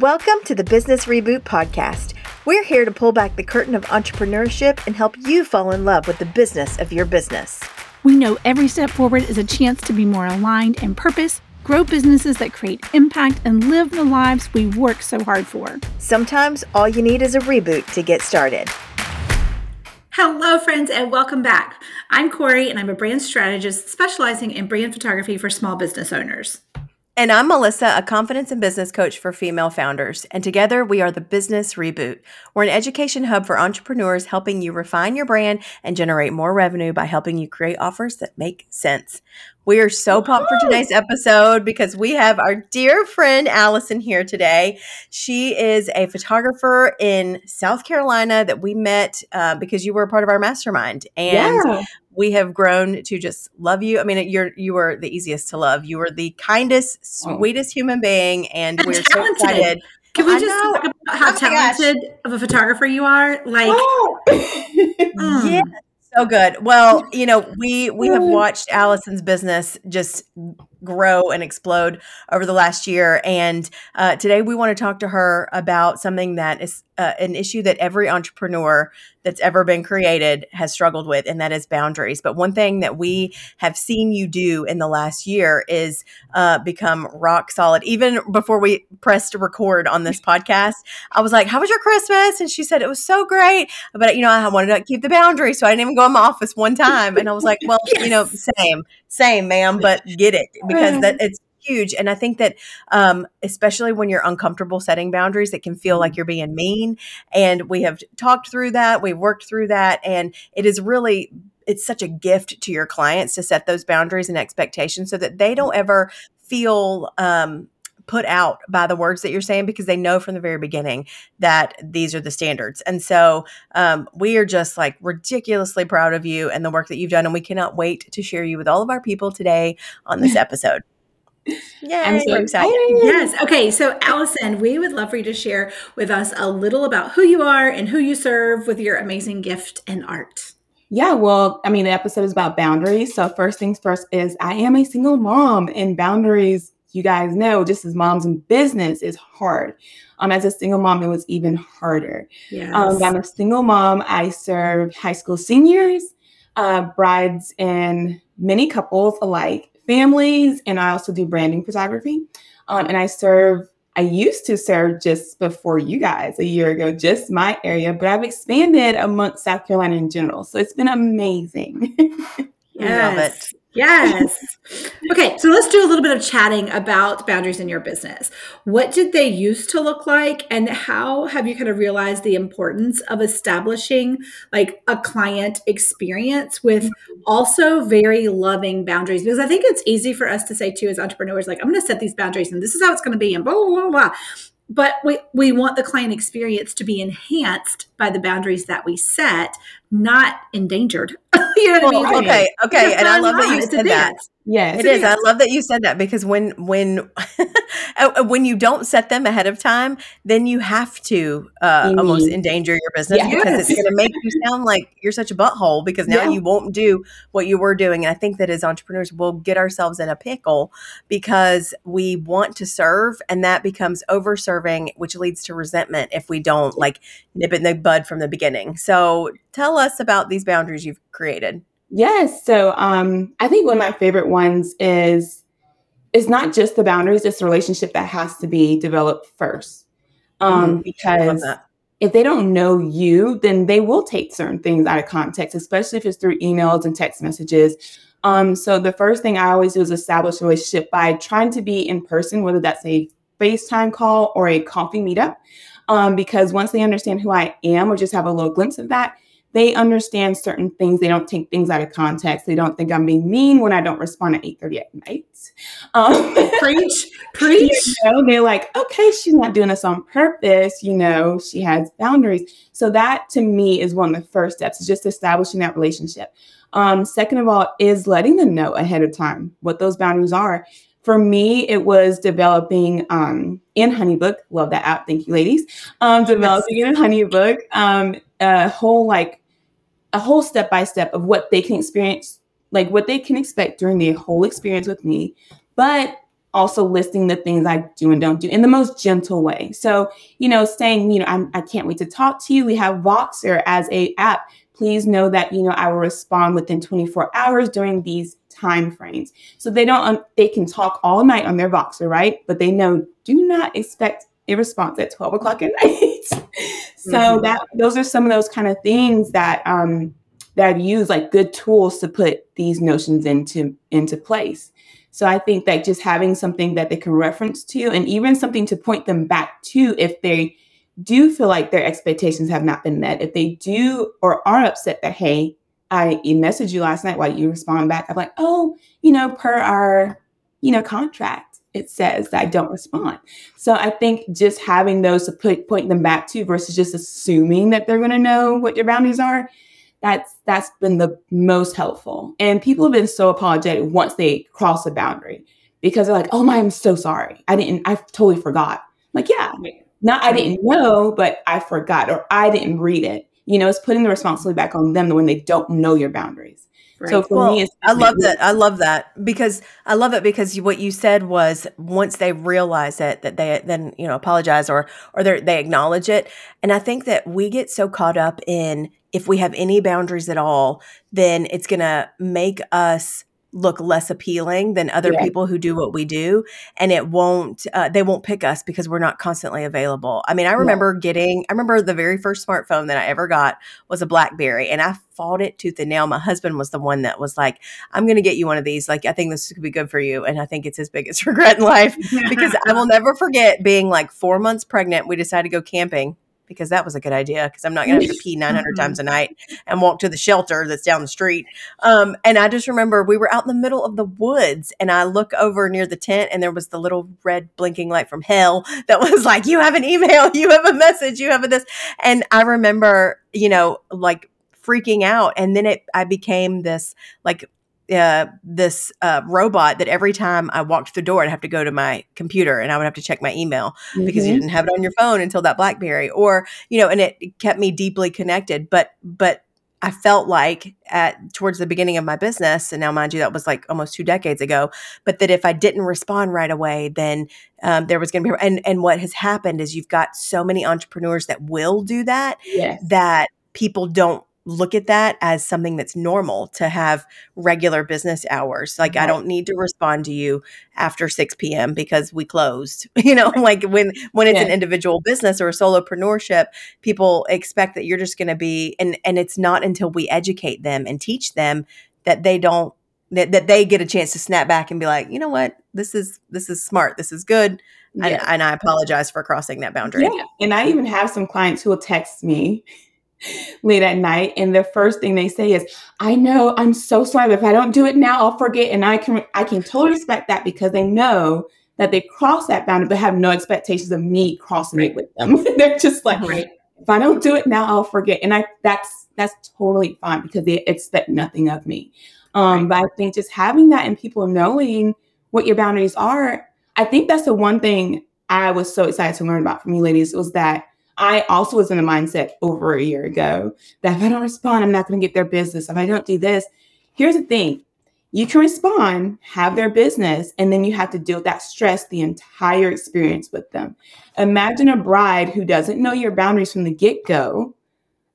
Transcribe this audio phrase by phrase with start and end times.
[0.00, 2.14] Welcome to the Business Reboot Podcast.
[2.44, 6.08] We're here to pull back the curtain of entrepreneurship and help you fall in love
[6.08, 7.60] with the business of your business.
[8.02, 11.84] We know every step forward is a chance to be more aligned in purpose, grow
[11.84, 15.78] businesses that create impact, and live the lives we work so hard for.
[15.98, 18.68] Sometimes all you need is a reboot to get started.
[20.10, 21.80] Hello, friends, and welcome back.
[22.10, 26.62] I'm Corey, and I'm a brand strategist specializing in brand photography for small business owners.
[27.16, 30.24] And I'm Melissa, a confidence and business coach for female founders.
[30.32, 32.18] And together we are the Business Reboot.
[32.54, 36.92] We're an education hub for entrepreneurs helping you refine your brand and generate more revenue
[36.92, 39.22] by helping you create offers that make sense.
[39.66, 44.22] We are so pumped for today's episode because we have our dear friend Allison here
[44.22, 44.78] today.
[45.08, 50.08] She is a photographer in South Carolina that we met uh, because you were a
[50.08, 51.06] part of our mastermind.
[51.16, 51.84] And yeah
[52.16, 53.98] we have grown to just love you.
[53.98, 55.84] I mean, you're you are the easiest to love.
[55.84, 57.36] You are the kindest, oh.
[57.36, 57.74] sweetest oh.
[57.74, 59.82] human being, and, we're so excited.
[60.14, 63.44] Can we just talk about how oh talented of a photographer you are?
[63.44, 64.20] Like, oh.
[64.28, 65.50] mm.
[65.50, 65.62] yeah,
[66.16, 66.64] so good.
[66.64, 70.24] Well, you know, we we have watched Allison's business just
[70.84, 73.20] grow and explode over the last year.
[73.24, 77.34] And uh, today we want to talk to her about something that is uh, an
[77.34, 78.90] issue that every entrepreneur
[79.24, 82.20] that's ever been created has struggled with, and that is boundaries.
[82.20, 86.58] But one thing that we have seen you do in the last year is uh,
[86.58, 87.82] become rock solid.
[87.84, 90.74] Even before we pressed record on this podcast,
[91.12, 92.40] I was like, How was your Christmas?
[92.40, 93.70] And she said, It was so great.
[93.92, 95.58] But, you know, I wanted to keep the boundaries.
[95.58, 97.16] So I didn't even go in my office one time.
[97.16, 98.04] And I was like, Well, yes.
[98.04, 101.94] you know, same, same, ma'am, but get it because that it's huge.
[101.94, 102.56] And I think that,
[102.90, 106.18] um, especially when you're uncomfortable setting boundaries, it can feel like mm-hmm.
[106.18, 106.98] you're being mean.
[107.32, 111.30] And we have talked through that, we've worked through that, and it is really
[111.66, 115.38] it's such a gift to your clients to set those boundaries and expectations so that
[115.38, 115.80] they don't mm-hmm.
[115.80, 116.10] ever
[116.42, 117.68] feel um,
[118.06, 121.06] put out by the words that you're saying because they know from the very beginning
[121.38, 122.80] that these are the standards.
[122.82, 126.98] And so um, we are just like ridiculously proud of you and the work that
[126.98, 127.24] you've done.
[127.24, 129.76] And we cannot wait to share you with all of our people today
[130.06, 130.82] on this episode.
[131.82, 132.72] Yeah, I'm so excited.
[133.02, 133.38] Yes.
[133.42, 133.70] Okay.
[133.70, 137.22] So, Allison, we would love for you to share with us a little about who
[137.22, 140.52] you are and who you serve with your amazing gift and art.
[140.90, 143.14] Yeah, well, I mean, the episode is about boundaries.
[143.14, 147.64] So, first things first is I am a single mom, and boundaries, you guys know,
[147.64, 149.74] just as moms in business, is hard.
[150.20, 152.28] Um, as a single mom, it was even harder.
[152.50, 152.72] Yes.
[152.72, 154.04] Um, I'm a single mom.
[154.06, 156.04] I serve high school seniors,
[156.54, 162.22] uh, brides, and many couples alike families, and I also do branding photography.
[162.68, 166.92] Um, and I serve, I used to serve just before you guys a year ago,
[166.92, 170.44] just my area, but I've expanded amongst South Carolina in general.
[170.44, 171.94] So it's been amazing.
[172.72, 173.16] yes.
[173.16, 173.63] Love it.
[173.74, 174.58] Yes.
[175.10, 178.30] okay, so let's do a little bit of chatting about boundaries in your business.
[178.64, 182.36] What did they used to look like and how have you kind of realized the
[182.36, 184.18] importance of establishing
[184.52, 187.20] like a client experience with mm-hmm.
[187.26, 189.24] also very loving boundaries?
[189.24, 191.80] Because I think it's easy for us to say too as entrepreneurs like I'm going
[191.80, 193.80] to set these boundaries and this is how it's going to be and blah blah
[193.80, 194.10] blah blah
[194.68, 198.96] but we, we want the client experience to be enhanced by the boundaries that we
[198.96, 199.56] set,
[199.90, 201.16] not endangered.
[201.56, 202.24] you know what well, I mean?
[202.24, 202.94] Okay, okay.
[202.94, 204.14] And I love that you said that.
[204.46, 205.02] Yes, it is.
[205.02, 207.10] I love that you said that because when when
[207.96, 209.96] uh, when you don't set them ahead of time,
[210.26, 211.98] then you have to uh, mm-hmm.
[211.98, 213.34] almost endanger your business yes.
[213.34, 216.28] because it's going to make you sound like you're such a butthole because now yeah.
[216.28, 218.04] you won't do what you were doing.
[218.04, 220.70] And I think that as entrepreneurs, we'll get ourselves in a pickle
[221.08, 226.28] because we want to serve, and that becomes over serving, which leads to resentment if
[226.28, 227.00] we don't like
[227.34, 228.76] nip it in the bud from the beginning.
[228.76, 231.62] So tell us about these boundaries you've created.
[231.90, 232.44] Yes.
[232.44, 235.42] So um, I think one of my favorite ones is
[236.12, 239.86] it's not just the boundaries; it's the relationship that has to be developed first.
[240.40, 241.44] Um, mm, because
[242.00, 245.98] if they don't know you, then they will take certain things out of context, especially
[245.98, 247.98] if it's through emails and text messages.
[248.24, 251.62] Um, so the first thing I always do is establish a relationship by trying to
[251.62, 253.08] be in person, whether that's a
[253.40, 255.36] FaceTime call or a coffee meetup.
[255.88, 258.88] Um, because once they understand who I am or just have a little glimpse of
[258.88, 259.16] that,
[259.54, 260.98] they understand certain things.
[260.98, 262.44] They don't take things out of context.
[262.44, 265.26] They don't think I'm being mean when I don't respond at 8:30 at night.
[265.94, 267.86] Um, preach, preach.
[267.86, 270.82] You know, they're like, okay, she's not doing this on purpose.
[270.82, 272.52] You know, she has boundaries.
[272.72, 276.34] So that to me is one of the first steps, is just establishing that relationship.
[276.72, 280.66] Um, second of all, is letting them know ahead of time what those boundaries are.
[281.02, 284.36] For me, it was developing um, in Honeybook.
[284.50, 285.06] Love that app.
[285.06, 285.64] Thank you, ladies.
[286.00, 289.40] Um, developing in Honeybook um, a whole like
[290.14, 292.40] a whole step by step of what they can experience,
[292.70, 295.34] like what they can expect during the whole experience with me,
[295.76, 296.16] but
[296.54, 299.72] also listing the things I do and don't do in the most gentle way.
[299.72, 302.64] So, you know, saying, you know, I'm, I can not wait to talk to you.
[302.64, 304.48] We have Voxer as a app.
[304.72, 309.32] Please know that, you know, I will respond within 24 hours during these time frames.
[309.58, 312.38] So they don't, um, they can talk all night on their Voxer, right?
[312.46, 316.24] But they know, do not expect a response at 12 o'clock at night.
[316.96, 317.42] so mm-hmm.
[317.42, 320.14] that, those are some of those kind of things that, um,
[320.56, 324.72] that I've used like good tools to put these notions into, into place.
[325.10, 328.66] So I think that just having something that they can reference to and even something
[328.66, 330.56] to point them back to if they
[331.02, 335.00] do feel like their expectations have not been met, if they do or are upset
[335.02, 335.56] that, hey,
[335.90, 338.06] I messaged you last night, why you respond back?
[338.08, 340.18] I'm like, oh, you know, per our,
[340.60, 343.18] you know, contract, it says that I don't respond.
[343.56, 347.70] So I think just having those to put point them back to versus just assuming
[347.70, 349.50] that they're gonna know what your boundaries are
[350.04, 352.34] that's that's been the most helpful.
[352.38, 355.46] And people have been so apologetic once they cross a boundary
[355.80, 357.42] because they're like, "Oh my, I'm so sorry.
[357.48, 357.88] I didn't.
[357.88, 359.52] I totally forgot." I'm like, yeah,
[360.02, 363.30] not I didn't know, but I forgot or I didn't read it.
[363.46, 366.63] You know, it's putting the responsibility back on them when they don't know your boundaries.
[367.00, 367.10] Right.
[367.10, 368.40] So for well, me, I love that.
[368.40, 373.00] I love that because I love it because what you said was once they realize
[373.00, 376.28] it, that they then you know apologize or or they acknowledge it.
[376.62, 380.28] And I think that we get so caught up in if we have any boundaries
[380.28, 380.82] at all,
[381.12, 383.24] then it's going to make us
[383.54, 385.22] look less appealing than other yeah.
[385.22, 386.44] people who do what we do
[386.76, 390.46] and it won't uh, they won't pick us because we're not constantly available i mean
[390.46, 391.00] i remember yeah.
[391.00, 393.56] getting i remember the very first smartphone that i ever got
[393.88, 397.02] was a blackberry and i fought it tooth and nail my husband was the one
[397.02, 397.60] that was like
[397.92, 399.88] i'm going to get you one of these like i think this could be good
[399.88, 401.96] for you and i think it's his biggest regret in life
[402.28, 406.16] because i will never forget being like four months pregnant we decided to go camping
[406.46, 408.76] because that was a good idea because I'm not going to have to pee 900
[408.76, 409.36] times a night
[409.66, 411.46] and walk to the shelter that's down the street.
[411.80, 414.90] Um, and I just remember we were out in the middle of the woods and
[414.90, 418.22] I look over near the tent and there was the little red blinking light from
[418.22, 421.48] hell that was like, you have an email, you have a message, you have a
[421.48, 421.64] this.
[422.02, 424.30] And I remember, you know, like
[424.62, 425.34] freaking out.
[425.36, 426.94] And then it, I became this
[427.24, 427.44] like
[427.92, 431.48] uh, this uh, robot that every time I walked through the door, I'd have to
[431.48, 434.06] go to my computer and I would have to check my email mm-hmm.
[434.06, 434.40] because you mm-hmm.
[434.40, 437.58] didn't have it on your phone until that BlackBerry, or you know, and it kept
[437.58, 438.70] me deeply connected.
[438.70, 439.44] But but
[439.82, 443.34] I felt like at towards the beginning of my business, and now mind you, that
[443.34, 444.70] was like almost two decades ago.
[445.04, 447.26] But that if I didn't respond right away, then
[447.62, 450.42] um, there was going to be and and what has happened is you've got so
[450.42, 452.82] many entrepreneurs that will do that yes.
[452.88, 458.78] that people don't look at that as something that's normal to have regular business hours.
[458.78, 459.04] Like right.
[459.04, 460.42] I don't need to respond to you
[460.76, 461.72] after 6 p.m.
[461.72, 462.88] because we closed.
[463.04, 464.46] You know, like when when it's yeah.
[464.46, 466.46] an individual business or a solopreneurship,
[466.80, 470.62] people expect that you're just going to be and and it's not until we educate
[470.62, 471.66] them and teach them
[472.04, 472.72] that they don't
[473.10, 475.56] that, that they get a chance to snap back and be like, "You know what?
[475.74, 476.96] This is this is smart.
[476.96, 477.62] This is good."
[477.94, 478.06] Yeah.
[478.06, 480.04] And, and I apologize for crossing that boundary.
[480.04, 480.24] Yeah.
[480.40, 482.64] And I even have some clients who will text me
[483.62, 485.64] late at night and the first thing they say is
[486.00, 488.84] i know i'm so sorry but if i don't do it now i'll forget and
[488.84, 492.88] i can i can totally respect that because they know that they cross that boundary
[492.88, 494.90] but have no expectations of me crossing right.
[494.90, 496.48] it with them they're just like right.
[496.80, 500.44] if i don't do it now i'll forget and i that's that's totally fine because
[500.44, 501.90] they expect nothing of me
[502.34, 502.68] um, right.
[502.68, 504.94] but i think just having that and people knowing
[505.30, 509.24] what your boundaries are i think that's the one thing i was so excited to
[509.24, 512.82] learn about from you ladies was that I also was in the mindset over a
[512.82, 515.68] year ago that if I don't respond, I'm not going to get their business.
[515.68, 516.44] If I don't do this,
[516.92, 517.64] here's the thing
[518.12, 521.88] you can respond, have their business, and then you have to deal with that stress
[521.88, 523.74] the entire experience with them.
[524.18, 527.56] Imagine a bride who doesn't know your boundaries from the get go,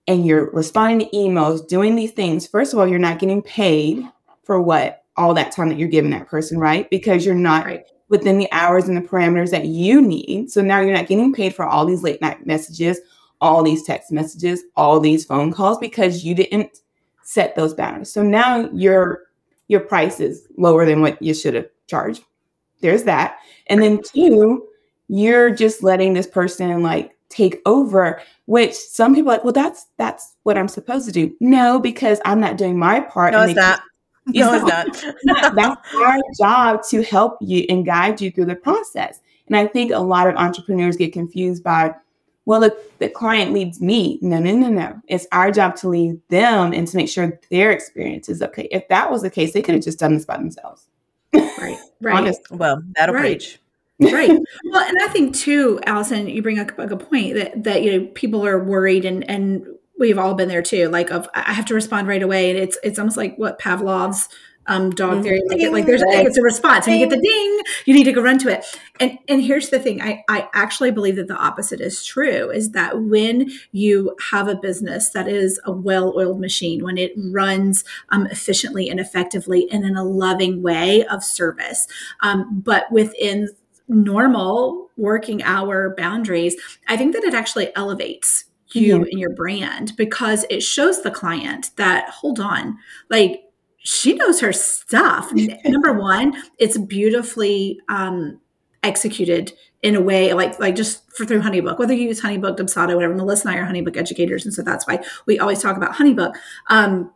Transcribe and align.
and 0.07 0.25
you're 0.25 0.49
responding 0.51 1.09
to 1.09 1.13
emails, 1.13 1.67
doing 1.67 1.95
these 1.95 2.11
things. 2.11 2.47
First 2.47 2.71
of 2.71 2.79
all, 2.79 2.87
you're 2.87 2.97
not 2.97 3.19
getting 3.19 3.41
paid 3.41 4.07
for 4.43 4.61
what 4.61 5.03
all 5.17 5.33
that 5.33 5.51
time 5.51 5.67
that 5.67 5.77
you're 5.77 5.89
giving 5.89 6.11
that 6.11 6.27
person, 6.27 6.57
right? 6.59 6.89
Because 6.89 7.25
you're 7.25 7.35
not 7.35 7.65
right 7.65 7.85
within 8.09 8.37
the 8.37 8.51
hours 8.51 8.87
and 8.87 8.97
the 8.97 9.07
parameters 9.07 9.51
that 9.51 9.65
you 9.65 10.01
need. 10.01 10.51
So 10.51 10.61
now 10.61 10.81
you're 10.81 10.95
not 10.95 11.07
getting 11.07 11.33
paid 11.33 11.55
for 11.55 11.65
all 11.65 11.85
these 11.85 12.03
late 12.03 12.21
night 12.21 12.45
messages, 12.45 12.99
all 13.39 13.63
these 13.63 13.83
text 13.83 14.11
messages, 14.11 14.63
all 14.75 14.99
these 14.99 15.25
phone 15.25 15.53
calls 15.53 15.77
because 15.77 16.25
you 16.25 16.35
didn't 16.35 16.79
set 17.23 17.55
those 17.55 17.73
boundaries. 17.73 18.11
So 18.11 18.23
now 18.23 18.69
your 18.71 19.23
your 19.67 19.79
price 19.81 20.19
is 20.19 20.47
lower 20.57 20.85
than 20.85 21.01
what 21.01 21.21
you 21.21 21.33
should 21.33 21.53
have 21.53 21.69
charged. 21.87 22.23
There's 22.81 23.03
that. 23.03 23.37
And 23.67 23.81
then 23.81 24.01
two, 24.01 24.67
you're 25.07 25.51
just 25.51 25.83
letting 25.83 26.13
this 26.13 26.27
person 26.27 26.81
like 26.81 27.15
take 27.29 27.61
over, 27.67 28.21
which 28.45 28.73
some 28.73 29.13
people 29.13 29.31
like, 29.31 29.43
well, 29.43 29.53
that's 29.53 29.85
that's 29.97 30.35
what 30.43 30.57
I'm 30.57 30.67
supposed 30.67 31.05
to 31.05 31.11
do. 31.11 31.35
No, 31.39 31.79
because 31.79 32.19
I'm 32.25 32.39
not 32.39 32.57
doing 32.57 32.77
my 32.77 32.99
part. 32.99 33.33
No, 33.33 33.43
it's 33.43 33.55
not. 33.55 33.81
No, 34.33 34.53
it's 34.53 34.65
not. 35.25 35.55
That's 35.55 35.95
our 35.95 36.17
job 36.37 36.83
to 36.89 37.03
help 37.03 37.37
you 37.41 37.65
and 37.69 37.85
guide 37.85 38.21
you 38.21 38.31
through 38.31 38.45
the 38.45 38.55
process. 38.55 39.19
And 39.47 39.55
I 39.55 39.67
think 39.67 39.91
a 39.91 39.99
lot 39.99 40.27
of 40.27 40.35
entrepreneurs 40.35 40.95
get 40.95 41.13
confused 41.13 41.63
by, 41.63 41.95
well, 42.45 42.59
the, 42.59 42.77
the 42.99 43.09
client 43.09 43.53
leads 43.53 43.81
me. 43.81 44.19
No, 44.21 44.39
no, 44.39 44.55
no, 44.55 44.69
no. 44.69 45.01
It's 45.07 45.25
our 45.31 45.51
job 45.51 45.75
to 45.77 45.89
lead 45.89 46.19
them 46.29 46.73
and 46.73 46.87
to 46.87 46.97
make 46.97 47.09
sure 47.09 47.39
their 47.49 47.71
experience 47.71 48.29
is 48.29 48.41
okay. 48.41 48.67
If 48.71 48.87
that 48.89 49.09
was 49.09 49.23
the 49.23 49.29
case, 49.31 49.53
they 49.53 49.61
could 49.61 49.73
have 49.73 49.83
just 49.83 49.99
done 49.99 50.13
this 50.13 50.25
by 50.25 50.37
themselves. 50.37 50.87
Right. 51.33 51.77
Right. 52.01 52.15
Honest. 52.15 52.39
Well, 52.49 52.81
that'll 52.95 53.13
right. 53.13 53.39
preach. 53.39 53.59
right. 53.99 54.29
Well, 54.29 54.87
and 54.87 54.97
I 55.01 55.09
think 55.09 55.35
too, 55.35 55.81
Allison, 55.85 56.29
you 56.29 56.41
bring 56.41 56.57
up 56.57 56.79
a 56.79 56.87
good 56.87 57.01
point 57.01 57.33
that 57.35 57.61
that 57.65 57.83
you 57.83 57.91
know 57.91 58.07
people 58.15 58.45
are 58.45 58.63
worried 58.63 59.03
and 59.03 59.29
and 59.29 59.67
we've 59.99 60.17
all 60.17 60.33
been 60.33 60.47
there 60.47 60.61
too 60.61 60.87
like 60.89 61.11
of 61.11 61.27
i 61.35 61.53
have 61.53 61.65
to 61.65 61.73
respond 61.73 62.07
right 62.07 62.23
away 62.23 62.49
and 62.49 62.57
it's 62.57 62.77
it's 62.83 62.97
almost 62.97 63.17
like 63.17 63.35
what 63.37 63.59
pavlov's 63.59 64.29
um, 64.69 64.91
dog 64.91 65.13
mm-hmm. 65.13 65.23
theory. 65.23 65.41
Like, 65.47 65.71
like 65.71 65.85
there's 65.85 66.03
right. 66.03 66.25
it's 66.25 66.37
a 66.37 66.43
response. 66.43 66.87
and 66.87 66.95
you 66.95 67.05
get 67.05 67.09
the 67.09 67.21
ding, 67.21 67.59
you 67.85 67.93
need 67.93 68.03
to 68.03 68.11
go 68.11 68.21
run 68.21 68.37
to 68.39 68.49
it. 68.49 68.63
And 68.99 69.17
and 69.27 69.41
here's 69.43 69.69
the 69.69 69.79
thing: 69.79 70.01
I 70.01 70.23
I 70.29 70.47
actually 70.53 70.91
believe 70.91 71.15
that 71.17 71.27
the 71.27 71.35
opposite 71.35 71.81
is 71.81 72.05
true. 72.05 72.49
Is 72.51 72.71
that 72.71 73.01
when 73.01 73.51
you 73.71 74.15
have 74.31 74.47
a 74.47 74.55
business 74.55 75.09
that 75.09 75.27
is 75.27 75.59
a 75.65 75.71
well-oiled 75.71 76.39
machine, 76.39 76.83
when 76.83 76.97
it 76.97 77.11
runs 77.17 77.83
um, 78.09 78.27
efficiently 78.27 78.89
and 78.89 78.99
effectively 78.99 79.67
and 79.71 79.83
in 79.83 79.97
a 79.97 80.03
loving 80.03 80.61
way 80.61 81.03
of 81.05 81.23
service, 81.23 81.87
um, 82.21 82.61
but 82.63 82.91
within 82.91 83.49
normal 83.87 84.89
working 84.97 85.41
hour 85.41 85.95
boundaries, 85.97 86.55
I 86.87 86.95
think 86.95 87.13
that 87.13 87.23
it 87.23 87.33
actually 87.33 87.75
elevates 87.75 88.45
you 88.73 88.95
mm-hmm. 88.95 89.03
and 89.03 89.19
your 89.19 89.31
brand 89.31 89.95
because 89.97 90.45
it 90.49 90.61
shows 90.61 91.01
the 91.01 91.11
client 91.11 91.71
that 91.77 92.09
hold 92.09 92.39
on, 92.39 92.77
like 93.09 93.43
she 93.77 94.13
knows 94.13 94.39
her 94.41 94.53
stuff. 94.53 95.31
Number 95.65 95.93
one, 95.93 96.41
it's 96.57 96.77
beautifully 96.77 97.79
um, 97.89 98.39
executed 98.83 99.53
in 99.81 99.95
a 99.95 100.01
way 100.01 100.33
like 100.33 100.59
like 100.59 100.75
just 100.75 101.09
for 101.15 101.25
through 101.25 101.41
honeybook 101.41 101.79
whether 101.79 101.93
you 101.93 102.07
use 102.07 102.21
honeybook 102.21 102.57
dubsado 102.57 102.95
whatever 102.95 103.15
melissa 103.15 103.47
and 103.47 103.57
i 103.57 103.61
are 103.61 103.65
honeybook 103.65 103.95
educators 103.95 104.43
and 104.45 104.53
so 104.53 104.61
that's 104.61 104.85
why 104.87 105.01
we 105.25 105.39
always 105.39 105.61
talk 105.61 105.77
about 105.77 105.95
honeybook 105.95 106.33
um, 106.69 107.09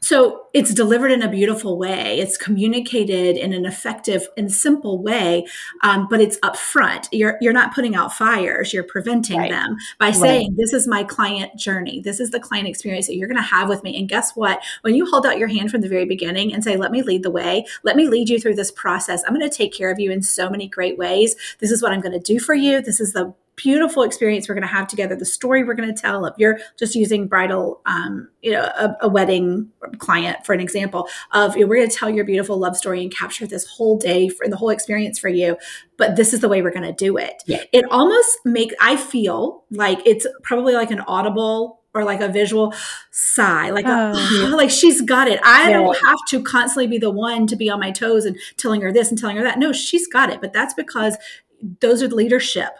so 0.00 0.46
it's 0.52 0.72
delivered 0.74 1.10
in 1.10 1.22
a 1.22 1.28
beautiful 1.28 1.78
way. 1.78 2.18
It's 2.18 2.36
communicated 2.36 3.36
in 3.36 3.52
an 3.52 3.64
effective 3.64 4.28
and 4.36 4.52
simple 4.52 5.02
way, 5.02 5.46
um, 5.82 6.06
but 6.08 6.20
it's 6.20 6.38
upfront. 6.40 7.08
You're 7.12 7.38
you're 7.40 7.52
not 7.52 7.74
putting 7.74 7.94
out 7.94 8.12
fires. 8.12 8.72
You're 8.72 8.84
preventing 8.84 9.38
right. 9.38 9.50
them 9.50 9.76
by 9.98 10.10
saying, 10.10 10.50
right. 10.50 10.56
"This 10.56 10.72
is 10.72 10.86
my 10.86 11.02
client 11.02 11.56
journey. 11.56 12.00
This 12.00 12.20
is 12.20 12.30
the 12.30 12.40
client 12.40 12.68
experience 12.68 13.06
that 13.06 13.16
you're 13.16 13.28
going 13.28 13.36
to 13.36 13.42
have 13.42 13.68
with 13.68 13.82
me." 13.82 13.98
And 13.98 14.08
guess 14.08 14.32
what? 14.34 14.62
When 14.82 14.94
you 14.94 15.06
hold 15.06 15.26
out 15.26 15.38
your 15.38 15.48
hand 15.48 15.70
from 15.70 15.80
the 15.80 15.88
very 15.88 16.04
beginning 16.04 16.52
and 16.52 16.62
say, 16.62 16.76
"Let 16.76 16.92
me 16.92 17.02
lead 17.02 17.22
the 17.22 17.30
way. 17.30 17.66
Let 17.82 17.96
me 17.96 18.08
lead 18.08 18.28
you 18.28 18.38
through 18.38 18.56
this 18.56 18.70
process. 18.70 19.22
I'm 19.26 19.34
going 19.34 19.48
to 19.48 19.56
take 19.56 19.72
care 19.72 19.90
of 19.90 19.98
you 19.98 20.10
in 20.10 20.22
so 20.22 20.50
many 20.50 20.68
great 20.68 20.98
ways. 20.98 21.36
This 21.58 21.70
is 21.70 21.82
what 21.82 21.92
I'm 21.92 22.00
going 22.00 22.12
to 22.12 22.20
do 22.20 22.38
for 22.38 22.54
you. 22.54 22.80
This 22.80 23.00
is 23.00 23.12
the 23.12 23.34
beautiful 23.56 24.02
experience 24.02 24.48
we're 24.48 24.54
going 24.54 24.66
to 24.66 24.68
have 24.68 24.86
together 24.86 25.16
the 25.16 25.24
story 25.24 25.64
we're 25.64 25.74
going 25.74 25.92
to 25.92 26.00
tell 26.00 26.26
if 26.26 26.34
you're 26.36 26.58
just 26.78 26.94
using 26.94 27.26
bridal 27.26 27.80
um, 27.86 28.28
you 28.42 28.52
know 28.52 28.62
a, 28.62 28.96
a, 29.00 29.08
wedding 29.08 29.68
client 29.98 30.44
for 30.44 30.52
an 30.52 30.60
example 30.60 31.08
of 31.32 31.56
you 31.56 31.62
know, 31.62 31.68
we're 31.68 31.76
going 31.76 31.88
to 31.88 31.96
tell 31.96 32.10
your 32.10 32.24
beautiful 32.24 32.58
love 32.58 32.76
story 32.76 33.02
and 33.02 33.14
capture 33.14 33.46
this 33.46 33.66
whole 33.66 33.96
day 33.96 34.28
for 34.28 34.46
the 34.46 34.56
whole 34.56 34.70
experience 34.70 35.18
for 35.18 35.28
you 35.28 35.56
but 35.96 36.16
this 36.16 36.32
is 36.34 36.40
the 36.40 36.48
way 36.48 36.60
we're 36.60 36.70
going 36.70 36.82
to 36.82 36.92
do 36.92 37.16
it 37.16 37.42
yeah. 37.46 37.62
it 37.72 37.84
almost 37.90 38.38
makes 38.44 38.74
i 38.80 38.96
feel 38.96 39.64
like 39.70 40.00
it's 40.04 40.26
probably 40.42 40.74
like 40.74 40.90
an 40.90 41.00
audible 41.00 41.80
or 41.94 42.04
like 42.04 42.20
a 42.20 42.28
visual 42.28 42.74
sigh, 43.10 43.70
like 43.70 43.86
a, 43.86 44.12
oh. 44.14 44.48
like 44.54 44.68
she's 44.68 45.00
got 45.00 45.28
it. 45.28 45.40
I 45.42 45.70
yeah. 45.70 45.78
don't 45.78 45.96
have 46.04 46.18
to 46.28 46.42
constantly 46.42 46.86
be 46.86 46.98
the 46.98 47.10
one 47.10 47.46
to 47.46 47.56
be 47.56 47.70
on 47.70 47.80
my 47.80 47.90
toes 47.90 48.26
and 48.26 48.36
telling 48.58 48.82
her 48.82 48.92
this 48.92 49.08
and 49.08 49.18
telling 49.18 49.38
her 49.38 49.42
that. 49.42 49.58
No, 49.58 49.72
she's 49.72 50.06
got 50.06 50.28
it. 50.28 50.42
But 50.42 50.52
that's 50.52 50.74
because 50.74 51.16
those 51.80 52.02
are 52.02 52.08
the 52.08 52.14
leadership 52.14 52.72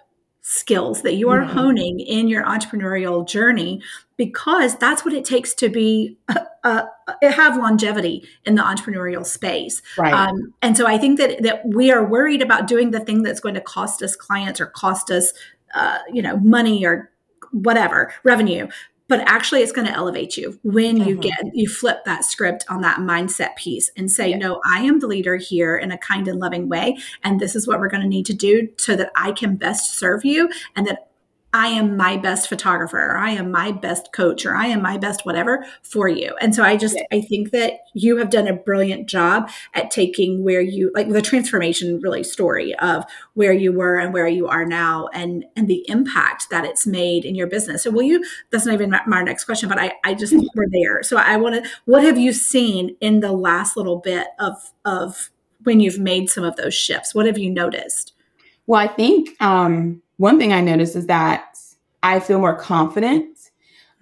skills 0.49 1.03
that 1.03 1.17
you 1.17 1.29
are 1.29 1.41
mm-hmm. 1.41 1.59
honing 1.59 1.99
in 1.99 2.29
your 2.29 2.45
entrepreneurial 2.45 3.27
journey 3.27 3.83
because 4.17 4.77
that's 4.77 5.05
what 5.05 5.13
it 5.13 5.25
takes 5.25 5.53
to 5.53 5.69
be 5.69 6.17
uh, 6.29 6.37
uh, 6.63 6.85
have 7.21 7.57
longevity 7.57 8.23
in 8.45 8.55
the 8.55 8.63
entrepreneurial 8.63 9.27
space 9.27 9.83
right. 9.99 10.15
Um, 10.15 10.55
and 10.63 10.77
so 10.77 10.87
i 10.87 10.99
think 10.99 11.19
that 11.19 11.43
that 11.43 11.67
we 11.67 11.91
are 11.91 12.07
worried 12.07 12.43
about 12.43 12.69
doing 12.69 12.93
the 12.93 13.01
thing 13.01 13.25
that's 13.25 13.41
going 13.41 13.57
to 13.57 13.61
cost 13.61 14.05
us 14.05 14.15
clients 14.15 14.61
or 14.61 14.67
cost 14.67 15.11
us 15.11 15.33
uh, 15.75 15.99
you 16.13 16.23
know 16.23 16.37
money 16.37 16.87
or 16.87 17.11
whatever 17.51 18.15
revenue 18.23 18.69
but 19.09 19.21
actually 19.21 19.63
it's 19.63 19.73
going 19.73 19.87
to 19.87 19.93
elevate 19.93 20.37
you 20.37 20.59
when 20.63 20.97
you 20.97 21.17
mm-hmm. 21.17 21.21
get 21.21 21.41
you 21.55 21.69
flip 21.69 22.05
that 22.05 22.25
script 22.25 22.65
on 22.69 22.81
that 22.81 22.99
mindset 22.99 23.57
piece 23.57 23.91
and 23.97 24.11
say 24.11 24.31
yeah. 24.31 24.37
no 24.37 24.61
i 24.67 24.81
am 24.81 25.01
the 25.01 25.07
leader 25.07 25.37
here 25.37 25.77
in 25.77 25.91
a 25.93 25.99
kind 25.99 26.29
and 26.29 26.39
loving 26.39 26.69
way 26.69 26.97
and 27.23 27.41
this 27.41 27.55
is 27.55 27.67
what 27.67 27.79
we're 27.79 27.89
going 27.89 28.03
to 28.03 28.09
need 28.09 28.27
to 28.27 28.35
do 28.35 28.69
so 28.77 28.97
that 28.97 29.11
i 29.17 29.33
can 29.33 29.57
best 29.57 29.95
serve 29.95 30.25
you 30.25 30.49
and 30.75 30.87
that 30.87 31.09
I 31.57 31.69
am 31.69 31.97
my 31.97 32.19
best 32.19 32.51
photographer, 32.51 32.99
or 32.99 33.17
I 33.17 33.31
am 33.31 33.51
my 33.51 33.73
best 33.73 34.13
coach, 34.13 34.45
or 34.45 34.55
I 34.55 34.67
am 34.67 34.83
my 34.83 34.99
best 34.99 35.25
whatever 35.25 35.65
for 35.81 36.07
you. 36.07 36.37
And 36.39 36.55
so 36.55 36.63
I 36.63 36.77
just, 36.77 37.03
I 37.11 37.23
think 37.23 37.51
that 37.53 37.79
you 37.95 38.19
have 38.19 38.29
done 38.29 38.47
a 38.47 38.53
brilliant 38.53 39.09
job 39.09 39.49
at 39.73 39.91
taking 39.91 40.45
where 40.45 40.61
you, 40.61 40.93
like 40.95 41.09
the 41.09 41.23
transformation 41.23 41.99
really 42.01 42.23
story 42.23 42.75
of 42.75 43.05
where 43.33 43.55
you 43.55 43.73
were 43.73 43.99
and 43.99 44.13
where 44.13 44.29
you 44.29 44.47
are 44.47 44.67
now 44.67 45.09
and, 45.15 45.47
and 45.57 45.67
the 45.67 45.83
impact 45.89 46.51
that 46.51 46.67
it's 46.67 46.87
made 46.87 47.25
in 47.25 47.35
your 47.35 47.47
business. 47.47 47.85
So 47.85 47.91
will 47.91 48.03
you, 48.03 48.23
that's 48.51 48.67
not 48.67 48.75
even 48.75 48.95
my 49.07 49.23
next 49.23 49.45
question, 49.45 49.71
but 49.71 49.79
I, 49.79 49.95
I 50.05 50.13
just, 50.13 50.35
mm-hmm. 50.35 50.45
we're 50.55 50.67
there. 50.71 51.03
So 51.03 51.17
I 51.17 51.39
want 51.39 51.65
to, 51.65 51.71
what 51.87 52.05
have 52.05 52.19
you 52.19 52.35
seen 52.35 52.97
in 53.01 53.21
the 53.21 53.33
last 53.33 53.79
little 53.79 53.97
bit 53.97 54.27
of, 54.39 54.75
of 54.85 55.31
when 55.63 55.81
you've 55.81 55.99
made 55.99 56.29
some 56.29 56.45
of 56.45 56.57
those 56.57 56.75
shifts? 56.75 57.15
What 57.15 57.25
have 57.25 57.39
you 57.39 57.51
noticed? 57.51 58.13
Well, 58.67 58.81
I 58.81 58.89
think, 58.89 59.31
um, 59.41 60.03
one 60.17 60.39
thing 60.39 60.53
I 60.53 60.61
noticed 60.61 60.97
is 60.97 61.07
that 61.07 61.57
I 62.03 62.21
feel 62.21 62.39
more 62.39 62.57
confident 62.57 63.37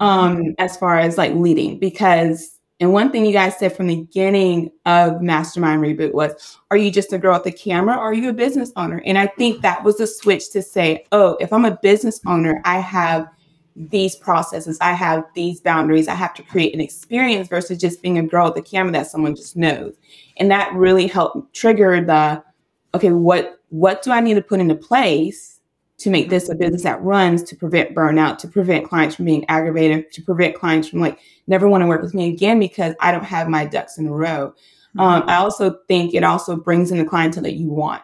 um, 0.00 0.54
as 0.59 0.76
far 0.76 0.99
as 0.99 1.18
like 1.18 1.35
leading 1.35 1.78
because 1.78 2.54
and 2.80 2.92
one 2.92 3.12
thing 3.12 3.25
you 3.25 3.33
guys 3.33 3.56
said 3.56 3.75
from 3.75 3.87
the 3.87 4.00
beginning 4.02 4.71
of 4.85 5.23
Mastermind 5.23 5.80
Reboot 5.80 6.12
was, 6.12 6.59
are 6.71 6.76
you 6.76 6.90
just 6.90 7.12
a 7.12 7.18
girl 7.18 7.37
at 7.37 7.44
the 7.44 7.52
camera 7.52 7.97
or 7.97 8.00
are 8.00 8.12
you 8.12 8.28
a 8.28 8.33
business 8.33 8.73
owner? 8.75 9.00
And 9.06 9.16
I 9.16 9.28
think 9.28 9.62
that 9.62 9.85
was 9.85 10.00
a 10.00 10.06
switch 10.06 10.50
to 10.50 10.61
say, 10.61 11.06
oh, 11.12 11.37
if 11.40 11.52
I'm 11.52 11.64
a 11.64 11.78
business 11.83 12.21
owner, 12.26 12.61
I 12.64 12.80
have 12.80 13.28
these 13.76 14.16
processes, 14.16 14.76
I 14.80 14.92
have 14.92 15.25
these 15.35 15.61
boundaries, 15.61 16.09
I 16.09 16.14
have 16.14 16.35
to 16.35 16.42
create 16.42 16.75
an 16.75 16.80
experience 16.80 17.49
versus 17.49 17.78
just 17.78 18.02
being 18.02 18.18
a 18.18 18.23
girl 18.23 18.49
at 18.49 18.54
the 18.54 18.62
camera 18.62 18.92
that 18.92 19.06
someone 19.06 19.37
just 19.37 19.56
knows. 19.56 19.94
And 20.37 20.50
that 20.50 20.73
really 20.75 21.06
helped 21.06 21.54
trigger 21.54 22.04
the, 22.04 22.42
okay, 22.94 23.12
what 23.12 23.61
what 23.71 24.02
do 24.02 24.12
I 24.12 24.21
need 24.21 24.35
to 24.35 24.42
put 24.42 24.61
into 24.61 24.75
place 24.75 25.54
to 25.99 26.11
make 26.11 26.28
this 26.28 26.49
a 26.49 26.54
business 26.54 26.83
that 26.83 27.02
runs 27.02 27.42
to 27.44 27.56
prevent 27.56 27.94
burnout, 27.94 28.38
to 28.38 28.49
prevent 28.49 28.88
clients 28.88 29.14
from 29.14 29.25
being 29.25 29.44
aggravated, 29.49 30.11
to 30.12 30.23
prevent 30.23 30.54
clients 30.54 30.88
from 30.88 31.00
like 31.00 31.18
never 31.47 31.68
want 31.68 31.83
to 31.83 31.87
work 31.87 32.02
with 32.02 32.14
me 32.14 32.28
again 32.28 32.59
because 32.59 32.94
I 33.00 33.12
don't 33.12 33.25
have 33.25 33.49
my 33.49 33.64
ducks 33.64 33.99
in 33.99 34.06
a 34.06 34.12
row. 34.12 34.54
Mm-hmm. 34.90 35.00
Um, 35.00 35.23
I 35.26 35.37
also 35.37 35.78
think 35.88 36.14
it 36.14 36.25
also 36.25 36.56
brings 36.56 36.90
in 36.90 36.99
the 36.99 37.04
clientele 37.04 37.44
that 37.44 37.54
you 37.54 37.68
want, 37.68 38.02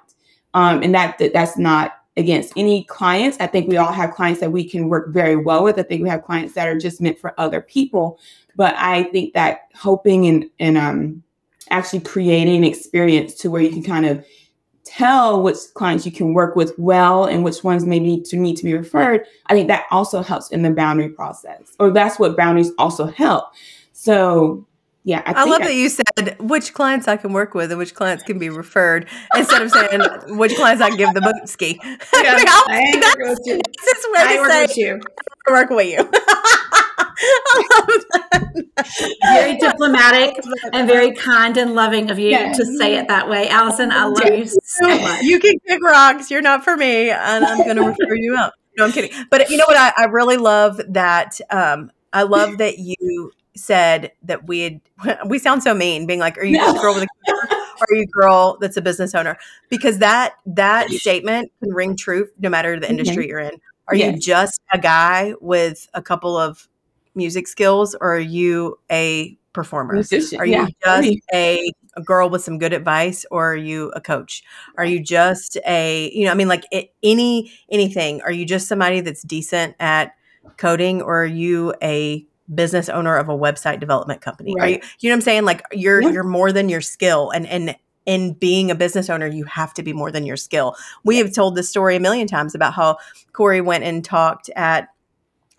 um, 0.54 0.82
and 0.82 0.94
that, 0.94 1.18
that 1.18 1.32
that's 1.32 1.58
not 1.58 1.94
against 2.16 2.52
any 2.56 2.84
clients. 2.84 3.38
I 3.40 3.46
think 3.46 3.68
we 3.68 3.76
all 3.76 3.92
have 3.92 4.12
clients 4.12 4.40
that 4.40 4.52
we 4.52 4.68
can 4.68 4.88
work 4.88 5.12
very 5.12 5.36
well 5.36 5.64
with. 5.64 5.78
I 5.78 5.82
think 5.82 6.02
we 6.02 6.08
have 6.08 6.24
clients 6.24 6.54
that 6.54 6.68
are 6.68 6.78
just 6.78 7.00
meant 7.00 7.18
for 7.18 7.38
other 7.38 7.60
people, 7.60 8.18
but 8.56 8.74
I 8.76 9.04
think 9.04 9.34
that 9.34 9.68
hoping 9.74 10.26
and 10.26 10.50
and 10.58 10.78
um, 10.78 11.22
actually 11.70 12.00
creating 12.00 12.56
an 12.56 12.64
experience 12.64 13.34
to 13.34 13.50
where 13.50 13.62
you 13.62 13.70
can 13.70 13.82
kind 13.82 14.06
of 14.06 14.24
tell 14.84 15.42
which 15.42 15.56
clients 15.74 16.06
you 16.06 16.12
can 16.12 16.34
work 16.34 16.56
with 16.56 16.72
well 16.78 17.24
and 17.24 17.44
which 17.44 17.62
ones 17.62 17.84
maybe 17.84 18.20
to 18.26 18.36
need 18.36 18.56
to 18.56 18.64
be 18.64 18.74
referred, 18.74 19.26
I 19.46 19.54
think 19.54 19.68
that 19.68 19.84
also 19.90 20.22
helps 20.22 20.50
in 20.50 20.62
the 20.62 20.70
boundary 20.70 21.08
process. 21.08 21.74
Or 21.78 21.90
that's 21.90 22.18
what 22.18 22.36
boundaries 22.36 22.72
also 22.78 23.06
help. 23.06 23.44
So 23.92 24.66
yeah, 25.04 25.22
I, 25.24 25.32
I 25.32 25.44
love 25.44 25.62
I, 25.62 25.68
that 25.68 25.74
you 25.74 25.88
said 25.88 26.36
which 26.38 26.74
clients 26.74 27.08
I 27.08 27.16
can 27.16 27.32
work 27.32 27.54
with 27.54 27.70
and 27.70 27.78
which 27.78 27.94
clients 27.94 28.22
can 28.22 28.38
be 28.38 28.50
referred 28.50 29.08
instead 29.34 29.62
of 29.62 29.70
saying 29.70 30.02
which 30.36 30.54
clients 30.56 30.82
I 30.82 30.88
can 30.88 30.98
give 30.98 31.14
the 31.14 31.22
boot 31.22 31.48
ski. 31.48 31.80
Yeah, 31.84 32.34
I, 32.36 32.82
I 32.94 33.14
work 33.18 33.30
with 33.30 33.38
you. 33.46 33.60
This 33.84 33.98
is 33.98 34.06
where 34.12 34.28
I 34.28 34.40
work 34.40 34.50
say, 34.50 34.62
with 34.62 34.76
you. 34.76 35.00
I 35.48 35.52
work 35.52 35.70
with 35.70 35.86
you. 35.86 35.98
very 39.22 39.56
diplomatic 39.58 40.42
and 40.72 40.88
very 40.88 41.12
kind 41.12 41.56
and 41.56 41.74
loving 41.74 42.10
of 42.10 42.18
you 42.18 42.30
yes. 42.30 42.56
to 42.56 42.64
say 42.64 42.96
it 42.96 43.08
that 43.08 43.28
way. 43.28 43.48
Allison, 43.48 43.90
I 43.90 44.04
love 44.04 44.26
you 44.26 44.46
so 44.46 44.88
much. 44.88 45.22
You 45.22 45.38
can 45.38 45.54
kick 45.66 45.82
rocks. 45.82 46.30
You're 46.30 46.42
not 46.42 46.64
for 46.64 46.76
me. 46.76 47.10
And 47.10 47.44
I'm 47.44 47.58
going 47.58 47.76
to 47.76 47.84
refer 47.84 48.14
you 48.14 48.36
out. 48.36 48.52
No, 48.78 48.84
I'm 48.84 48.92
kidding. 48.92 49.26
But 49.30 49.50
you 49.50 49.56
know 49.56 49.64
what? 49.66 49.76
I, 49.76 49.92
I 49.96 50.04
really 50.04 50.36
love 50.36 50.80
that. 50.88 51.40
Um, 51.50 51.90
I 52.12 52.22
love 52.22 52.58
that 52.58 52.78
you 52.78 53.32
said 53.56 54.12
that 54.22 54.46
we 54.46 54.60
had, 54.60 54.80
we 55.26 55.38
sound 55.38 55.62
so 55.62 55.74
mean 55.74 56.06
being 56.06 56.20
like, 56.20 56.38
are 56.38 56.44
you 56.44 56.56
no. 56.56 56.66
just 56.66 56.78
a 56.78 56.80
girl 56.80 56.94
with 56.94 57.04
a 57.04 57.56
are 57.80 57.96
you 57.96 58.02
a 58.02 58.06
girl 58.06 58.58
that's 58.60 58.76
a 58.76 58.82
business 58.82 59.14
owner? 59.14 59.38
Because 59.70 59.98
that, 59.98 60.34
that 60.44 60.90
statement 60.90 61.50
can 61.62 61.72
ring 61.72 61.96
true 61.96 62.28
no 62.38 62.50
matter 62.50 62.78
the 62.78 62.88
industry 62.88 63.24
mm-hmm. 63.24 63.30
you're 63.30 63.40
in. 63.40 63.52
Are 63.88 63.94
yes. 63.94 64.14
you 64.14 64.20
just 64.20 64.60
a 64.72 64.78
guy 64.78 65.34
with 65.40 65.88
a 65.94 66.02
couple 66.02 66.36
of 66.36 66.68
music 67.20 67.46
skills 67.46 67.94
or 68.00 68.16
are 68.16 68.18
you 68.18 68.78
a 68.90 69.36
performer? 69.52 69.92
Musician, 69.92 70.40
are 70.40 70.46
you 70.46 70.52
yeah. 70.52 70.66
just 70.82 71.18
a, 71.34 71.72
a, 71.96 72.02
girl 72.02 72.30
with 72.30 72.42
some 72.42 72.58
good 72.58 72.72
advice 72.72 73.26
or 73.30 73.52
are 73.52 73.56
you 73.56 73.90
a 73.94 74.00
coach? 74.00 74.42
Are 74.78 74.86
you 74.86 75.02
just 75.02 75.58
a, 75.66 76.10
you 76.12 76.24
know, 76.24 76.30
I 76.30 76.34
mean, 76.34 76.48
like 76.48 76.64
it, 76.72 76.94
any, 77.02 77.52
anything, 77.70 78.22
are 78.22 78.32
you 78.32 78.46
just 78.46 78.68
somebody 78.68 79.00
that's 79.00 79.22
decent 79.22 79.76
at 79.78 80.14
coding 80.56 81.02
or 81.02 81.24
are 81.24 81.26
you 81.26 81.74
a 81.82 82.26
business 82.54 82.88
owner 82.88 83.16
of 83.16 83.28
a 83.28 83.36
website 83.36 83.80
development 83.80 84.22
company? 84.22 84.54
Right. 84.56 84.62
Are 84.62 84.68
you, 84.68 84.80
you 85.00 85.10
know 85.10 85.14
what 85.14 85.18
I'm 85.18 85.20
saying? 85.22 85.44
Like 85.44 85.62
you're, 85.72 86.00
yeah. 86.00 86.08
you're 86.08 86.24
more 86.24 86.52
than 86.52 86.70
your 86.70 86.80
skill 86.80 87.30
and, 87.30 87.46
and, 87.46 87.76
in 88.06 88.32
being 88.32 88.70
a 88.70 88.74
business 88.74 89.10
owner, 89.10 89.26
you 89.26 89.44
have 89.44 89.74
to 89.74 89.82
be 89.82 89.92
more 89.92 90.10
than 90.10 90.24
your 90.24 90.36
skill. 90.36 90.74
We 91.04 91.18
have 91.18 91.32
told 91.32 91.54
this 91.54 91.68
story 91.68 91.96
a 91.96 92.00
million 92.00 92.26
times 92.26 92.54
about 92.54 92.72
how 92.72 92.96
Corey 93.34 93.60
went 93.60 93.84
and 93.84 94.02
talked 94.02 94.48
at 94.56 94.88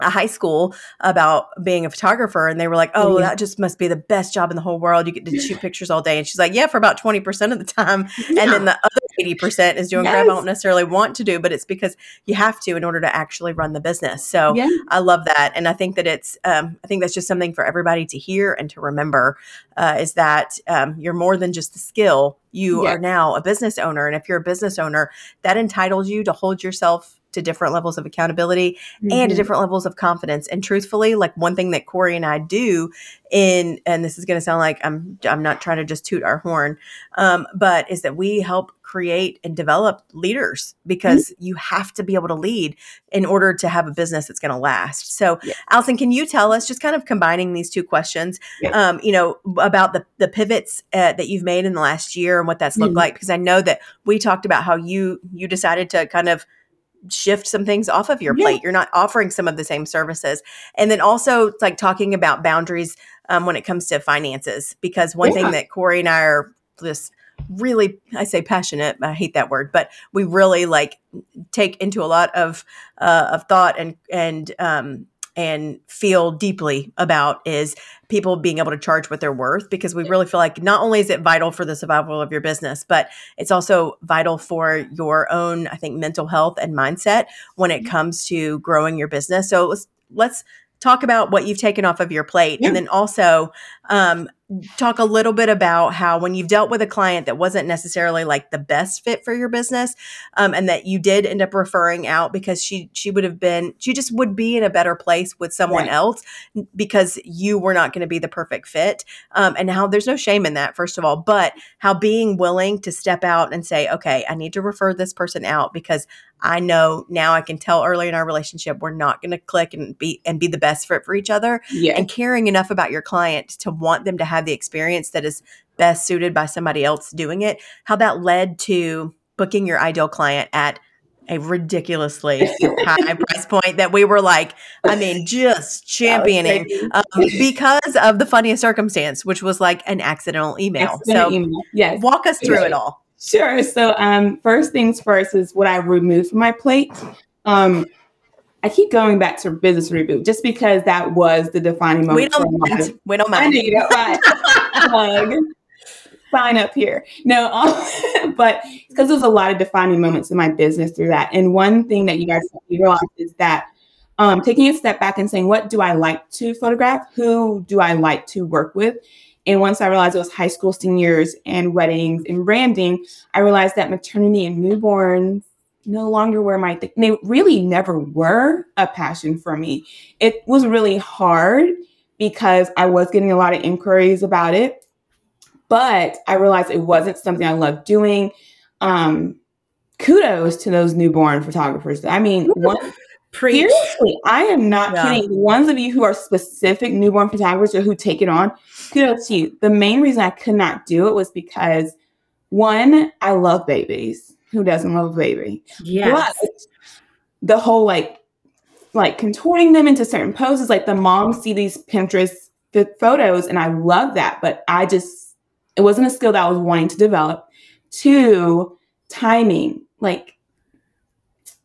a 0.02 0.10
high 0.10 0.26
school 0.26 0.74
about 1.00 1.48
being 1.64 1.86
a 1.86 1.90
photographer 1.90 2.48
and 2.48 2.60
they 2.60 2.68
were 2.68 2.76
like 2.76 2.92
oh 2.96 3.20
that 3.20 3.38
just 3.38 3.60
must 3.60 3.78
be 3.78 3.88
the 3.88 3.96
best 3.96 4.34
job 4.34 4.52
in 4.52 4.56
the 4.56 4.62
whole 4.62 4.80
world 4.80 5.08
you 5.08 5.14
get 5.14 5.26
to 5.26 5.40
shoot 5.40 5.60
pictures 5.60 5.90
all 5.90 6.02
day 6.02 6.18
and 6.18 6.28
she's 6.28 6.40
like 6.40 6.54
yeah 6.54 6.68
for 6.68 6.78
about 6.78 7.02
20% 7.02 7.52
of 7.52 7.60
the 7.60 7.66
time 7.66 8.08
yeah. 8.30 8.44
and 8.44 8.52
then 8.52 8.66
the 8.66 8.78
other 8.78 9.02
80% 9.22 9.76
is 9.76 9.90
doing 9.90 10.06
yes. 10.06 10.14
crap 10.14 10.24
i 10.24 10.28
don't 10.28 10.46
necessarily 10.46 10.84
want 10.84 11.16
to 11.16 11.24
do 11.24 11.40
but 11.40 11.52
it's 11.52 11.66
because 11.66 11.96
you 12.26 12.36
have 12.36 12.60
to 12.62 12.76
in 12.76 12.84
order 12.84 13.02
to 13.02 13.16
actually 13.16 13.54
run 13.54 13.74
the 13.74 13.80
business 13.80 14.26
so 14.26 14.54
yeah. 14.56 14.70
i 14.90 15.00
love 15.00 15.26
that 15.26 15.52
and 15.56 15.68
i 15.68 15.74
think 15.74 15.96
that 15.96 16.08
it's 16.08 16.38
um, 16.44 16.78
i 16.84 16.88
think 16.88 17.02
that's 17.02 17.14
just 17.14 17.28
something 17.28 17.54
for 17.54 17.66
everybody 17.66 18.06
to 18.06 18.18
hear 18.18 18.54
and 18.54 18.70
to 18.70 18.82
remember 18.82 19.38
uh, 19.78 19.98
is 20.00 20.14
that 20.14 20.60
um, 20.68 20.96
you're 20.98 21.14
more 21.14 21.38
than 21.38 21.54
just 21.54 21.74
the 21.74 21.80
skill 21.80 22.38
you 22.52 22.84
yeah. 22.84 22.92
are 22.92 23.00
now 23.00 23.36
a 23.36 23.42
business 23.42 23.78
owner 23.78 24.08
and 24.08 24.16
if 24.16 24.28
you're 24.28 24.40
a 24.40 24.44
business 24.44 24.78
owner 24.78 25.12
that 25.42 25.58
entitles 25.58 26.10
you 26.10 26.24
to 26.24 26.34
hold 26.34 26.64
yourself 26.64 27.21
to 27.32 27.42
different 27.42 27.74
levels 27.74 27.98
of 27.98 28.06
accountability 28.06 28.78
mm-hmm. 28.98 29.12
and 29.12 29.30
to 29.30 29.36
different 29.36 29.62
levels 29.62 29.86
of 29.86 29.96
confidence. 29.96 30.48
And 30.48 30.64
truthfully, 30.64 31.16
like 31.16 31.36
one 31.38 31.56
thing 31.56 31.72
that 31.72 31.86
Corey 31.86 32.16
and 32.16 32.26
I 32.26 32.40
do 32.40 32.92
in, 33.32 33.80
and 33.86 34.04
this 34.04 34.18
is 34.18 34.26
going 34.26 34.38
to 34.38 34.42
sound 34.42 34.60
like 34.60 34.80
I'm, 34.84 35.18
I'm 35.24 35.42
not 35.42 35.62
trying 35.62 35.78
to 35.78 35.86
just 35.86 36.06
toot 36.06 36.24
our 36.24 36.40
horn, 36.40 36.78
um, 37.18 37.48
but 37.56 37.90
is 37.90 38.02
that 38.02 38.16
we 38.16 38.42
help 38.42 38.72
create 38.92 39.40
and 39.46 39.56
develop 39.56 40.04
leaders 40.12 40.76
because 40.86 41.30
mm-hmm. 41.30 41.46
you 41.46 41.56
have 41.56 41.94
to 41.94 42.04
be 42.04 42.14
able 42.14 42.28
to 42.28 42.36
lead 42.36 42.76
in 43.14 43.26
order 43.26 43.54
to 43.54 43.70
have 43.70 43.88
a 43.88 43.92
business 43.92 44.28
that's 44.28 44.40
going 44.40 44.52
to 44.52 44.58
last. 44.58 45.16
So, 45.16 45.40
yeah. 45.44 45.54
Allison, 45.70 45.96
can 45.96 46.12
you 46.12 46.26
tell 46.26 46.52
us 46.52 46.68
just 46.68 46.82
kind 46.82 46.94
of 46.94 47.06
combining 47.06 47.54
these 47.54 47.70
two 47.70 47.86
questions, 47.86 48.38
yeah. 48.62 48.72
um, 48.72 49.00
you 49.02 49.14
know, 49.14 49.38
about 49.60 49.94
the 49.94 50.06
the 50.18 50.28
pivots 50.28 50.84
uh, 50.92 51.14
that 51.14 51.30
you've 51.30 51.42
made 51.42 51.64
in 51.64 51.72
the 51.72 51.80
last 51.80 52.18
year 52.18 52.40
and 52.40 52.50
what 52.50 52.60
that's 52.60 52.76
mm-hmm. 52.76 52.84
looked 52.84 52.98
like? 52.98 53.14
Because 53.14 53.30
I 53.30 53.38
know 53.38 53.62
that 53.62 53.80
we 54.04 54.20
talked 54.20 54.46
about 54.46 54.66
how 54.66 54.76
you 54.76 55.22
you 55.32 55.48
decided 55.48 55.90
to 55.92 56.06
kind 56.08 56.28
of 56.28 56.46
shift 57.10 57.48
some 57.48 57.66
things 57.66 57.90
off 57.90 58.10
of 58.10 58.22
your 58.22 58.36
plate. 58.36 58.56
Yeah. 58.56 58.60
You're 58.64 58.72
not 58.72 58.90
offering 58.94 59.32
some 59.32 59.48
of 59.48 59.58
the 59.58 59.64
same 59.64 59.86
services. 59.86 60.44
And 60.76 60.92
then 60.92 61.02
also 61.02 61.54
like 61.62 61.78
talking 61.78 62.14
about 62.14 62.44
boundaries 62.44 62.96
um, 63.30 63.46
when 63.46 63.56
it 63.56 63.62
comes 63.62 63.88
to 63.88 64.00
finances, 64.00 64.76
because 64.82 65.16
one 65.16 65.30
yeah. 65.30 65.36
thing 65.36 65.52
that 65.52 65.70
Corey 65.70 66.00
and 66.00 66.10
I 66.10 66.22
are 66.22 66.54
just 66.82 67.12
really, 67.50 68.00
I 68.16 68.24
say 68.24 68.42
passionate, 68.42 68.98
I 69.02 69.14
hate 69.14 69.34
that 69.34 69.50
word, 69.50 69.72
but 69.72 69.90
we 70.14 70.24
really 70.24 70.66
like 70.66 70.98
take 71.52 71.78
into 71.78 72.04
a 72.04 72.06
lot 72.06 72.34
of, 72.36 72.64
uh, 73.00 73.30
of 73.32 73.46
thought 73.48 73.80
and, 73.80 73.96
and, 74.12 74.52
um, 74.60 75.08
and 75.36 75.80
feel 75.88 76.32
deeply 76.32 76.92
about 76.98 77.40
is 77.46 77.76
people 78.10 78.36
being 78.36 78.58
able 78.58 78.72
to 78.72 78.78
charge 78.78 79.10
what 79.10 79.22
they're 79.22 79.32
worth 79.32 79.70
because 79.70 79.96
we 79.96 80.04
really 80.04 80.26
feel 80.26 80.40
like 80.40 80.62
not 80.62 80.82
only 80.82 81.00
is 81.00 81.10
it 81.10 81.22
vital 81.22 81.52
for 81.52 81.64
the 81.64 81.76
survival 81.76 82.22
of 82.22 82.32
your 82.32 82.42
business 82.42 82.84
but 82.86 83.10
it's 83.38 83.52
also 83.52 83.98
vital 84.02 84.38
for 84.38 84.86
your 84.94 85.32
own 85.32 85.68
i 85.68 85.76
think 85.76 85.98
mental 85.98 86.28
health 86.28 86.58
and 86.62 86.74
mindset 86.74 87.26
when 87.56 87.72
it 87.72 87.82
mm-hmm. 87.82 87.92
comes 87.92 88.26
to 88.26 88.60
growing 88.60 88.98
your 88.98 89.08
business 89.08 89.50
so 89.50 89.68
let's 89.68 89.88
let's 90.14 90.44
talk 90.82 91.04
about 91.04 91.32
what 91.32 91.48
you've 91.48 91.60
taken 91.60 91.86
off 91.86 92.00
of 92.00 92.12
your 92.12 92.24
plate 92.24 92.60
yeah. 92.60 92.68
and 92.68 92.76
then 92.76 92.88
also 92.88 93.54
um, 93.90 94.28
talk 94.78 95.00
a 95.00 95.06
little 95.06 95.32
bit 95.32 95.48
about 95.48 95.94
how 95.94 96.18
when 96.20 96.36
you've 96.36 96.48
dealt 96.48 96.70
with 96.70 96.82
a 96.82 96.88
client 96.88 97.26
that 97.26 97.38
wasn't 97.38 97.68
necessarily 97.68 98.26
like 98.26 98.52
the 98.52 98.58
best 98.58 99.04
fit 99.04 99.24
for 99.24 99.34
your 99.34 99.48
business 99.48 99.96
um, 100.36 100.54
and 100.54 100.68
that 100.68 100.86
you 100.86 101.00
did 101.00 101.26
end 101.26 101.42
up 101.42 101.54
referring 101.54 102.06
out 102.06 102.34
because 102.34 102.62
she 102.62 102.90
she 102.94 103.12
would 103.12 103.24
have 103.24 103.40
been 103.40 103.74
she 103.78 103.94
just 103.94 104.14
would 104.14 104.36
be 104.36 104.58
in 104.58 104.64
a 104.64 104.70
better 104.70 104.96
place 104.96 105.40
with 105.40 105.54
someone 105.54 105.84
right. 105.84 105.94
else 105.94 106.22
because 106.76 107.18
you 107.24 107.58
were 107.58 107.74
not 107.74 107.94
going 107.94 108.02
to 108.02 108.08
be 108.08 108.20
the 108.20 108.28
perfect 108.28 108.68
fit 108.68 109.06
um, 109.34 109.56
and 109.58 109.70
how 109.70 109.88
there's 109.88 110.08
no 110.08 110.18
shame 110.18 110.46
in 110.46 110.54
that 110.54 110.76
first 110.76 110.98
of 110.98 111.06
all 111.06 111.16
but 111.16 111.54
how 111.78 111.94
being 111.94 112.36
willing 112.36 112.80
to 112.80 112.92
step 112.92 113.24
out 113.24 113.54
and 113.54 113.66
say 113.66 113.88
okay 113.90 114.26
i 114.28 114.36
need 114.36 114.52
to 114.52 114.62
refer 114.62 114.94
this 114.94 115.14
person 115.14 115.46
out 115.46 115.72
because 115.72 116.08
I 116.42 116.60
know 116.60 117.06
now 117.10 117.34
I 117.34 117.42
can 117.42 117.58
tell 117.58 117.84
early 117.84 118.08
in 118.08 118.16
our 118.16 118.26
relationship 118.26 118.80
we're 118.80 118.94
not 118.94 119.22
going 119.22 119.32
to 119.32 119.38
click 119.38 119.74
and 119.74 119.98
be 119.98 120.22
and 120.26 120.40
be 120.40 120.48
the 120.48 120.58
best 120.58 120.88
fit 120.88 121.06
for 121.06 121.14
each 121.14 121.30
other. 121.30 121.62
Yeah. 121.72 121.94
And 121.98 122.10
caring 122.10 122.48
enough 122.48 122.72
about 122.72 122.92
your 122.92 123.02
client 123.02 123.50
to 123.60 123.72
want 123.72 124.06
them 124.06 124.18
to 124.18 124.26
have 124.26 124.46
the 124.46 124.54
experience 124.54 125.12
that 125.12 125.26
is 125.26 125.44
best 125.78 126.06
suited 126.06 126.34
by 126.34 126.46
somebody 126.46 126.84
else 126.84 127.12
doing 127.12 127.42
it. 127.42 127.62
How 127.86 127.96
that 127.98 128.22
led 128.22 128.60
to 128.60 129.14
booking 129.38 129.66
your 129.66 129.80
ideal 129.80 130.08
client 130.08 130.50
at 130.54 130.80
a 131.30 131.40
ridiculously 131.40 132.46
high 132.62 133.14
price 133.14 133.46
point 133.46 133.78
that 133.78 133.92
we 133.92 134.04
were 134.04 134.22
like, 134.22 134.54
I 134.84 134.96
mean, 134.96 135.26
just 135.26 135.88
championing 135.88 136.68
um, 136.92 137.04
because 137.16 137.96
of 138.02 138.20
the 138.20 138.26
funniest 138.26 138.62
circumstance, 138.62 139.24
which 139.24 139.42
was 139.42 139.62
like 139.62 139.82
an 139.86 140.02
accidental 140.02 140.60
email. 140.60 140.90
Accidental 140.90 141.30
so, 141.30 141.36
email. 141.36 141.62
Yes. 141.74 142.02
walk 142.02 142.28
us 142.28 142.40
through 142.40 142.64
it 142.64 142.74
all. 142.74 143.06
Sure. 143.22 143.62
So, 143.62 143.94
um, 143.98 144.38
first 144.38 144.72
things 144.72 145.00
first 145.00 145.36
is 145.36 145.54
what 145.54 145.68
I 145.68 145.78
removed 145.78 146.30
from 146.32 146.40
my 146.40 146.52
plate. 146.52 146.92
Um, 147.46 147.86
I 148.64 148.70
keep 148.70 148.92
going 148.92 149.20
back 149.20 149.40
to 149.42 149.52
business 149.52 149.90
reboot 149.92 150.26
just 150.26 150.42
because 150.44 150.84
that 150.84 151.14
was 151.14 151.50
the 151.52 151.60
defining 151.60 152.08
moment. 152.08 152.16
We 152.16 152.30
don't 152.30 152.60
mind. 152.60 153.00
We 153.06 153.18
don't 153.18 153.30
mind. 153.30 153.46
I 153.46 153.50
need 153.50 153.74
it. 153.76 155.56
Sign 156.32 156.58
up 156.58 156.74
here. 156.74 157.06
No, 157.26 157.52
um, 157.52 158.34
but 158.36 158.64
because 158.90 159.10
there's 159.10 159.24
a 159.24 159.30
lot 159.30 159.52
of 159.52 159.58
defining 159.58 160.00
moments 160.02 160.32
in 160.32 160.38
my 160.38 160.50
business 160.50 160.92
through 160.92 161.10
that. 161.10 161.30
And 161.34 161.54
one 161.54 161.88
thing 161.88 162.06
that 162.06 162.20
you 162.20 162.26
guys 162.26 162.42
realize 162.70 163.00
is 163.18 163.34
that 163.34 163.68
um, 164.18 164.42
taking 164.42 164.68
a 164.68 164.74
step 164.74 165.00
back 165.00 165.18
and 165.18 165.30
saying, 165.30 165.48
what 165.48 165.70
do 165.70 165.82
I 165.82 165.94
like 165.94 166.30
to 166.32 166.54
photograph? 166.56 167.08
Who 167.16 167.66
do 167.68 167.80
I 167.80 167.94
like 167.94 168.26
to 168.28 168.46
work 168.46 168.76
with? 168.76 168.98
And 169.48 169.60
once 169.60 169.82
I 169.82 169.88
realized 169.88 170.16
it 170.16 170.20
was 170.20 170.32
high 170.32 170.48
school 170.48 170.72
seniors 170.72 171.36
and 171.46 171.74
weddings 171.74 172.24
and 172.28 172.46
branding, 172.46 173.04
I 173.34 173.40
realized 173.40 173.76
that 173.76 173.90
maternity 173.90 174.46
and 174.46 174.64
newborns 174.64 175.44
no 175.86 176.10
longer 176.10 176.42
were 176.42 176.58
my 176.58 176.76
thing. 176.76 176.92
They 176.96 177.18
really 177.24 177.62
never 177.62 178.00
were 178.00 178.66
a 178.78 178.88
passion 178.88 179.40
for 179.40 179.58
me. 179.58 179.86
It 180.20 180.44
was 180.46 180.66
really 180.66 180.98
hard 180.98 181.70
because 182.20 182.70
I 182.78 182.86
was 182.86 183.10
getting 183.10 183.32
a 183.32 183.36
lot 183.36 183.56
of 183.56 183.64
inquiries 183.64 184.22
about 184.22 184.54
it, 184.54 184.86
but 185.70 186.18
I 186.28 186.36
realized 186.36 186.70
it 186.70 186.82
wasn't 186.82 187.18
something 187.18 187.48
I 187.48 187.54
loved 187.54 187.86
doing. 187.86 188.32
Um, 188.80 189.40
kudos 189.98 190.58
to 190.58 190.70
those 190.70 190.94
newborn 190.94 191.44
photographers. 191.44 192.06
I 192.06 192.20
mean, 192.20 192.48
one, 192.56 192.94
seriously, 193.34 194.20
I 194.26 194.44
am 194.44 194.70
not 194.70 194.94
yeah. 194.94 195.04
kidding. 195.04 195.30
The 195.30 195.36
ones 195.36 195.68
of 195.68 195.80
you 195.80 195.92
who 195.92 196.04
are 196.04 196.14
specific 196.14 196.94
newborn 196.94 197.30
photographers 197.30 197.74
or 197.74 197.82
who 197.82 197.96
take 197.96 198.22
it 198.22 198.30
on, 198.30 198.52
kudos 198.92 199.28
to 199.28 199.36
you. 199.36 199.58
The 199.62 199.70
main 199.70 200.02
reason 200.02 200.22
I 200.22 200.30
could 200.30 200.56
not 200.56 200.86
do 200.86 201.08
it 201.08 201.16
was 201.16 201.32
because 201.32 201.94
one, 202.50 203.12
I 203.22 203.32
love 203.32 203.66
babies 203.66 204.32
who 204.52 204.64
doesn't 204.64 204.94
love 204.94 205.14
a 205.14 205.18
baby? 205.18 205.64
Yes. 205.84 206.36
But 206.42 206.50
the 207.42 207.60
whole 207.60 207.86
like 207.86 208.18
like 208.94 209.18
contorting 209.18 209.72
them 209.74 209.88
into 209.88 210.04
certain 210.04 210.34
poses, 210.34 210.70
like 210.70 210.86
the 210.86 210.96
moms 210.96 211.42
see 211.42 211.54
these 211.54 211.78
Pinterest 211.86 212.50
photos, 213.00 213.48
and 213.48 213.58
I 213.58 213.68
love 213.68 214.14
that, 214.16 214.40
but 214.42 214.64
I 214.68 214.86
just 214.86 215.36
it 215.76 215.82
wasn't 215.82 216.08
a 216.08 216.10
skill 216.10 216.34
that 216.34 216.44
I 216.44 216.50
was 216.50 216.58
wanting 216.58 216.90
to 216.90 216.98
develop. 216.98 217.48
Two, 217.90 218.78
timing, 219.10 219.82
like 220.00 220.38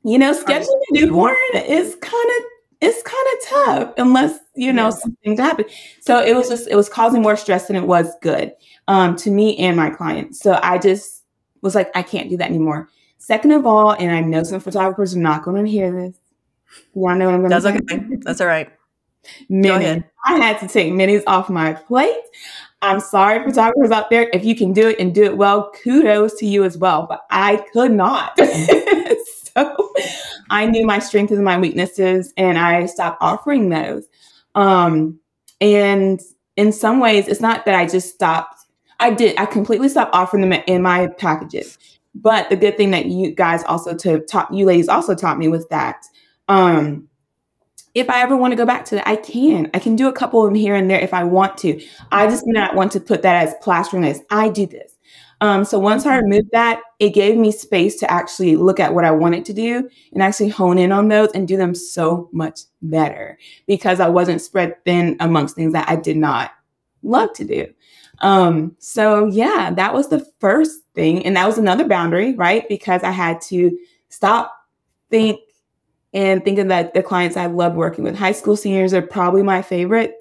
you 0.05 0.19
know, 0.19 0.33
scheduling 0.33 0.81
a 0.91 0.93
newborn 0.93 1.35
is 1.55 1.97
kind 2.01 2.31
of 2.39 2.45
it's 2.87 3.03
kind 3.03 3.27
of 3.33 3.49
tough 3.49 3.95
unless 3.99 4.39
you 4.55 4.73
know 4.73 4.87
yes. 4.87 5.03
something's 5.03 5.41
happened. 5.41 5.69
So 6.01 6.23
it 6.23 6.35
was 6.35 6.49
just 6.49 6.69
it 6.69 6.77
was 6.77 6.89
causing 6.89 7.21
more 7.21 7.37
stress 7.37 7.67
than 7.67 7.77
it 7.77 7.87
was 7.87 8.13
good 8.23 8.53
um, 8.89 9.17
to 9.17 9.31
me 9.31 9.57
and 9.59 9.77
my 9.77 9.91
clients. 9.91 10.41
So 10.41 10.59
I 10.63 10.79
just 10.79 11.25
was 11.63 11.75
like, 11.75 11.91
I 11.95 12.03
can't 12.03 12.31
do 12.31 12.37
that 12.37 12.49
anymore. 12.49 12.89
Second 13.19 13.53
of 13.53 13.67
all, 13.67 13.93
and 13.93 14.13
I 14.13 14.21
know 14.21 14.45
some 14.45 14.61
photographers 14.61 15.17
are 15.17 15.21
not 15.21 15.43
going 15.43 15.65
to 15.65 15.71
hear 15.71 15.91
this. 15.91 16.17
You 16.95 17.01
want 17.01 17.17
to 17.17 17.19
know 17.21 17.27
what 17.27 17.35
I'm 17.35 17.41
going 17.41 17.51
to 17.51 17.61
say? 17.61 17.73
That's 17.73 17.93
okay. 17.93 18.17
That's 18.23 18.41
all 18.41 18.47
right. 18.47 18.71
Mini. 19.49 20.05
I 20.25 20.37
had 20.37 20.61
to 20.61 20.69
take 20.69 20.93
minis 20.93 21.25
off 21.27 21.49
my 21.49 21.73
plate. 21.73 22.15
I'm 22.83 23.01
sorry, 23.01 23.43
photographers 23.45 23.91
out 23.91 24.11
there. 24.11 24.31
If 24.33 24.45
you 24.45 24.55
can 24.55 24.73
do 24.73 24.89
it 24.89 25.01
and 25.01 25.13
do 25.13 25.25
it 25.25 25.37
well, 25.37 25.73
kudos 25.83 26.35
to 26.35 26.47
you 26.47 26.63
as 26.63 26.79
well. 26.79 27.07
But 27.09 27.23
I 27.31 27.65
could 27.73 27.91
not. 27.91 28.39
so 29.57 29.93
I 30.51 30.67
knew 30.67 30.87
my 30.87 30.99
strengths 30.99 31.33
and 31.33 31.45
my 31.45 31.59
weaknesses, 31.59 32.33
and 32.37 32.59
I 32.59 32.87
stopped 32.87 33.19
offering 33.21 33.69
those. 33.69 34.05
Um, 34.55 35.19
and 35.61 36.21
in 36.57 36.73
some 36.73 37.01
ways, 37.01 37.29
it's 37.29 37.41
not 37.41 37.65
that 37.65 37.75
I 37.75 37.87
just 37.87 38.15
stopped 38.15 38.57
I 39.01 39.11
did. 39.11 39.39
I 39.39 39.47
completely 39.47 39.89
stopped 39.89 40.15
offering 40.15 40.49
them 40.49 40.61
in 40.67 40.83
my 40.83 41.09
packages. 41.19 41.79
But 42.15 42.49
the 42.49 42.57
good 42.57 42.77
thing 42.77 42.91
that 42.93 43.07
you 43.07 43.31
guys 43.31 43.63
also 43.65 43.95
to 43.95 44.21
taught 44.21 44.53
you 44.53 44.65
ladies 44.65 44.89
also 44.89 45.15
taught 45.15 45.39
me 45.39 45.49
was 45.49 45.67
that 45.69 46.07
um, 46.49 47.09
if 47.95 48.09
I 48.09 48.23
ever 48.23 48.37
want 48.37 48.53
to 48.53 48.57
go 48.57 48.65
back 48.65 48.85
to 48.87 48.95
that, 48.97 49.09
I 49.09 49.17
can. 49.17 49.71
I 49.75 49.79
can 49.79 49.97
do 49.97 50.09
a 50.09 50.13
couple 50.13 50.47
in 50.47 50.55
here 50.55 50.75
and 50.75 50.91
there 50.91 51.01
if 51.01 51.13
I 51.13 51.25
want 51.25 51.59
to. 51.59 51.81
I 52.13 52.27
just 52.27 52.45
do 52.45 52.53
not 52.53 52.75
want 52.75 52.93
to 52.93 53.01
put 53.01 53.23
that 53.23 53.47
as 53.47 53.55
plastering 53.61 54.05
as 54.05 54.23
I 54.31 54.49
do 54.49 54.67
this. 54.67 54.96
Um, 55.41 55.65
so 55.65 55.79
once 55.79 56.07
I 56.07 56.17
removed 56.17 56.49
that, 56.53 56.81
it 56.99 57.11
gave 57.11 57.37
me 57.37 57.53
space 57.53 57.97
to 57.97 58.11
actually 58.11 58.57
look 58.57 58.81
at 58.81 58.95
what 58.95 59.05
I 59.05 59.11
wanted 59.11 59.45
to 59.47 59.53
do 59.53 59.89
and 60.13 60.23
actually 60.23 60.49
hone 60.49 60.79
in 60.79 60.93
on 60.93 61.09
those 61.09 61.31
and 61.33 61.47
do 61.47 61.57
them 61.59 61.75
so 61.75 62.31
much 62.33 62.61
better 62.81 63.39
because 63.67 64.01
I 64.01 64.09
wasn't 64.09 64.41
spread 64.41 64.83
thin 64.85 65.17
amongst 65.21 65.55
things 65.55 65.75
that 65.75 65.89
I 65.89 65.97
did 65.97 66.17
not 66.17 66.53
love 67.03 67.35
to 67.35 67.45
do. 67.45 67.67
Um, 68.21 68.75
so 68.79 69.27
yeah, 69.27 69.73
that 69.77 69.93
was 69.93 70.09
the 70.09 70.27
first 70.41 70.81
thing. 70.95 71.25
And 71.27 71.37
that 71.37 71.47
was 71.47 71.59
another 71.59 71.87
boundary, 71.87 72.35
right? 72.35 72.67
Because 72.69 73.03
I 73.03 73.11
had 73.11 73.43
to 73.43 73.77
stop, 74.09 74.55
think, 75.11 75.41
and 76.15 76.43
thinking 76.43 76.69
that 76.69 76.95
the 76.95 77.03
clients 77.03 77.37
I 77.37 77.47
love 77.47 77.75
working 77.75 78.05
with, 78.05 78.17
high 78.17 78.33
school 78.33 78.57
seniors 78.57 78.95
are 78.95 79.03
probably 79.03 79.43
my 79.43 79.61
favorites. 79.61 80.15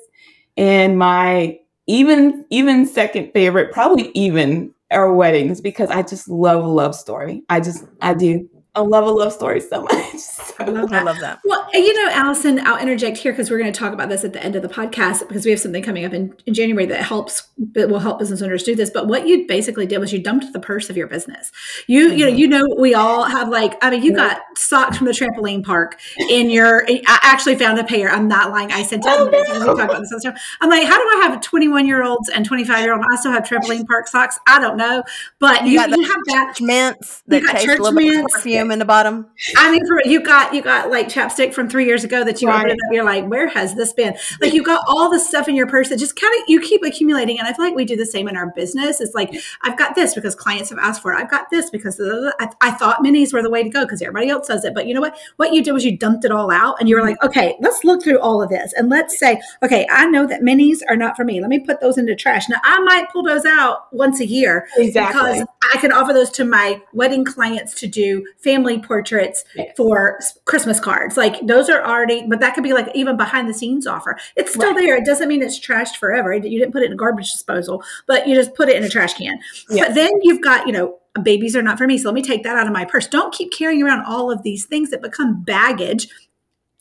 And 0.57 0.99
my 0.99 1.59
even 1.87 2.45
even 2.49 2.85
second 2.85 3.31
favorite, 3.31 3.71
probably 3.71 4.11
even 4.13 4.74
are 4.95 5.13
weddings 5.13 5.61
because 5.61 5.89
I 5.89 6.01
just 6.01 6.27
love 6.29 6.63
a 6.63 6.67
love 6.67 6.95
story. 6.95 7.43
I 7.49 7.59
just 7.59 7.83
I 8.01 8.13
do. 8.13 8.49
I 8.75 8.81
love 8.81 9.05
a 9.05 9.11
love 9.11 9.31
story 9.31 9.61
so 9.61 9.83
much. 9.83 9.93
I 10.59 10.65
love 10.65 10.89
that. 10.89 11.01
I 11.01 11.03
love 11.03 11.19
that. 11.19 11.39
Well, 11.45 11.67
you 11.73 11.93
know, 11.93 12.11
Allison, 12.11 12.65
I'll 12.65 12.77
interject 12.77 13.17
here 13.17 13.31
because 13.31 13.49
we're 13.49 13.57
going 13.57 13.71
to 13.71 13.77
talk 13.77 13.93
about 13.93 14.09
this 14.09 14.23
at 14.23 14.33
the 14.33 14.43
end 14.43 14.55
of 14.55 14.61
the 14.61 14.69
podcast 14.69 15.27
because 15.27 15.45
we 15.45 15.51
have 15.51 15.59
something 15.59 15.81
coming 15.81 16.03
up 16.05 16.13
in, 16.13 16.35
in 16.45 16.53
January 16.53 16.85
that 16.87 17.01
helps 17.03 17.47
that 17.73 17.89
will 17.89 17.99
help 17.99 18.19
business 18.19 18.41
owners 18.41 18.63
do 18.63 18.75
this. 18.75 18.89
But 18.89 19.07
what 19.07 19.27
you 19.27 19.47
basically 19.47 19.85
did 19.85 19.99
was 19.99 20.11
you 20.11 20.19
dumped 20.19 20.51
the 20.51 20.59
purse 20.59 20.89
of 20.89 20.97
your 20.97 21.07
business. 21.07 21.51
You, 21.87 22.09
mm-hmm. 22.09 22.17
you 22.17 22.25
know, 22.25 22.31
mm-hmm. 22.31 22.39
you 22.39 22.47
know, 22.47 22.75
we 22.77 22.93
all 22.93 23.23
have 23.23 23.49
like, 23.49 23.77
I 23.81 23.89
mean, 23.89 24.03
you 24.03 24.13
got 24.13 24.41
socks 24.57 24.97
from 24.97 25.07
the 25.07 25.13
trampoline 25.13 25.63
park 25.63 25.99
in 26.29 26.49
your. 26.49 26.85
I 26.87 27.19
actually 27.23 27.55
found 27.55 27.79
a 27.79 27.83
pair. 27.83 28.09
I'm 28.09 28.27
not 28.27 28.51
lying. 28.51 28.71
I 28.71 28.83
sent. 28.83 29.03
Oh, 29.05 29.29
no. 29.31 29.65
talk 29.65 29.79
about 29.79 30.01
this 30.01 30.25
I'm 30.61 30.69
like, 30.69 30.87
how 30.87 30.97
do 30.97 31.19
I 31.19 31.27
have 31.27 31.41
21 31.41 31.87
year 31.87 32.03
olds 32.03 32.29
and 32.29 32.45
25 32.45 32.83
year 32.83 32.93
olds? 32.93 33.05
I 33.11 33.15
still 33.17 33.31
have 33.31 33.43
trampoline 33.43 33.85
park 33.87 34.07
socks. 34.07 34.37
I 34.47 34.59
don't 34.59 34.77
know, 34.77 35.03
but 35.39 35.65
you, 35.65 35.79
you, 35.79 35.87
you 35.97 36.03
have 36.03 36.21
that 36.25 36.55
mints 36.61 37.23
that 37.27 37.43
taste 37.51 37.67
a 37.67 37.71
little 37.71 37.91
mints. 37.91 38.17
bit 38.17 38.31
perfume 38.33 38.64
in 38.71 38.79
the 38.79 38.85
bottom. 38.85 39.27
I 39.57 39.71
mean, 39.71 39.85
for, 39.85 40.01
you 40.05 40.21
got 40.21 40.53
you 40.53 40.61
got 40.61 40.89
like 40.89 41.07
chapstick 41.07 41.53
from 41.53 41.69
three 41.69 41.85
years 41.85 42.03
ago 42.03 42.23
that 42.23 42.41
you 42.41 42.47
right. 42.47 42.59
open 42.59 42.71
it 42.71 42.73
up, 42.73 42.93
you're 42.93 43.03
like, 43.03 43.25
where 43.25 43.47
has 43.47 43.75
this 43.75 43.93
been? 43.93 44.15
Like 44.41 44.53
you 44.53 44.63
got 44.63 44.83
all 44.87 45.09
the 45.09 45.19
stuff 45.19 45.47
in 45.47 45.55
your 45.55 45.67
purse 45.67 45.89
that 45.89 45.99
just 45.99 46.19
kind 46.19 46.33
of 46.39 46.49
you 46.49 46.59
keep 46.61 46.83
accumulating. 46.83 47.39
And 47.39 47.47
I 47.47 47.53
feel 47.53 47.65
like 47.65 47.75
we 47.75 47.85
do 47.85 47.95
the 47.95 48.05
same 48.05 48.27
in 48.27 48.35
our 48.35 48.51
business. 48.55 49.01
It's 49.01 49.13
like 49.13 49.33
I've 49.63 49.77
got 49.77 49.95
this 49.95 50.15
because 50.15 50.35
clients 50.35 50.69
have 50.69 50.79
asked 50.79 51.01
for 51.01 51.13
it. 51.13 51.17
I've 51.17 51.29
got 51.29 51.49
this 51.49 51.69
because 51.69 51.99
I, 52.39 52.49
I 52.61 52.71
thought 52.71 53.03
minis 53.03 53.33
were 53.33 53.41
the 53.41 53.49
way 53.49 53.63
to 53.63 53.69
go 53.69 53.83
because 53.83 54.01
everybody 54.01 54.29
else 54.29 54.47
does 54.47 54.65
it. 54.65 54.73
But 54.73 54.87
you 54.87 54.93
know 54.93 55.01
what? 55.01 55.17
What 55.37 55.53
you 55.53 55.63
did 55.63 55.73
was 55.73 55.85
you 55.85 55.97
dumped 55.97 56.25
it 56.25 56.31
all 56.31 56.51
out 56.51 56.77
and 56.79 56.89
you 56.89 56.95
were 56.95 57.01
like, 57.01 57.21
okay, 57.23 57.55
let's 57.59 57.83
look 57.83 58.03
through 58.03 58.19
all 58.19 58.41
of 58.41 58.49
this 58.49 58.73
and 58.73 58.89
let's 58.89 59.19
say, 59.19 59.41
okay, 59.63 59.87
I 59.89 60.05
know 60.07 60.25
that 60.27 60.41
minis 60.41 60.79
are 60.89 60.97
not 60.97 61.15
for 61.15 61.23
me. 61.23 61.39
Let 61.39 61.49
me 61.49 61.59
put 61.59 61.81
those 61.81 61.97
into 61.97 62.15
trash. 62.15 62.49
Now 62.49 62.57
I 62.63 62.79
might 62.81 63.11
pull 63.11 63.23
those 63.23 63.45
out 63.45 63.93
once 63.93 64.19
a 64.19 64.25
year 64.25 64.67
exactly. 64.77 65.21
because 65.21 65.47
I 65.73 65.77
can 65.77 65.91
offer 65.91 66.13
those 66.13 66.29
to 66.31 66.45
my 66.45 66.81
wedding 66.93 67.25
clients 67.25 67.73
to 67.75 67.87
do 67.87 68.25
family 68.37 68.54
portraits 68.63 69.43
yes. 69.55 69.73
for 69.75 70.19
Christmas 70.45 70.79
cards. 70.79 71.17
Like 71.17 71.45
those 71.45 71.69
are 71.69 71.83
already, 71.83 72.25
but 72.27 72.39
that 72.39 72.53
could 72.53 72.63
be 72.63 72.73
like 72.73 72.87
even 72.93 73.17
behind 73.17 73.49
the 73.49 73.53
scenes 73.53 73.87
offer. 73.87 74.17
It's 74.35 74.53
still 74.53 74.73
right. 74.73 74.81
there. 74.81 74.95
It 74.97 75.05
doesn't 75.05 75.27
mean 75.27 75.41
it's 75.41 75.59
trashed 75.59 75.97
forever. 75.97 76.33
You 76.33 76.59
didn't 76.59 76.71
put 76.71 76.83
it 76.83 76.87
in 76.87 76.93
a 76.93 76.95
garbage 76.95 77.31
disposal, 77.31 77.83
but 78.07 78.27
you 78.27 78.35
just 78.35 78.53
put 78.55 78.69
it 78.69 78.75
in 78.75 78.83
a 78.83 78.89
trash 78.89 79.15
can. 79.15 79.37
Yes. 79.69 79.87
But 79.87 79.95
then 79.95 80.11
you've 80.21 80.41
got, 80.41 80.67
you 80.67 80.73
know, 80.73 80.97
babies 81.23 81.55
are 81.55 81.61
not 81.61 81.77
for 81.77 81.87
me. 81.87 81.97
So 81.97 82.09
let 82.09 82.15
me 82.15 82.21
take 82.21 82.43
that 82.43 82.57
out 82.57 82.67
of 82.67 82.73
my 82.73 82.85
purse. 82.85 83.07
Don't 83.07 83.33
keep 83.33 83.51
carrying 83.51 83.83
around 83.83 84.05
all 84.05 84.31
of 84.31 84.43
these 84.43 84.65
things 84.65 84.89
that 84.91 85.01
become 85.01 85.43
baggage 85.43 86.07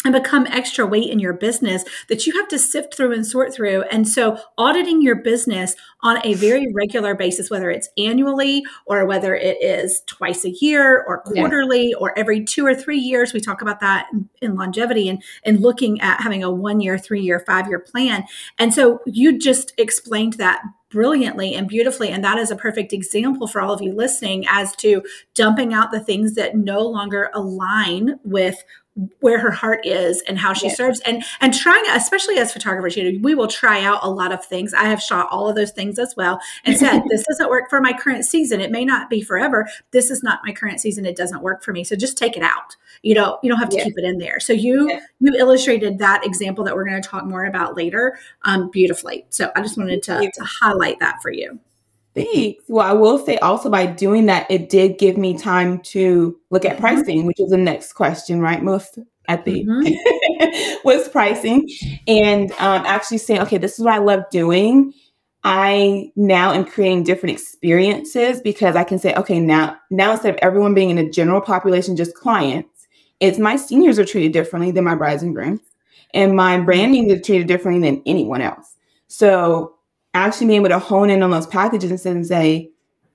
and 0.04 0.12
become 0.12 0.46
extra 0.48 0.86
weight 0.86 1.10
in 1.10 1.18
your 1.18 1.32
business 1.32 1.84
that 2.08 2.26
you 2.26 2.32
have 2.34 2.48
to 2.48 2.58
sift 2.58 2.94
through 2.94 3.12
and 3.12 3.26
sort 3.26 3.52
through. 3.54 3.82
And 3.84 4.06
so, 4.06 4.38
auditing 4.58 5.02
your 5.02 5.16
business 5.16 5.74
on 6.02 6.18
a 6.24 6.34
very 6.34 6.70
regular 6.74 7.14
basis, 7.14 7.50
whether 7.50 7.70
it's 7.70 7.88
annually 7.96 8.62
or 8.86 9.06
whether 9.06 9.34
it 9.34 9.56
is 9.62 10.02
twice 10.06 10.44
a 10.44 10.50
year 10.50 11.02
or 11.08 11.22
quarterly 11.22 11.90
yeah. 11.90 11.96
or 11.96 12.16
every 12.18 12.44
two 12.44 12.66
or 12.66 12.74
three 12.74 12.98
years, 12.98 13.32
we 13.32 13.40
talk 13.40 13.62
about 13.62 13.80
that 13.80 14.06
in, 14.12 14.28
in 14.42 14.54
longevity 14.54 15.08
and, 15.08 15.22
and 15.44 15.60
looking 15.60 16.00
at 16.00 16.20
having 16.20 16.44
a 16.44 16.50
one 16.50 16.80
year, 16.80 16.98
three 16.98 17.22
year, 17.22 17.40
five 17.40 17.66
year 17.68 17.78
plan. 17.78 18.24
And 18.58 18.74
so, 18.74 19.00
you 19.06 19.38
just 19.38 19.72
explained 19.78 20.34
that 20.34 20.62
brilliantly 20.90 21.54
and 21.56 21.66
beautifully. 21.66 22.10
And 22.10 22.22
that 22.22 22.38
is 22.38 22.52
a 22.52 22.56
perfect 22.56 22.92
example 22.92 23.48
for 23.48 23.60
all 23.60 23.72
of 23.72 23.82
you 23.82 23.92
listening 23.92 24.44
as 24.48 24.76
to 24.76 25.02
dumping 25.34 25.74
out 25.74 25.90
the 25.90 25.98
things 25.98 26.36
that 26.36 26.56
no 26.56 26.86
longer 26.86 27.30
align 27.34 28.20
with 28.22 28.62
where 29.20 29.38
her 29.38 29.50
heart 29.50 29.84
is 29.84 30.22
and 30.22 30.38
how 30.38 30.52
she 30.52 30.70
serves. 30.70 31.00
And 31.00 31.24
and 31.40 31.52
trying 31.52 31.82
especially 31.90 32.38
as 32.38 32.52
photographers 32.52 32.96
you 32.96 33.12
know 33.12 33.18
we 33.22 33.34
will 33.34 33.48
try 33.48 33.82
out 33.82 34.00
a 34.02 34.10
lot 34.10 34.32
of 34.32 34.44
things. 34.44 34.72
I 34.72 34.84
have 34.84 35.02
shot 35.02 35.28
all 35.30 35.48
of 35.48 35.56
those 35.56 35.72
things 35.72 35.98
as 35.98 36.14
well 36.16 36.40
and 36.64 36.76
said 36.76 37.02
this 37.10 37.24
doesn't 37.28 37.50
work 37.50 37.68
for 37.68 37.80
my 37.80 37.92
current 37.92 38.24
season. 38.24 38.60
It 38.60 38.70
may 38.70 38.84
not 38.84 39.10
be 39.10 39.20
forever. 39.20 39.68
This 39.90 40.10
is 40.10 40.22
not 40.22 40.40
my 40.44 40.52
current 40.52 40.80
season. 40.80 41.06
It 41.06 41.16
doesn't 41.16 41.42
work 41.42 41.62
for 41.62 41.72
me. 41.72 41.84
So 41.84 41.96
just 41.96 42.16
take 42.16 42.36
it 42.36 42.42
out. 42.42 42.76
You 43.02 43.14
know 43.14 43.38
you 43.42 43.50
don't 43.50 43.58
have 43.58 43.70
to 43.70 43.76
yeah. 43.76 43.84
keep 43.84 43.98
it 43.98 44.04
in 44.04 44.18
there. 44.18 44.38
So 44.40 44.52
you 44.52 44.88
yeah. 44.88 45.00
you 45.20 45.34
illustrated 45.34 45.98
that 45.98 46.24
example 46.24 46.64
that 46.64 46.74
we're 46.74 46.86
going 46.86 47.00
to 47.00 47.08
talk 47.08 47.24
more 47.24 47.44
about 47.44 47.76
later 47.76 48.18
um, 48.42 48.70
beautifully. 48.70 49.26
So 49.30 49.50
i 49.56 49.60
just 49.60 49.76
wanted 49.76 50.02
to, 50.04 50.30
to 50.32 50.44
highlight 50.44 51.00
that 51.00 51.20
for 51.20 51.30
you 51.30 51.58
Thanks. 52.14 52.64
Well, 52.68 52.86
I 52.86 52.92
will 52.92 53.18
say 53.18 53.38
also 53.38 53.68
by 53.68 53.86
doing 53.86 54.26
that, 54.26 54.48
it 54.50 54.68
did 54.68 54.98
give 54.98 55.16
me 55.16 55.36
time 55.36 55.80
to 55.80 56.38
look 56.50 56.64
at 56.64 56.72
mm-hmm. 56.72 56.80
pricing, 56.80 57.26
which 57.26 57.40
is 57.40 57.50
the 57.50 57.56
next 57.56 57.94
question, 57.94 58.40
right? 58.40 58.62
Most 58.62 58.98
at 59.26 59.44
the 59.44 59.64
mm-hmm. 59.64 60.74
was 60.84 61.08
pricing 61.08 61.68
and 62.06 62.52
um, 62.52 62.84
actually 62.86 63.18
saying, 63.18 63.40
okay, 63.40 63.58
this 63.58 63.78
is 63.78 63.84
what 63.84 63.94
I 63.94 63.98
love 63.98 64.22
doing. 64.30 64.92
I 65.42 66.10
now 66.16 66.52
am 66.52 66.64
creating 66.64 67.02
different 67.04 67.34
experiences 67.34 68.40
because 68.40 68.76
I 68.76 68.84
can 68.84 68.98
say, 68.98 69.14
okay, 69.14 69.40
now 69.40 69.76
now 69.90 70.12
instead 70.12 70.34
of 70.34 70.40
everyone 70.40 70.74
being 70.74 70.90
in 70.90 70.98
a 70.98 71.10
general 71.10 71.40
population, 71.40 71.96
just 71.96 72.14
clients, 72.14 72.86
it's 73.20 73.38
my 73.38 73.56
seniors 73.56 73.98
are 73.98 74.04
treated 74.04 74.32
differently 74.32 74.70
than 74.70 74.84
my 74.84 74.94
brides 74.94 75.22
and 75.22 75.34
grooms, 75.34 75.60
and 76.14 76.34
my 76.34 76.58
branding 76.60 77.10
is 77.10 77.26
treated 77.26 77.46
differently 77.46 77.90
than 77.90 78.02
anyone 78.06 78.40
else. 78.40 78.74
So 79.08 79.73
actually 80.14 80.46
being 80.46 80.60
able 80.60 80.70
to 80.70 80.78
hone 80.78 81.10
in 81.10 81.22
on 81.22 81.30
those 81.30 81.46
packages 81.46 82.06
and 82.06 82.26
say, 82.26 82.70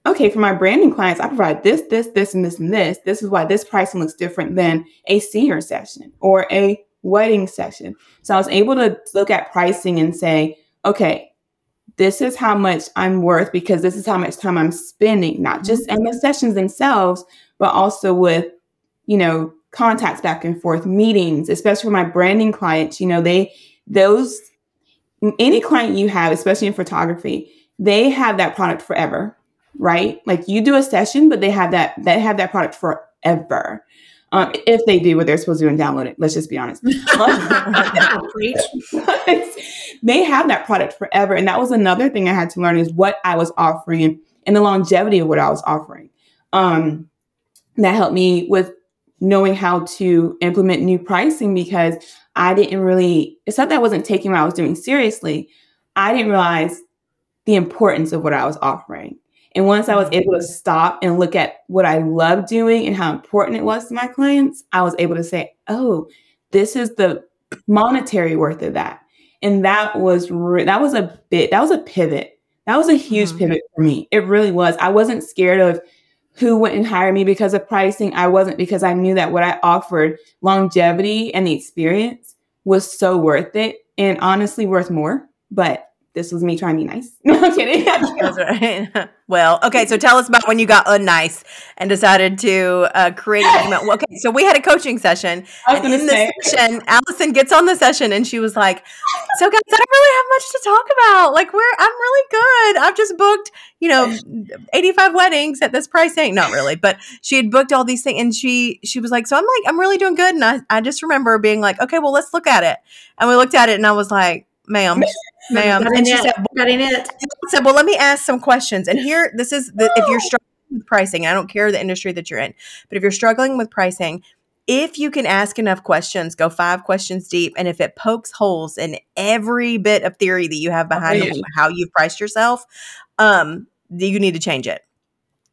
okay, 0.05 0.29
for 0.29 0.39
my 0.39 0.53
branding 0.53 0.93
clients, 0.93 1.19
I 1.19 1.27
provide 1.27 1.63
this, 1.63 1.81
this, 1.89 2.07
this, 2.07 2.33
and 2.33 2.43
this, 2.43 2.59
and 2.59 2.73
this. 2.73 2.99
This 3.05 3.21
is 3.21 3.29
why 3.29 3.45
this 3.45 3.63
pricing 3.63 4.01
looks 4.01 4.13
different 4.13 4.55
than 4.55 4.85
a 5.07 5.19
senior 5.19 5.62
session 5.62 6.12
or 6.19 6.47
a 6.51 6.83
wedding 7.01 7.47
session. 7.47 7.95
So 8.21 8.33
I 8.33 8.38
was 8.38 8.47
able 8.49 8.75
to 8.75 8.99
look 9.13 9.29
at 9.29 9.51
pricing 9.51 9.99
and 9.99 10.15
say, 10.15 10.57
okay, 10.85 11.31
this 11.97 12.21
is 12.21 12.35
how 12.35 12.57
much 12.57 12.83
I'm 12.95 13.21
worth 13.21 13.51
because 13.51 13.81
this 13.81 13.95
is 13.95 14.05
how 14.05 14.17
much 14.17 14.38
time 14.38 14.57
I'm 14.57 14.71
spending, 14.71 15.41
not 15.41 15.57
mm-hmm. 15.57 15.65
just 15.65 15.89
in 15.89 16.03
the 16.03 16.13
sessions 16.13 16.55
themselves, 16.55 17.23
but 17.57 17.73
also 17.73 18.13
with, 18.13 18.45
you 19.05 19.17
know, 19.17 19.53
contacts 19.71 20.21
back 20.21 20.45
and 20.45 20.59
forth, 20.62 20.85
meetings, 20.85 21.49
especially 21.49 21.83
for 21.83 21.91
my 21.91 22.05
branding 22.05 22.51
clients. 22.51 23.01
You 23.01 23.07
know, 23.07 23.21
they, 23.21 23.53
those 23.85 24.39
any 25.39 25.62
client 25.62 25.97
you 25.97 26.10
have, 26.10 26.32
especially 26.32 26.67
in 26.67 26.73
photography, 26.73 27.51
they 27.77 28.10
have 28.10 28.38
that 28.38 28.55
product 28.55 28.82
forever, 28.82 29.38
right? 29.77 30.21
Like 30.25 30.47
you 30.47 30.62
do 30.62 30.75
a 30.75 30.84
session, 30.84 31.29
but 31.29 31.41
they 31.41 31.49
have 31.49 31.71
that 31.71 31.95
they 32.03 32.19
have 32.19 32.38
that 32.38 32.51
product 32.51 32.75
forever. 32.75 33.86
Um, 34.32 34.53
if 34.67 34.86
they 34.86 34.99
do 34.99 35.17
what 35.17 35.25
they're 35.25 35.38
supposed 35.38 35.60
to 35.60 35.65
do 35.65 35.69
and 35.69 35.79
download 35.79 36.05
it, 36.05 36.15
let's 36.19 36.36
just 36.36 36.51
be 36.51 36.58
honest. 36.58 36.84
they 40.03 40.23
have 40.23 40.47
that 40.49 40.65
product 40.65 40.93
forever, 40.93 41.34
and 41.34 41.47
that 41.47 41.60
was 41.60 41.71
another 41.71 42.10
thing 42.10 42.29
I 42.29 42.34
had 42.34 42.51
to 42.51 42.60
learn 42.60 42.77
is 42.77 42.93
what 42.93 43.17
I 43.25 43.36
was 43.36 43.51
offering 43.58 44.21
and 44.45 44.55
the 44.55 44.62
longevity 44.62 45.19
of 45.19 45.27
what 45.27 45.39
I 45.39 45.49
was 45.49 45.63
offering. 45.65 46.12
Um, 46.53 47.10
that 47.77 47.95
helped 47.95 48.13
me 48.13 48.47
with 48.49 48.73
knowing 49.19 49.55
how 49.55 49.86
to 49.86 50.38
implement 50.41 50.82
new 50.82 50.99
pricing 50.99 51.53
because 51.53 51.95
I 52.39 52.54
didn't 52.54 52.80
really, 52.80 53.38
it's 53.45 53.58
not 53.58 53.69
that 53.69 53.75
I 53.75 53.80
wasn't 53.80 54.06
taking 54.06 54.32
what 54.32 54.39
I 54.39 54.45
was 54.45 54.54
doing 54.54 54.73
seriously. 54.73 55.49
I 55.95 56.13
didn't 56.13 56.32
realize 56.32 56.80
the 57.45 57.56
importance 57.56 58.13
of 58.13 58.23
what 58.23 58.34
I 58.34 58.45
was 58.45 58.58
offering. 58.62 59.17
And 59.56 59.65
once 59.65 59.89
I 59.89 59.95
was 59.95 60.08
able 60.13 60.34
to 60.34 60.41
stop 60.41 60.99
and 61.02 61.19
look 61.19 61.36
at 61.36 61.58
what 61.67 61.86
I 61.86 61.97
love 61.97 62.47
doing 62.47 62.88
and 62.88 62.95
how 62.95 63.12
important 63.12 63.58
it 63.58 63.65
was 63.65 63.88
to 63.88 63.93
my 63.93 64.08
clients, 64.08 64.63
I 64.71 64.84
was 64.84 64.95
able 64.99 65.15
to 65.15 65.23
say, 65.23 65.54
oh, 65.67 66.08
this 66.52 66.78
is 66.78 66.95
the 66.95 67.25
monetary 67.67 68.38
worth 68.38 68.62
of 68.62 68.73
that. 68.73 69.02
And 69.41 69.65
that 69.65 69.99
was 69.99 70.32
re- 70.32 70.63
that 70.63 70.82
was 70.82 70.93
a 70.93 71.19
bit 71.30 71.52
that 71.52 71.62
was 71.62 71.71
a 71.71 71.80
pivot. 71.80 72.39
That 72.67 72.78
was 72.78 72.88
a 72.88 72.95
huge 72.95 73.30
mm-hmm. 73.30 73.39
pivot 73.39 73.62
for 73.75 73.82
me. 73.82 74.08
It 74.12 74.25
really 74.25 74.52
was. 74.52 74.78
I 74.78 74.89
wasn't 74.89 75.23
scared 75.23 75.60
of 75.60 75.82
who 76.34 76.58
wouldn't 76.58 76.88
hire 76.88 77.12
me 77.12 77.23
because 77.23 77.54
of 77.54 77.67
pricing. 77.67 78.13
I 78.13 78.28
wasn't 78.28 78.58
because 78.58 78.84
I 78.84 78.93
knew 78.93 79.15
that 79.15 79.32
what 79.32 79.43
I 79.43 79.60
offered, 79.62 80.17
longevity 80.41 81.34
and 81.34 81.45
the 81.45 81.54
experience, 81.54 82.28
was 82.65 82.98
so 82.98 83.17
worth 83.17 83.56
it 83.56 83.78
and 83.98 84.19
honestly 84.19 84.65
worth 84.65 84.89
more. 84.89 85.28
But 85.52 85.88
this 86.19 86.34
was 86.34 86.43
me 86.43 86.58
trying 86.58 86.75
to 86.75 86.82
be 86.82 86.88
nice. 86.88 87.12
No, 87.23 87.39
I'm 87.39 87.55
kidding. 87.55 87.86
That's 88.19 88.38
right. 88.38 89.10
well, 89.27 89.60
okay. 89.63 89.86
So 89.86 89.97
tell 89.97 90.17
us 90.17 90.27
about 90.27 90.47
when 90.47 90.58
you 90.60 90.65
got 90.65 90.86
unnice 90.88 91.43
and 91.77 91.89
decided 91.89 92.39
to 92.39 92.89
uh, 92.93 93.12
create 93.12 93.45
an 93.45 93.67
email. 93.67 93.82
Well, 93.84 93.93
okay, 93.93 94.17
so 94.17 94.32
we 94.32 94.43
had 94.43 94.58
a 94.58 94.62
coaching 94.62 94.97
session, 94.97 95.45
and 95.67 95.86
in 95.86 96.05
the 96.05 96.34
session, 96.41 96.82
Allison 96.88 97.32
gets 97.32 97.51
on 97.51 97.65
the 97.65 97.75
session, 97.75 98.12
and 98.12 98.25
she 98.25 98.39
was 98.39 98.55
like, 98.55 98.84
"So 99.38 99.49
guys, 99.49 99.62
I 99.71 99.77
don't 99.77 99.91
really 99.91 100.15
have 100.17 100.25
much 100.29 100.51
to 100.51 100.62
talk 100.63 100.86
about. 100.97 101.34
Like, 101.34 101.53
we're 101.53 101.73
I'm 101.77 101.91
really 101.91 102.27
good. 102.32 102.82
I've 102.82 102.97
just 102.97 103.17
booked, 103.17 103.51
you 103.79 103.89
know, 103.89 104.17
85 104.73 105.13
weddings 105.13 105.62
at 105.62 105.71
this 105.71 105.88
pricing. 105.88 106.34
Not 106.34 106.51
really, 106.51 106.75
but 106.75 106.97
she 107.21 107.36
had 107.36 107.51
booked 107.51 107.71
all 107.71 107.86
these 107.86 108.03
things, 108.03 108.19
and 108.19 108.34
she 108.36 108.79
she 108.84 108.99
was 108.99 109.12
like, 109.12 109.27
so 109.27 109.38
I'm 109.38 109.43
like, 109.43 109.71
I'm 109.71 109.79
really 109.79 109.97
doing 109.97 110.15
good, 110.15 110.34
and 110.36 110.43
I 110.43 110.62
I 110.69 110.82
just 110.82 111.03
remember 111.03 111.38
being 111.38 111.62
like, 111.62 111.79
okay, 111.79 111.99
well, 111.99 112.12
let's 112.12 112.34
look 112.34 112.47
at 112.47 112.63
it, 112.63 112.77
and 113.17 113.29
we 113.29 113.36
looked 113.36 113.55
at 113.55 113.69
it, 113.69 113.75
and 113.75 113.86
I 113.86 113.91
was 113.91 114.10
like, 114.10 114.47
ma'am." 114.67 115.03
Ma'am. 115.51 115.85
And 115.95 116.07
she 116.07 116.17
said, 116.17 116.33
Cutting 116.57 116.81
it. 116.81 117.09
said, 117.49 117.65
well, 117.65 117.75
let 117.75 117.85
me 117.85 117.95
ask 117.95 118.25
some 118.25 118.39
questions. 118.39 118.88
And 118.88 118.99
here, 118.99 119.31
this 119.35 119.51
is 119.51 119.71
the, 119.73 119.91
if 119.95 120.07
you're 120.07 120.19
struggling 120.19 120.47
with 120.71 120.85
pricing, 120.85 121.25
I 121.25 121.33
don't 121.33 121.47
care 121.47 121.71
the 121.71 121.81
industry 121.81 122.12
that 122.13 122.29
you're 122.29 122.39
in, 122.39 122.53
but 122.89 122.97
if 122.97 123.01
you're 123.01 123.12
struggling 123.12 123.57
with 123.57 123.69
pricing, 123.69 124.23
if 124.67 124.99
you 124.99 125.09
can 125.09 125.25
ask 125.25 125.57
enough 125.57 125.83
questions, 125.83 126.35
go 126.35 126.49
five 126.49 126.83
questions 126.83 127.27
deep, 127.27 127.53
and 127.57 127.67
if 127.67 127.81
it 127.81 127.95
pokes 127.95 128.31
holes 128.31 128.77
in 128.77 128.97
every 129.17 129.77
bit 129.77 130.03
of 130.03 130.17
theory 130.17 130.47
that 130.47 130.55
you 130.55 130.69
have 130.69 130.88
behind 130.88 131.23
oh, 131.23 131.41
how 131.55 131.69
you've 131.69 131.91
priced 131.91 132.19
yourself, 132.19 132.65
um, 133.17 133.65
you 133.89 134.19
need 134.19 134.35
to 134.35 134.39
change 134.39 134.67
it 134.67 134.83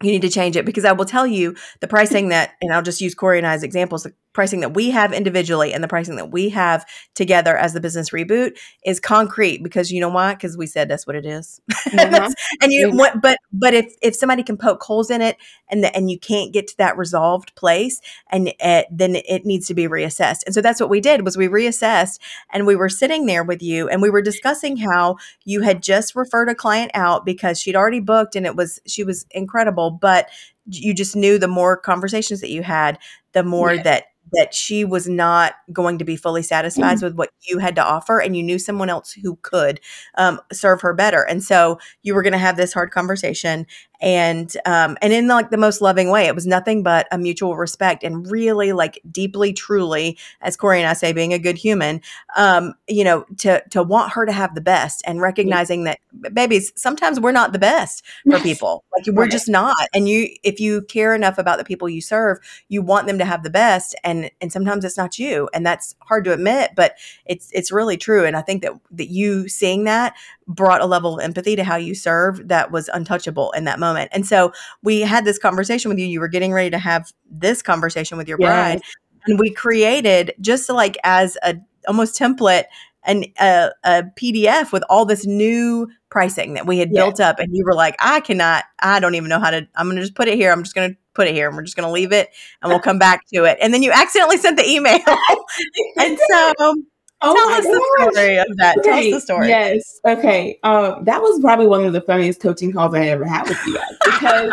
you 0.02 0.11
need 0.11 0.22
to 0.22 0.28
change 0.28 0.56
it 0.56 0.66
because 0.66 0.85
I 0.85 0.92
will 0.92 1.06
tell 1.06 1.26
you 1.26 1.56
the 1.80 1.88
pricing 1.88 2.28
that, 2.28 2.52
and 2.61 2.72
I'll 2.72 2.82
just 2.82 3.00
use 3.00 3.14
Corey 3.14 3.38
and 3.38 3.46
I 3.46 3.54
as 3.54 3.62
examples. 3.62 4.02
The 4.02 4.12
pricing 4.37 4.61
that 4.61 4.75
we 4.75 4.90
have 4.90 5.14
individually 5.14 5.72
and 5.72 5.83
the 5.83 5.88
pricing 5.88 6.16
that 6.16 6.31
we 6.31 6.51
have 6.51 6.87
together 7.14 7.57
as 7.57 7.72
the 7.72 7.81
business 7.81 8.11
reboot 8.11 8.59
is 8.85 9.01
concrete 9.01 9.62
because 9.62 9.90
you 9.90 9.99
know 9.99 10.11
why? 10.11 10.35
Because 10.35 10.59
we 10.59 10.66
said 10.66 10.90
that's 10.90 11.07
what 11.07 11.16
it 11.16 11.25
is. 11.25 11.59
Mm-hmm. 11.88 12.33
and 12.62 12.72
you, 12.72 12.88
mm-hmm. 12.88 13.18
but 13.20 13.38
but 13.51 13.72
if 13.72 13.94
if 14.03 14.14
somebody 14.14 14.42
can 14.42 14.59
poke 14.59 14.83
holes 14.83 15.11
in 15.11 15.22
it 15.22 15.38
and 15.70 15.83
the, 15.83 15.96
and 15.96 16.11
you 16.11 16.18
can't 16.18 16.53
get 16.53 16.68
to 16.68 16.77
that 16.77 16.99
resolved 16.99 17.55
place, 17.55 18.03
and 18.31 18.53
it, 18.61 18.87
then 18.90 19.16
it 19.16 19.46
needs 19.46 19.66
to 19.68 19.75
be 19.75 19.88
reassessed. 19.88 20.40
And 20.44 20.55
so 20.55 20.61
that's 20.61 20.81
what 20.81 20.90
we 20.90 21.01
did 21.01 21.25
was 21.25 21.38
we 21.38 21.49
reassessed, 21.49 22.18
and 22.53 22.66
we 22.66 22.77
were 22.77 22.90
sitting 22.90 23.25
there 23.25 23.42
with 23.42 23.62
you, 23.62 23.88
and 23.88 24.03
we 24.03 24.11
were 24.11 24.22
discussing 24.22 24.77
how 24.77 25.16
you 25.46 25.62
had 25.62 25.83
just 25.83 26.14
referred 26.14 26.51
a 26.51 26.55
client 26.55 26.90
out 26.92 27.25
because 27.25 27.59
she'd 27.59 27.75
already 27.75 28.01
booked, 28.01 28.37
and 28.37 28.44
it 28.44 28.55
was 28.55 28.81
she 28.87 29.03
was 29.03 29.25
incredible, 29.31 29.90
but 29.90 30.29
you 30.68 30.92
just 30.92 31.16
knew 31.16 31.38
the 31.38 31.49
more 31.49 31.77
conversations 31.77 32.40
that 32.40 32.51
you 32.51 32.62
had, 32.62 32.99
the 33.33 33.42
more 33.42 33.75
yes. 33.75 33.85
that 33.85 34.05
that 34.32 34.54
she 34.54 34.84
was 34.84 35.08
not 35.08 35.54
going 35.72 35.98
to 35.98 36.04
be 36.04 36.16
fully 36.16 36.42
satisfied 36.42 36.96
mm-hmm. 36.96 37.06
with 37.06 37.14
what 37.14 37.30
you 37.48 37.58
had 37.58 37.76
to 37.76 37.84
offer 37.84 38.20
and 38.20 38.36
you 38.36 38.42
knew 38.42 38.58
someone 38.58 38.90
else 38.90 39.12
who 39.12 39.36
could 39.42 39.80
um, 40.16 40.40
serve 40.52 40.80
her 40.80 40.92
better 40.92 41.22
and 41.22 41.42
so 41.42 41.78
you 42.02 42.14
were 42.14 42.22
going 42.22 42.32
to 42.32 42.38
have 42.38 42.56
this 42.56 42.72
hard 42.72 42.90
conversation 42.90 43.66
and 44.00 44.56
um, 44.66 44.96
and 45.02 45.12
in 45.12 45.28
like 45.28 45.50
the 45.50 45.56
most 45.56 45.80
loving 45.80 46.11
way. 46.11 46.26
It 46.26 46.35
was 46.35 46.46
nothing 46.46 46.82
but 46.82 47.06
a 47.11 47.18
mutual 47.18 47.56
respect 47.56 48.04
and 48.04 48.30
really 48.30 48.72
like 48.72 49.00
deeply 49.11 49.52
truly 49.52 50.18
as 50.40 50.56
corey 50.56 50.80
and 50.80 50.88
i 50.88 50.92
say 50.92 51.12
being 51.12 51.32
a 51.32 51.38
good 51.38 51.56
human 51.56 52.00
um, 52.37 52.74
you 52.88 53.04
know 53.04 53.24
to 53.38 53.62
to 53.70 53.82
want 53.82 54.12
her 54.12 54.26
to 54.26 54.32
have 54.32 54.54
the 54.54 54.61
best 54.61 55.02
and 55.06 55.20
recognizing 55.20 55.85
that 55.85 55.98
babies 56.32 56.72
sometimes 56.76 57.20
we're 57.20 57.32
not 57.32 57.52
the 57.52 57.59
best 57.59 58.04
for 58.28 58.38
people. 58.40 58.85
Like 58.96 59.06
we're 59.09 59.22
right. 59.22 59.30
just 59.30 59.48
not. 59.48 59.76
And 59.94 60.09
you 60.09 60.28
if 60.42 60.61
you 60.61 60.82
care 60.82 61.14
enough 61.14 61.38
about 61.38 61.59
the 61.59 61.64
people 61.64 61.88
you 61.88 62.00
serve 62.00 62.38
you 62.68 62.82
want 62.82 63.06
them 63.06 63.18
to 63.18 63.24
have 63.24 63.42
the 63.42 63.50
best 63.50 63.94
and 64.04 64.30
and 64.40 64.52
sometimes 64.52 64.85
it's 64.85 64.96
not 64.96 65.18
you. 65.18 65.48
And 65.52 65.66
that's 65.66 65.94
hard 66.00 66.24
to 66.24 66.32
admit 66.32 66.72
but 66.76 66.96
it's 67.24 67.50
it's 67.52 67.72
really 67.72 67.96
true. 67.96 68.24
And 68.24 68.37
i 68.37 68.42
think 68.42 68.62
that 68.62 68.72
that 68.92 69.09
you 69.09 69.48
seeing 69.48 69.85
that 69.85 70.14
brought 70.48 70.80
a 70.80 70.87
level 70.87 71.18
of 71.18 71.24
empathy 71.24 71.56
to 71.56 71.64
how 71.64 71.76
you 71.76 71.94
serve 71.94 72.48
that 72.48 72.70
was 72.70 72.88
untouchable 72.92 73.50
in 73.52 73.64
that 73.64 73.78
moment. 73.78 73.86
And 73.94 74.27
so 74.27 74.53
we 74.83 75.01
had 75.01 75.25
this 75.25 75.38
conversation 75.38 75.88
with 75.88 75.99
you. 75.99 76.07
You 76.07 76.20
were 76.20 76.29
getting 76.29 76.53
ready 76.53 76.70
to 76.70 76.79
have 76.79 77.12
this 77.31 77.62
conversation 77.62 78.18
with 78.18 78.29
your 78.29 78.38
yes. 78.40 78.49
bride. 78.49 78.83
And 79.27 79.38
we 79.38 79.51
created 79.51 80.35
just 80.40 80.68
like 80.68 80.96
as 81.05 81.37
a 81.42 81.57
almost 81.87 82.18
template 82.18 82.64
and 83.05 83.27
a, 83.38 83.70
a, 83.85 84.03
PDF 84.16 84.72
with 84.72 84.83
all 84.90 85.05
this 85.05 85.25
new 85.25 85.88
pricing 86.11 86.55
that 86.55 86.66
we 86.66 86.79
had 86.79 86.90
built 86.90 87.20
up. 87.20 87.38
And 87.38 87.49
you 87.53 87.64
were 87.64 87.75
like, 87.75 87.94
I 88.01 88.20
cannot, 88.20 88.64
I 88.81 88.99
don't 88.99 89.14
even 89.14 89.29
know 89.29 89.38
how 89.38 89.51
to, 89.51 89.66
I'm 89.77 89.87
going 89.87 89.96
to 89.96 90.03
just 90.03 90.16
put 90.16 90.27
it 90.29 90.35
here. 90.35 90.51
I'm 90.51 90.64
just 90.64 90.75
going 90.75 90.90
to 90.90 90.96
put 91.14 91.29
it 91.29 91.35
here 91.35 91.49
and 91.49 91.57
we're 91.57 91.62
just 91.62 91.77
going 91.77 91.87
to 91.87 91.92
leave 91.92 92.12
it 92.12 92.31
and 92.61 92.70
we'll 92.70 92.81
come 92.81 92.99
back 92.99 93.20
to 93.33 93.44
it. 93.44 93.59
And 93.61 93.72
then 93.72 93.83
you 93.83 93.92
accidentally 93.92 94.37
sent 94.37 94.57
the 94.57 94.68
email. 94.68 94.99
and 95.96 96.18
so 96.31 96.75
Oh 97.22 97.35
Tell 97.35 97.48
us 97.48 97.64
the 97.64 98.12
story 98.12 98.37
of 98.37 98.57
that. 98.59 98.79
Okay. 98.79 98.88
Tell 98.88 98.98
us 98.98 99.11
the 99.11 99.20
story. 99.20 99.48
Yes. 99.48 100.00
Okay. 100.05 100.59
Um, 100.62 101.05
that 101.05 101.22
was 101.22 101.40
probably 101.40 101.66
one 101.66 101.85
of 101.85 101.92
the 101.92 102.02
funniest 102.02 102.40
coaching 102.40 102.72
calls 102.72 102.94
I 102.94 103.07
ever 103.07 103.24
had 103.24 103.48
with 103.48 103.59
you 103.66 103.74
guys 103.74 103.94
because 104.05 104.52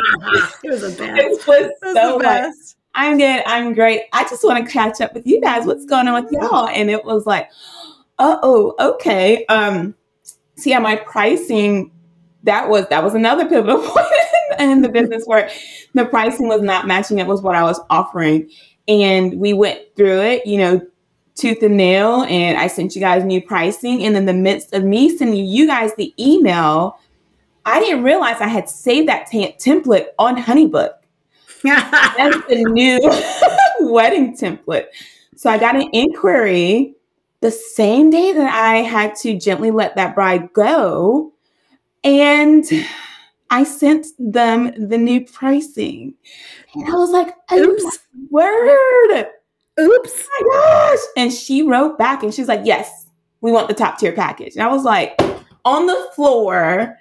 it 0.63 0.69
was 0.69 0.83
a 0.83 0.89
best. 0.89 1.01
It 1.01 1.31
was, 1.31 1.47
it 1.47 1.73
was 1.81 1.95
so 1.95 2.17
like, 2.17 2.53
I'm 2.95 3.17
good. 3.17 3.43
I'm 3.45 3.73
great. 3.73 4.03
I 4.13 4.23
just 4.23 4.43
want 4.43 4.65
to 4.65 4.71
catch 4.71 5.01
up 5.01 5.13
with 5.13 5.27
you 5.27 5.41
guys. 5.41 5.65
What's 5.65 5.85
going 5.85 6.07
on 6.07 6.23
with 6.23 6.31
y'all? 6.31 6.67
And 6.67 6.89
it 6.89 7.03
was 7.03 7.25
like, 7.25 7.49
uh 8.19 8.37
oh, 8.41 8.75
okay. 8.79 9.45
Um, 9.47 9.93
see, 10.55 10.69
yeah, 10.69 10.79
my 10.79 10.95
pricing 10.95 11.91
that 12.43 12.69
was 12.69 12.87
that 12.89 13.03
was 13.03 13.15
another 13.15 13.45
pivotal 13.47 13.79
point 13.87 14.05
in 14.59 14.81
the 14.81 14.89
business 14.89 15.23
where 15.25 15.49
the 15.93 16.05
pricing 16.05 16.47
was 16.47 16.61
not 16.61 16.87
matching 16.87 17.19
up 17.19 17.27
with 17.27 17.41
what 17.41 17.55
I 17.55 17.63
was 17.63 17.79
offering. 17.89 18.49
And 18.87 19.39
we 19.39 19.53
went 19.53 19.81
through 19.95 20.21
it, 20.21 20.45
you 20.45 20.57
know, 20.57 20.81
tooth 21.35 21.63
and 21.63 21.77
nail 21.77 22.23
and 22.23 22.57
I 22.57 22.67
sent 22.67 22.95
you 22.95 23.01
guys 23.01 23.23
new 23.23 23.41
pricing. 23.41 24.03
And 24.03 24.15
in 24.15 24.25
the 24.25 24.33
midst 24.33 24.73
of 24.73 24.83
me 24.83 25.15
sending 25.15 25.45
you 25.45 25.67
guys 25.67 25.91
the 25.95 26.13
email, 26.19 26.99
I 27.65 27.79
didn't 27.79 28.03
realize 28.03 28.37
I 28.39 28.47
had 28.47 28.69
saved 28.69 29.07
that 29.07 29.27
t- 29.27 29.55
template 29.59 30.07
on 30.19 30.37
Honeybook. 30.37 30.91
That's 31.63 32.47
the 32.47 32.65
new 32.69 32.99
wedding 33.91 34.35
template. 34.35 34.87
So 35.35 35.49
I 35.49 35.57
got 35.57 35.75
an 35.75 35.89
inquiry 35.93 36.95
the 37.41 37.51
same 37.51 38.09
day 38.09 38.33
that 38.33 38.53
I 38.53 38.77
had 38.77 39.15
to 39.17 39.37
gently 39.37 39.71
let 39.71 39.95
that 39.95 40.15
bride 40.15 40.53
go. 40.53 41.33
And 42.03 42.65
I 43.49 43.63
sent 43.63 44.07
them 44.19 44.89
the 44.89 44.97
new 44.97 45.25
pricing. 45.25 46.13
And 46.75 46.87
I 46.87 46.95
was 46.95 47.11
like, 47.11 47.33
oops, 47.51 47.99
word 48.29 49.27
oops, 49.79 50.29
gosh. 50.95 51.05
And 51.17 51.31
she 51.31 51.61
wrote 51.61 51.97
back 51.97 52.23
and 52.23 52.33
she's 52.33 52.47
like, 52.47 52.61
yes, 52.63 53.07
we 53.41 53.51
want 53.51 53.67
the 53.67 53.73
top 53.73 53.97
tier 53.97 54.11
package. 54.11 54.53
And 54.55 54.63
I 54.63 54.67
was 54.67 54.83
like, 54.83 55.19
on 55.65 55.85
the 55.85 56.09
floor, 56.15 56.97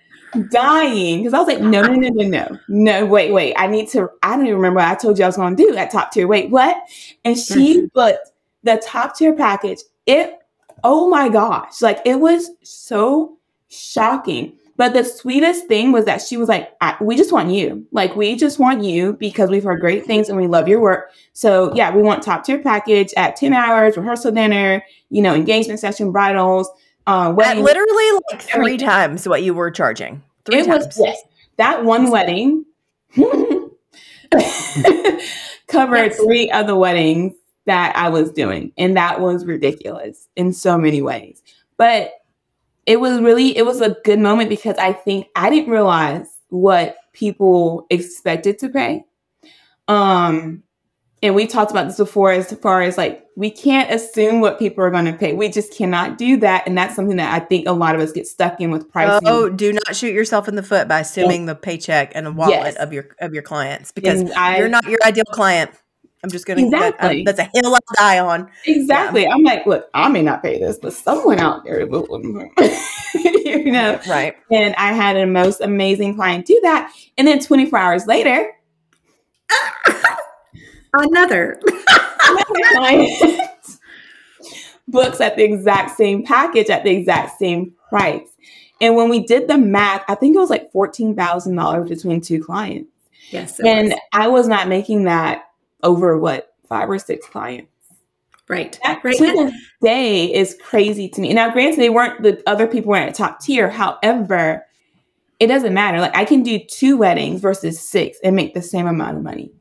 dying. 0.50 1.18
Because 1.18 1.34
I 1.34 1.38
was 1.38 1.48
like, 1.48 1.60
no, 1.60 1.82
no, 1.82 1.94
no, 1.94 2.08
no, 2.08 2.28
no. 2.28 2.58
No, 2.68 3.06
wait, 3.06 3.32
wait. 3.32 3.54
I 3.56 3.66
need 3.66 3.88
to, 3.90 4.08
I 4.22 4.36
don't 4.36 4.46
even 4.46 4.56
remember 4.56 4.78
what 4.78 4.88
I 4.88 4.94
told 4.94 5.18
you 5.18 5.24
I 5.24 5.28
was 5.28 5.36
going 5.36 5.56
to 5.56 5.62
do 5.62 5.76
at 5.76 5.90
top 5.90 6.12
tier. 6.12 6.26
Wait, 6.26 6.50
what? 6.50 6.76
And 7.24 7.38
she 7.38 7.78
mm-hmm. 7.78 7.86
put 7.88 8.16
the 8.62 8.82
top 8.84 9.16
tier 9.16 9.34
package. 9.34 9.80
It, 10.06 10.38
oh 10.84 11.08
my 11.08 11.28
gosh. 11.28 11.82
Like 11.82 12.00
it 12.04 12.16
was 12.16 12.50
so 12.62 13.38
shocking. 13.68 14.58
But 14.82 14.94
the 14.94 15.04
sweetest 15.04 15.68
thing 15.68 15.92
was 15.92 16.06
that 16.06 16.20
she 16.20 16.36
was 16.36 16.48
like, 16.48 16.72
"We 17.00 17.14
just 17.14 17.30
want 17.30 17.52
you. 17.52 17.86
Like, 17.92 18.16
we 18.16 18.34
just 18.34 18.58
want 18.58 18.82
you 18.82 19.12
because 19.12 19.48
we've 19.48 19.62
heard 19.62 19.80
great 19.80 20.04
things 20.04 20.28
and 20.28 20.36
we 20.36 20.48
love 20.48 20.66
your 20.66 20.80
work. 20.80 21.12
So, 21.34 21.72
yeah, 21.72 21.94
we 21.94 22.02
want 22.02 22.24
top 22.24 22.42
tier 22.42 22.58
package 22.58 23.14
at 23.16 23.36
10 23.36 23.52
hours, 23.52 23.96
rehearsal 23.96 24.32
dinner, 24.32 24.84
you 25.08 25.22
know, 25.22 25.36
engagement 25.36 25.78
session, 25.78 26.10
bridals, 26.10 26.68
uh, 27.06 27.32
wedding. 27.32 27.62
literally 27.62 28.20
like 28.32 28.42
three 28.42 28.76
times 28.76 29.28
what 29.28 29.44
you 29.44 29.54
were 29.54 29.70
charging. 29.70 30.20
Three 30.46 30.58
it 30.58 30.66
times. 30.66 30.86
was, 30.86 30.98
yes, 30.98 31.22
that 31.58 31.84
one 31.84 32.10
wedding 32.10 32.64
covered 35.68 36.06
yes. 36.06 36.16
three 36.16 36.50
other 36.50 36.74
weddings 36.74 37.34
that 37.66 37.94
I 37.94 38.08
was 38.08 38.32
doing. 38.32 38.72
And 38.76 38.96
that 38.96 39.20
was 39.20 39.44
ridiculous 39.44 40.28
in 40.34 40.52
so 40.52 40.76
many 40.76 41.02
ways. 41.02 41.40
But 41.76 42.14
it 42.86 43.00
was 43.00 43.20
really 43.20 43.56
it 43.56 43.64
was 43.64 43.80
a 43.80 43.96
good 44.04 44.18
moment 44.18 44.48
because 44.48 44.76
I 44.76 44.92
think 44.92 45.28
I 45.36 45.50
didn't 45.50 45.70
realize 45.70 46.28
what 46.48 46.96
people 47.12 47.86
expected 47.90 48.58
to 48.60 48.68
pay. 48.68 49.04
Um 49.88 50.62
and 51.22 51.36
we 51.36 51.46
talked 51.46 51.70
about 51.70 51.86
this 51.86 51.98
before 51.98 52.32
as 52.32 52.52
far 52.54 52.82
as 52.82 52.98
like 52.98 53.24
we 53.36 53.50
can't 53.50 53.90
assume 53.92 54.40
what 54.40 54.58
people 54.58 54.82
are 54.84 54.90
going 54.90 55.04
to 55.04 55.12
pay. 55.12 55.32
We 55.32 55.48
just 55.48 55.72
cannot 55.72 56.18
do 56.18 56.36
that 56.38 56.66
and 56.66 56.76
that's 56.76 56.96
something 56.96 57.16
that 57.16 57.32
I 57.32 57.44
think 57.44 57.68
a 57.68 57.72
lot 57.72 57.94
of 57.94 58.00
us 58.00 58.12
get 58.12 58.26
stuck 58.26 58.60
in 58.60 58.70
with 58.70 58.90
pricing. 58.90 59.28
Oh, 59.28 59.48
do 59.48 59.72
not 59.72 59.94
shoot 59.94 60.12
yourself 60.12 60.48
in 60.48 60.56
the 60.56 60.62
foot 60.62 60.88
by 60.88 61.00
assuming 61.00 61.46
the 61.46 61.54
paycheck 61.54 62.12
and 62.14 62.26
the 62.26 62.32
wallet 62.32 62.54
yes. 62.54 62.76
of 62.76 62.92
your 62.92 63.08
of 63.20 63.32
your 63.32 63.42
clients 63.42 63.92
because 63.92 64.30
I, 64.32 64.58
you're 64.58 64.68
not 64.68 64.84
your 64.84 64.98
ideal 65.04 65.24
client. 65.26 65.70
I'm 66.22 66.30
just 66.30 66.46
gonna 66.46 66.62
exactly. 66.64 67.24
That, 67.24 67.30
um, 67.30 67.36
that's 67.36 67.38
a 67.40 67.50
hill 67.60 67.74
I 67.74 67.78
die 67.96 68.18
on. 68.20 68.48
Exactly. 68.64 69.22
Yeah. 69.22 69.30
I'm 69.34 69.42
like, 69.42 69.66
look, 69.66 69.88
I 69.92 70.08
may 70.08 70.22
not 70.22 70.42
pay 70.42 70.58
this, 70.58 70.78
but 70.78 70.92
someone 70.92 71.40
out 71.40 71.64
there 71.64 71.84
will. 71.86 72.06
you 73.14 73.72
know, 73.72 74.00
right? 74.08 74.36
And 74.50 74.74
I 74.76 74.92
had 74.92 75.16
a 75.16 75.26
most 75.26 75.60
amazing 75.60 76.14
client 76.14 76.46
do 76.46 76.58
that, 76.62 76.92
and 77.18 77.26
then 77.26 77.40
24 77.40 77.78
hours 77.78 78.06
later, 78.06 78.52
another 80.94 81.60
client 82.72 83.10
books 84.88 85.20
at 85.20 85.36
the 85.36 85.42
exact 85.42 85.96
same 85.96 86.24
package 86.24 86.70
at 86.70 86.84
the 86.84 86.90
exact 86.90 87.38
same 87.38 87.74
price. 87.88 88.28
And 88.80 88.96
when 88.96 89.08
we 89.08 89.24
did 89.24 89.48
the 89.48 89.58
math, 89.58 90.04
I 90.08 90.14
think 90.14 90.36
it 90.36 90.38
was 90.38 90.50
like 90.50 90.70
fourteen 90.72 91.16
thousand 91.16 91.56
dollars 91.56 91.88
between 91.88 92.20
two 92.20 92.42
clients. 92.42 92.90
Yes, 93.30 93.58
and 93.60 93.90
was. 93.90 94.00
I 94.12 94.28
was 94.28 94.48
not 94.48 94.68
making 94.68 95.04
that 95.04 95.44
over 95.82 96.18
what 96.18 96.54
five 96.68 96.88
or 96.88 96.98
six 96.98 97.26
clients. 97.26 97.68
Right. 98.48 98.78
That 98.84 99.02
right. 99.04 99.16
to 99.16 99.24
this 99.24 99.54
day 99.82 100.32
is 100.32 100.56
crazy 100.62 101.08
to 101.08 101.20
me. 101.20 101.32
Now, 101.32 101.50
granted, 101.50 101.78
they 101.78 101.90
weren't 101.90 102.22
the 102.22 102.42
other 102.46 102.66
people 102.66 102.90
weren't 102.90 103.08
at 103.08 103.14
top 103.14 103.40
tier. 103.40 103.70
However, 103.70 104.66
it 105.38 105.46
doesn't 105.46 105.74
matter. 105.74 106.00
Like 106.00 106.16
I 106.16 106.24
can 106.24 106.42
do 106.42 106.58
two 106.58 106.96
weddings 106.96 107.40
versus 107.40 107.80
six 107.80 108.18
and 108.22 108.36
make 108.36 108.54
the 108.54 108.62
same 108.62 108.86
amount 108.86 109.16
of 109.16 109.22
money. 109.22 109.52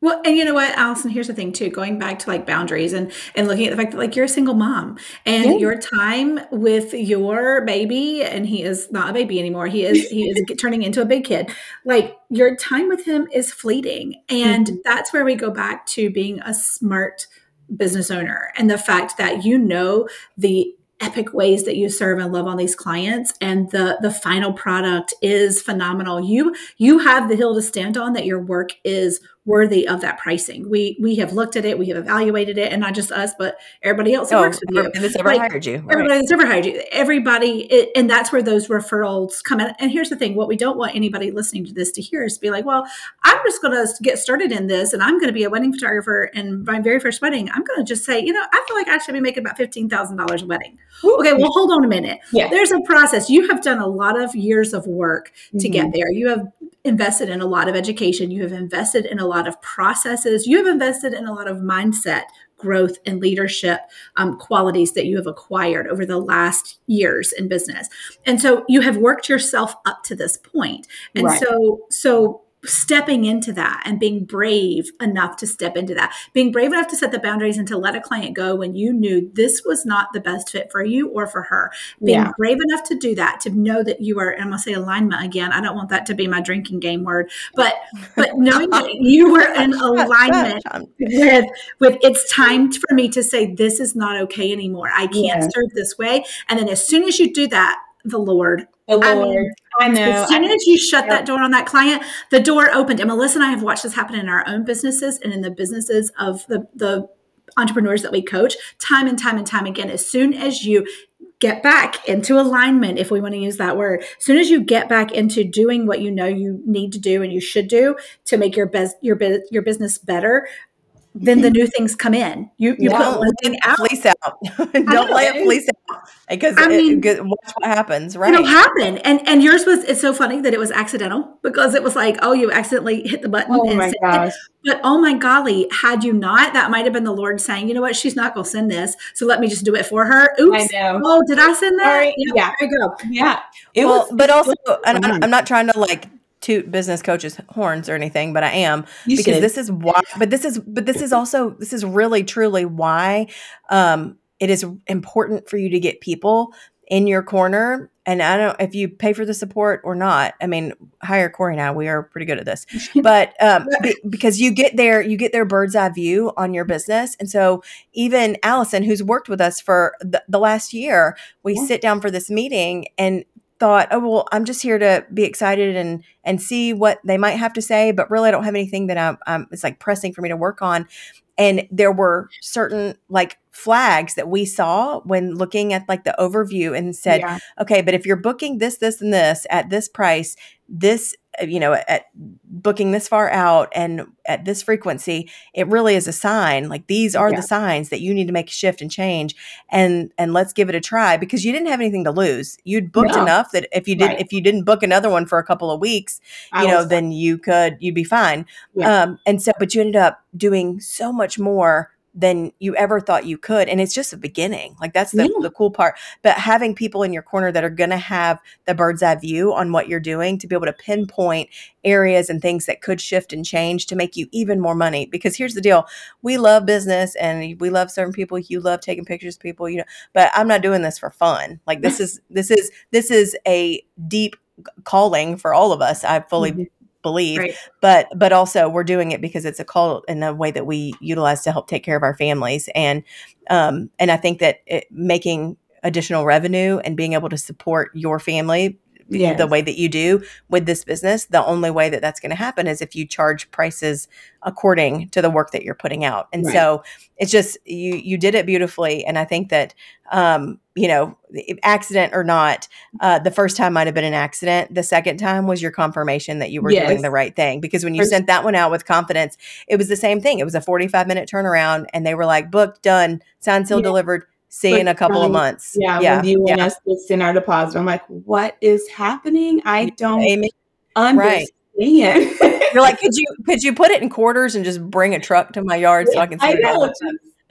Well, 0.00 0.20
and 0.24 0.36
you 0.36 0.44
know 0.44 0.54
what, 0.54 0.76
Allison, 0.76 1.10
here's 1.10 1.26
the 1.26 1.34
thing 1.34 1.52
too, 1.52 1.70
going 1.70 1.98
back 1.98 2.20
to 2.20 2.30
like 2.30 2.46
boundaries 2.46 2.92
and 2.92 3.12
and 3.34 3.48
looking 3.48 3.66
at 3.66 3.70
the 3.70 3.76
fact 3.76 3.92
that 3.92 3.98
like 3.98 4.14
you're 4.14 4.26
a 4.26 4.28
single 4.28 4.54
mom 4.54 4.96
and 5.26 5.44
yeah. 5.44 5.56
your 5.56 5.76
time 5.76 6.38
with 6.52 6.94
your 6.94 7.64
baby 7.64 8.22
and 8.22 8.46
he 8.46 8.62
is 8.62 8.92
not 8.92 9.10
a 9.10 9.12
baby 9.12 9.40
anymore. 9.40 9.66
He 9.66 9.84
is 9.84 10.08
he 10.08 10.28
is 10.28 10.40
turning 10.58 10.84
into 10.84 11.02
a 11.02 11.04
big 11.04 11.24
kid. 11.24 11.50
Like 11.84 12.16
your 12.30 12.54
time 12.54 12.88
with 12.88 13.04
him 13.04 13.26
is 13.32 13.52
fleeting. 13.52 14.22
And 14.28 14.66
mm-hmm. 14.66 14.76
that's 14.84 15.12
where 15.12 15.24
we 15.24 15.34
go 15.34 15.50
back 15.50 15.84
to 15.86 16.10
being 16.10 16.40
a 16.40 16.54
smart 16.54 17.26
business 17.74 18.10
owner 18.10 18.52
and 18.56 18.70
the 18.70 18.78
fact 18.78 19.18
that 19.18 19.44
you 19.44 19.58
know 19.58 20.08
the 20.38 20.74
epic 21.00 21.32
ways 21.32 21.64
that 21.64 21.76
you 21.76 21.88
serve 21.88 22.18
and 22.18 22.32
love 22.32 22.46
on 22.46 22.56
these 22.56 22.74
clients 22.74 23.32
and 23.40 23.70
the 23.70 23.98
the 24.02 24.10
final 24.10 24.52
product 24.52 25.14
is 25.22 25.62
phenomenal 25.62 26.20
you 26.20 26.54
you 26.76 26.98
have 26.98 27.28
the 27.28 27.36
hill 27.36 27.54
to 27.54 27.62
stand 27.62 27.96
on 27.96 28.14
that 28.14 28.24
your 28.24 28.40
work 28.40 28.70
is 28.84 29.20
worthy 29.48 29.88
of 29.88 30.02
that 30.02 30.18
pricing. 30.18 30.68
We 30.68 30.96
we 31.00 31.16
have 31.16 31.32
looked 31.32 31.56
at 31.56 31.64
it, 31.64 31.78
we 31.78 31.86
have 31.86 31.96
evaluated 31.96 32.58
it, 32.58 32.70
and 32.70 32.80
not 32.80 32.94
just 32.94 33.10
us, 33.10 33.32
but 33.36 33.56
everybody 33.82 34.12
else 34.12 34.28
that 34.28 34.36
oh, 34.36 34.42
works 34.42 34.60
with 34.60 34.76
you. 34.76 35.00
That's 35.00 35.16
ever 35.16 35.28
like, 35.30 35.40
hired 35.40 35.64
you. 35.64 35.78
Right. 35.78 35.92
Everybody 35.92 36.20
that's 36.20 36.32
ever 36.32 36.46
hired 36.46 36.66
you. 36.66 36.82
Everybody, 36.92 37.62
it, 37.72 37.90
and 37.96 38.08
that's 38.08 38.30
where 38.30 38.42
those 38.42 38.68
referrals 38.68 39.42
come 39.42 39.58
in. 39.58 39.72
And 39.80 39.90
here's 39.90 40.10
the 40.10 40.16
thing: 40.16 40.34
what 40.34 40.48
we 40.48 40.56
don't 40.56 40.76
want 40.76 40.94
anybody 40.94 41.30
listening 41.30 41.64
to 41.64 41.72
this 41.72 41.90
to 41.92 42.02
hear 42.02 42.22
is 42.22 42.36
be 42.36 42.50
like, 42.50 42.66
"Well, 42.66 42.86
I'm 43.24 43.38
just 43.46 43.62
going 43.62 43.72
to 43.72 43.92
get 44.02 44.18
started 44.18 44.52
in 44.52 44.66
this, 44.66 44.92
and 44.92 45.02
I'm 45.02 45.14
going 45.14 45.28
to 45.28 45.32
be 45.32 45.44
a 45.44 45.50
wedding 45.50 45.72
photographer, 45.72 46.30
and 46.34 46.64
my 46.64 46.78
very 46.80 47.00
first 47.00 47.22
wedding, 47.22 47.48
I'm 47.50 47.64
going 47.64 47.78
to 47.78 47.84
just 47.84 48.04
say, 48.04 48.20
you 48.20 48.34
know, 48.34 48.44
I 48.52 48.64
feel 48.68 48.76
like 48.76 48.88
I 48.88 48.98
should 48.98 49.14
be 49.14 49.20
making 49.20 49.44
about 49.44 49.56
fifteen 49.56 49.88
thousand 49.88 50.18
dollars 50.18 50.42
a 50.42 50.46
wedding." 50.46 50.78
Okay, 51.02 51.32
well, 51.32 51.50
hold 51.52 51.70
on 51.70 51.84
a 51.84 51.88
minute. 51.88 52.20
Yeah. 52.32 52.48
There's 52.48 52.72
a 52.72 52.80
process. 52.80 53.30
You 53.30 53.48
have 53.48 53.62
done 53.62 53.78
a 53.78 53.86
lot 53.86 54.20
of 54.20 54.34
years 54.34 54.74
of 54.74 54.86
work 54.86 55.32
mm-hmm. 55.48 55.58
to 55.58 55.68
get 55.68 55.86
mm-hmm. 55.86 55.92
there. 55.92 56.10
You 56.10 56.28
have 56.28 56.46
invested 56.84 57.28
in 57.28 57.40
a 57.40 57.46
lot 57.46 57.68
of 57.68 57.74
education. 57.74 58.30
You 58.30 58.42
have 58.42 58.52
invested 58.52 59.04
in 59.06 59.18
a 59.18 59.26
lot 59.26 59.46
of 59.46 59.60
processes. 59.62 60.46
You 60.46 60.58
have 60.58 60.66
invested 60.66 61.12
in 61.12 61.26
a 61.26 61.32
lot 61.32 61.48
of 61.48 61.58
mindset 61.58 62.24
growth 62.58 62.98
and 63.06 63.20
leadership 63.20 63.80
um, 64.16 64.36
qualities 64.36 64.92
that 64.92 65.06
you 65.06 65.16
have 65.16 65.26
acquired 65.26 65.86
over 65.86 66.04
the 66.04 66.18
last 66.18 66.80
years 66.86 67.32
in 67.32 67.48
business 67.48 67.88
and 68.26 68.40
so 68.40 68.64
you 68.68 68.80
have 68.80 68.96
worked 68.96 69.28
yourself 69.28 69.74
up 69.86 70.02
to 70.02 70.14
this 70.14 70.36
point 70.36 70.86
and 71.14 71.24
right. 71.24 71.40
so 71.40 71.80
so 71.88 72.42
stepping 72.68 73.24
into 73.24 73.52
that 73.52 73.82
and 73.84 74.00
being 74.00 74.24
brave 74.24 74.90
enough 75.00 75.36
to 75.38 75.46
step 75.46 75.76
into 75.76 75.94
that. 75.94 76.14
Being 76.32 76.52
brave 76.52 76.72
enough 76.72 76.88
to 76.88 76.96
set 76.96 77.12
the 77.12 77.18
boundaries 77.18 77.58
and 77.58 77.66
to 77.68 77.78
let 77.78 77.94
a 77.94 78.00
client 78.00 78.36
go 78.36 78.54
when 78.54 78.74
you 78.74 78.92
knew 78.92 79.30
this 79.34 79.62
was 79.64 79.84
not 79.84 80.08
the 80.12 80.20
best 80.20 80.50
fit 80.50 80.70
for 80.70 80.84
you 80.84 81.08
or 81.08 81.26
for 81.26 81.42
her. 81.42 81.70
Being 82.02 82.18
yeah. 82.18 82.32
brave 82.36 82.58
enough 82.68 82.86
to 82.88 82.94
do 82.94 83.14
that 83.14 83.40
to 83.40 83.50
know 83.50 83.82
that 83.82 84.00
you 84.00 84.18
are 84.18 84.34
i'm 84.34 84.48
going 84.48 84.52
to 84.52 84.58
say 84.58 84.72
alignment 84.72 85.22
again 85.22 85.52
i 85.52 85.60
don't 85.60 85.76
want 85.76 85.88
that 85.88 86.06
to 86.06 86.14
be 86.14 86.26
my 86.26 86.40
drinking 86.40 86.80
game 86.80 87.04
word 87.04 87.30
but 87.54 87.74
but 88.16 88.36
knowing 88.36 88.70
that 88.70 88.92
you 88.94 89.32
were 89.32 89.52
in 89.54 89.72
alignment 89.74 90.62
with 91.00 91.46
with 91.78 91.96
it's 92.02 92.30
time 92.32 92.70
for 92.70 92.94
me 92.94 93.08
to 93.08 93.22
say 93.22 93.54
this 93.54 93.80
is 93.80 93.94
not 93.94 94.20
okay 94.22 94.52
anymore. 94.52 94.90
I 94.94 95.06
can't 95.06 95.24
yeah. 95.24 95.40
serve 95.40 95.70
this 95.74 95.96
way. 95.98 96.24
And 96.48 96.58
then 96.58 96.68
as 96.68 96.86
soon 96.86 97.04
as 97.04 97.18
you 97.18 97.32
do 97.32 97.46
that 97.48 97.78
the 98.04 98.18
lord 98.18 98.66
I, 98.88 99.14
mean, 99.14 99.52
I 99.80 99.88
know. 99.88 100.00
As 100.00 100.28
soon 100.28 100.44
as 100.44 100.66
you 100.66 100.78
shut 100.78 101.08
that 101.08 101.26
door 101.26 101.42
on 101.42 101.50
that 101.50 101.66
client, 101.66 102.02
the 102.30 102.40
door 102.40 102.70
opened. 102.72 103.00
And 103.00 103.08
Melissa 103.08 103.38
and 103.38 103.44
I 103.44 103.50
have 103.50 103.62
watched 103.62 103.82
this 103.82 103.94
happen 103.94 104.18
in 104.18 104.28
our 104.28 104.46
own 104.46 104.64
businesses 104.64 105.18
and 105.18 105.32
in 105.32 105.42
the 105.42 105.50
businesses 105.50 106.10
of 106.18 106.46
the, 106.46 106.66
the 106.74 107.08
entrepreneurs 107.56 108.02
that 108.02 108.12
we 108.12 108.22
coach 108.22 108.56
time 108.78 109.06
and 109.06 109.18
time 109.18 109.36
and 109.36 109.46
time 109.46 109.66
again. 109.66 109.90
As 109.90 110.08
soon 110.08 110.32
as 110.32 110.64
you 110.64 110.86
get 111.40 111.62
back 111.62 112.08
into 112.08 112.40
alignment, 112.40 112.98
if 112.98 113.10
we 113.10 113.20
want 113.20 113.34
to 113.34 113.38
use 113.40 113.58
that 113.58 113.76
word, 113.76 114.00
as 114.00 114.24
soon 114.24 114.38
as 114.38 114.50
you 114.50 114.60
get 114.60 114.88
back 114.88 115.12
into 115.12 115.44
doing 115.44 115.86
what 115.86 116.00
you 116.00 116.10
know 116.10 116.26
you 116.26 116.62
need 116.66 116.92
to 116.92 116.98
do 116.98 117.22
and 117.22 117.32
you 117.32 117.40
should 117.40 117.68
do 117.68 117.96
to 118.24 118.36
make 118.36 118.56
your 118.56 118.66
best 118.66 118.96
your 119.02 119.18
your 119.50 119.62
business 119.62 119.98
better, 119.98 120.48
then 121.20 121.40
the 121.40 121.50
new 121.58 121.66
things 121.66 121.94
come 121.94 122.14
in. 122.14 122.50
You 122.56 122.76
you 122.78 122.90
yeah. 122.90 122.98
put 122.98 123.18
one 123.18 123.34
thing 123.42 123.56
out. 123.62 123.76
Fleece 123.78 124.06
out. 124.06 124.16
Don't 124.72 125.10
lay 125.10 125.28
a 125.28 125.44
fleece 125.44 125.68
out 125.68 126.02
because 126.28 126.54
I 126.58 126.68
mean, 126.68 127.04
it, 127.04 127.24
watch 127.24 127.52
what 127.54 127.66
happens. 127.66 128.16
Right? 128.16 128.32
It'll 128.32 128.46
happen. 128.46 128.98
And 128.98 129.26
and 129.26 129.42
yours 129.42 129.64
was. 129.66 129.84
It's 129.84 130.00
so 130.00 130.12
funny 130.12 130.40
that 130.40 130.52
it 130.52 130.58
was 130.58 130.70
accidental 130.70 131.38
because 131.42 131.74
it 131.74 131.82
was 131.82 131.96
like, 131.96 132.16
oh, 132.22 132.32
you 132.32 132.50
accidentally 132.50 133.06
hit 133.06 133.22
the 133.22 133.28
button. 133.28 133.54
Oh 133.54 133.74
my 133.74 133.92
gosh. 134.02 134.28
It. 134.28 134.34
But 134.64 134.80
oh 134.84 135.00
my 135.00 135.14
golly, 135.14 135.68
had 135.70 136.04
you 136.04 136.12
not, 136.12 136.52
that 136.52 136.70
might 136.70 136.84
have 136.84 136.92
been 136.92 137.04
the 137.04 137.12
Lord 137.12 137.40
saying, 137.40 137.68
you 137.68 137.74
know 137.74 137.80
what, 137.80 137.94
she's 137.94 138.16
not 138.16 138.34
going 138.34 138.44
to 138.44 138.50
send 138.50 138.70
this, 138.70 138.96
so 139.14 139.24
let 139.24 139.40
me 139.40 139.48
just 139.48 139.64
do 139.64 139.74
it 139.74 139.86
for 139.86 140.04
her. 140.04 140.34
Oops. 140.38 140.68
Oh, 140.74 141.22
did 141.26 141.38
I 141.38 141.52
send 141.54 141.78
that? 141.78 141.84
Sorry. 141.84 142.14
Yeah. 142.34 142.52
There 142.58 142.68
you 142.68 142.78
go. 142.78 142.94
Yeah. 143.08 143.40
It 143.72 143.84
well, 143.84 144.00
was, 144.00 144.12
but 144.14 144.30
also, 144.30 144.52
and 144.84 145.06
oh, 145.06 145.18
I'm 145.22 145.30
not 145.30 145.46
trying 145.46 145.68
to 145.68 145.78
like 145.78 146.08
toot 146.40 146.70
business 146.70 147.02
coaches 147.02 147.40
horns 147.48 147.88
or 147.88 147.94
anything, 147.94 148.32
but 148.32 148.44
I 148.44 148.50
am 148.50 148.86
you 149.06 149.16
because 149.16 149.34
should. 149.34 149.42
this 149.42 149.58
is 149.58 149.72
why. 149.72 150.00
But 150.18 150.30
this 150.30 150.44
is 150.44 150.58
but 150.58 150.86
this 150.86 151.00
is 151.00 151.12
also 151.12 151.50
this 151.50 151.72
is 151.72 151.84
really 151.84 152.24
truly 152.24 152.64
why 152.64 153.28
um, 153.70 154.18
it 154.40 154.50
is 154.50 154.64
important 154.86 155.48
for 155.48 155.56
you 155.56 155.68
to 155.70 155.80
get 155.80 156.00
people 156.00 156.52
in 156.88 157.06
your 157.06 157.22
corner. 157.22 157.90
And 158.06 158.22
I 158.22 158.38
don't 158.38 158.58
if 158.60 158.74
you 158.74 158.88
pay 158.88 159.12
for 159.12 159.26
the 159.26 159.34
support 159.34 159.82
or 159.84 159.94
not. 159.94 160.34
I 160.40 160.46
mean, 160.46 160.72
hire 161.02 161.28
Corey 161.28 161.56
now. 161.56 161.74
We 161.74 161.88
are 161.88 162.04
pretty 162.04 162.24
good 162.24 162.38
at 162.38 162.46
this, 162.46 162.64
but 163.02 163.34
um, 163.42 163.68
be, 163.82 163.94
because 164.08 164.40
you 164.40 164.50
get 164.50 164.76
their 164.76 165.02
you 165.02 165.16
get 165.16 165.32
their 165.32 165.44
bird's 165.44 165.76
eye 165.76 165.90
view 165.90 166.32
on 166.36 166.54
your 166.54 166.64
business. 166.64 167.16
And 167.20 167.28
so 167.28 167.62
even 167.92 168.38
Allison, 168.42 168.82
who's 168.82 169.02
worked 169.02 169.28
with 169.28 169.40
us 169.40 169.60
for 169.60 169.94
the, 170.00 170.22
the 170.28 170.38
last 170.38 170.72
year, 170.72 171.16
we 171.42 171.54
yeah. 171.54 171.66
sit 171.66 171.82
down 171.82 172.00
for 172.00 172.10
this 172.10 172.30
meeting 172.30 172.86
and 172.96 173.24
thought, 173.58 173.88
oh 173.90 173.98
well, 173.98 174.28
I'm 174.32 174.44
just 174.44 174.62
here 174.62 174.78
to 174.78 175.04
be 175.12 175.24
excited 175.24 175.76
and 175.76 176.04
and 176.24 176.40
see 176.40 176.72
what 176.72 177.00
they 177.04 177.18
might 177.18 177.32
have 177.32 177.52
to 177.54 177.62
say, 177.62 177.92
but 177.92 178.10
really 178.10 178.28
I 178.28 178.30
don't 178.30 178.44
have 178.44 178.54
anything 178.54 178.86
that 178.88 178.98
I'm, 178.98 179.18
I'm 179.26 179.46
it's 179.50 179.64
like 179.64 179.80
pressing 179.80 180.12
for 180.12 180.22
me 180.22 180.28
to 180.28 180.36
work 180.36 180.62
on. 180.62 180.86
And 181.36 181.68
there 181.70 181.92
were 181.92 182.28
certain 182.40 182.96
like 183.08 183.38
flags 183.52 184.14
that 184.14 184.28
we 184.28 184.44
saw 184.44 185.00
when 185.00 185.34
looking 185.34 185.72
at 185.72 185.88
like 185.88 186.02
the 186.04 186.14
overview 186.18 186.76
and 186.76 186.94
said, 186.96 187.20
yeah. 187.20 187.38
okay, 187.60 187.80
but 187.80 187.94
if 187.94 188.04
you're 188.04 188.16
booking 188.16 188.58
this, 188.58 188.78
this, 188.78 189.00
and 189.00 189.12
this 189.12 189.46
at 189.48 189.70
this 189.70 189.88
price, 189.88 190.36
this 190.68 191.14
you 191.42 191.60
know 191.60 191.74
at 191.74 192.06
booking 192.44 192.90
this 192.90 193.08
far 193.08 193.30
out 193.30 193.68
and 193.74 194.06
at 194.26 194.44
this 194.44 194.62
frequency 194.62 195.30
it 195.54 195.66
really 195.68 195.94
is 195.94 196.08
a 196.08 196.12
sign 196.12 196.68
like 196.68 196.86
these 196.86 197.14
are 197.14 197.30
yeah. 197.30 197.36
the 197.36 197.42
signs 197.42 197.88
that 197.88 198.00
you 198.00 198.12
need 198.14 198.26
to 198.26 198.32
make 198.32 198.48
a 198.48 198.52
shift 198.52 198.80
and 198.80 198.90
change 198.90 199.34
and 199.70 200.12
and 200.18 200.32
let's 200.32 200.52
give 200.52 200.68
it 200.68 200.74
a 200.74 200.80
try 200.80 201.16
because 201.16 201.44
you 201.44 201.52
didn't 201.52 201.68
have 201.68 201.80
anything 201.80 202.04
to 202.04 202.10
lose 202.10 202.58
you'd 202.64 202.92
booked 202.92 203.14
no. 203.14 203.22
enough 203.22 203.50
that 203.52 203.68
if 203.72 203.86
you 203.86 203.94
did 203.94 204.06
right. 204.06 204.20
if 204.20 204.32
you 204.32 204.40
didn't 204.40 204.64
book 204.64 204.82
another 204.82 205.10
one 205.10 205.26
for 205.26 205.38
a 205.38 205.44
couple 205.44 205.70
of 205.70 205.80
weeks 205.80 206.20
I 206.52 206.62
you 206.62 206.68
know 206.68 206.84
then 206.84 207.12
you 207.12 207.38
could 207.38 207.76
you'd 207.80 207.94
be 207.94 208.04
fine 208.04 208.46
yeah. 208.74 209.02
um 209.02 209.18
and 209.26 209.42
so 209.42 209.52
but 209.58 209.74
you 209.74 209.80
ended 209.80 209.96
up 209.96 210.24
doing 210.36 210.80
so 210.80 211.12
much 211.12 211.38
more 211.38 211.90
than 212.14 212.52
you 212.58 212.74
ever 212.76 213.00
thought 213.00 213.26
you 213.26 213.38
could. 213.38 213.68
And 213.68 213.80
it's 213.80 213.94
just 213.94 214.12
a 214.12 214.16
beginning. 214.16 214.76
Like 214.80 214.92
that's 214.92 215.12
the, 215.12 215.24
yeah. 215.24 215.40
the 215.40 215.50
cool 215.50 215.70
part. 215.70 215.96
But 216.22 216.36
having 216.36 216.74
people 216.74 217.02
in 217.02 217.12
your 217.12 217.22
corner 217.22 217.52
that 217.52 217.64
are 217.64 217.70
going 217.70 217.90
to 217.90 217.96
have 217.96 218.40
the 218.66 218.74
bird's 218.74 219.02
eye 219.02 219.14
view 219.14 219.52
on 219.54 219.72
what 219.72 219.88
you're 219.88 220.00
doing 220.00 220.38
to 220.38 220.46
be 220.46 220.56
able 220.56 220.66
to 220.66 220.72
pinpoint 220.72 221.50
areas 221.84 222.28
and 222.28 222.42
things 222.42 222.66
that 222.66 222.82
could 222.82 223.00
shift 223.00 223.32
and 223.32 223.44
change 223.44 223.86
to 223.86 223.96
make 223.96 224.16
you 224.16 224.26
even 224.32 224.60
more 224.60 224.74
money. 224.74 225.06
Because 225.06 225.36
here's 225.36 225.54
the 225.54 225.60
deal 225.60 225.86
we 226.22 226.38
love 226.38 226.66
business 226.66 227.14
and 227.16 227.60
we 227.60 227.70
love 227.70 227.90
serving 227.90 228.14
people. 228.14 228.38
You 228.38 228.60
love 228.60 228.80
taking 228.80 229.04
pictures 229.04 229.36
of 229.36 229.42
people, 229.42 229.68
you 229.68 229.78
know, 229.78 229.84
but 230.12 230.30
I'm 230.34 230.48
not 230.48 230.62
doing 230.62 230.82
this 230.82 230.98
for 230.98 231.10
fun. 231.10 231.60
Like 231.66 231.82
this 231.82 232.00
is, 232.00 232.20
this 232.30 232.50
is, 232.50 232.70
this 232.90 233.10
is 233.10 233.36
a 233.46 233.82
deep 234.08 234.36
calling 234.84 235.36
for 235.36 235.54
all 235.54 235.72
of 235.72 235.80
us. 235.80 236.02
I 236.04 236.20
fully 236.20 236.52
mm-hmm 236.52 236.62
believe 237.02 237.38
right. 237.38 237.54
but 237.80 238.08
but 238.16 238.32
also 238.32 238.68
we're 238.68 238.84
doing 238.84 239.12
it 239.12 239.20
because 239.20 239.44
it's 239.44 239.60
a 239.60 239.64
call 239.64 240.02
in 240.08 240.22
a 240.22 240.34
way 240.34 240.50
that 240.50 240.66
we 240.66 240.94
utilize 241.00 241.42
to 241.42 241.52
help 241.52 241.68
take 241.68 241.84
care 241.84 241.96
of 241.96 242.02
our 242.02 242.14
families 242.16 242.68
and 242.74 243.02
um 243.50 243.88
and 243.98 244.10
i 244.10 244.16
think 244.16 244.40
that 244.40 244.58
it, 244.66 244.86
making 244.90 245.56
additional 245.84 246.24
revenue 246.24 246.78
and 246.78 246.96
being 246.96 247.12
able 247.12 247.28
to 247.28 247.38
support 247.38 247.90
your 247.94 248.18
family 248.18 248.78
yes. 249.08 249.38
the 249.38 249.46
way 249.46 249.60
that 249.60 249.78
you 249.78 249.88
do 249.88 250.22
with 250.48 250.66
this 250.66 250.84
business 250.84 251.26
the 251.26 251.44
only 251.44 251.70
way 251.70 251.88
that 251.88 252.00
that's 252.00 252.20
going 252.20 252.30
to 252.30 252.36
happen 252.36 252.66
is 252.66 252.80
if 252.80 252.94
you 252.94 253.06
charge 253.06 253.50
prices 253.50 254.08
according 254.42 255.08
to 255.08 255.22
the 255.22 255.30
work 255.30 255.50
that 255.50 255.62
you're 255.62 255.74
putting 255.74 256.04
out 256.04 256.28
and 256.32 256.44
right. 256.44 256.52
so 256.52 256.82
it's 257.16 257.30
just 257.30 257.58
you 257.64 257.96
you 257.96 258.16
did 258.16 258.34
it 258.34 258.46
beautifully 258.46 259.04
and 259.04 259.18
i 259.18 259.24
think 259.24 259.48
that 259.48 259.74
um 260.12 260.58
you 260.74 260.86
know 260.86 261.16
accident 261.62 262.14
or 262.14 262.22
not 262.22 262.68
uh 263.00 263.18
the 263.18 263.30
first 263.30 263.56
time 263.56 263.72
might 263.72 263.86
have 263.86 263.94
been 263.94 264.04
an 264.04 264.14
accident 264.14 264.72
the 264.74 264.82
second 264.82 265.16
time 265.18 265.46
was 265.46 265.60
your 265.60 265.72
confirmation 265.72 266.38
that 266.38 266.50
you 266.50 266.62
were 266.62 266.70
yes. 266.70 266.88
doing 266.88 267.02
the 267.02 267.10
right 267.10 267.34
thing 267.34 267.60
because 267.60 267.84
when 267.84 267.94
you 267.94 268.04
sent 268.04 268.26
that 268.26 268.44
one 268.44 268.54
out 268.54 268.70
with 268.70 268.84
confidence 268.84 269.36
it 269.66 269.76
was 269.76 269.88
the 269.88 269.96
same 269.96 270.20
thing 270.20 270.38
it 270.38 270.44
was 270.44 270.54
a 270.54 270.60
45 270.60 271.06
minute 271.06 271.28
turnaround 271.28 271.86
and 271.92 272.06
they 272.06 272.14
were 272.14 272.26
like 272.26 272.50
booked 272.50 272.82
done 272.82 273.20
signed 273.40 273.66
seal 273.66 273.78
yeah. 273.78 273.84
delivered 273.84 274.24
see 274.48 274.72
but 274.72 274.80
in 274.80 274.88
a 274.88 274.94
couple 274.94 275.22
of 275.22 275.30
months. 275.30 275.76
Yeah, 275.78 276.00
yeah. 276.00 276.16
When 276.16 276.24
you 276.26 276.40
want 276.40 276.58
yeah. 276.58 276.66
us 276.66 276.76
to 276.86 276.96
send 277.06 277.22
our 277.22 277.32
deposit, 277.32 277.78
I'm 277.78 277.86
like, 277.86 278.04
what 278.06 278.56
is 278.60 278.88
happening? 278.88 279.62
I 279.64 279.90
don't 279.90 280.22
Amy. 280.22 280.50
understand. 280.96 281.48
Right. 281.78 282.70
You're 282.74 282.82
like, 282.82 282.98
could 282.98 283.14
you 283.14 283.26
could 283.46 283.62
you 283.62 283.72
put 283.72 283.90
it 283.90 284.02
in 284.02 284.10
quarters 284.10 284.56
and 284.56 284.64
just 284.64 284.82
bring 284.90 285.14
a 285.14 285.20
truck 285.20 285.52
to 285.52 285.62
my 285.62 285.76
yard 285.76 286.08
so 286.10 286.18
I 286.20 286.26
can? 286.26 286.38
I 286.40 286.54
know. 286.54 286.92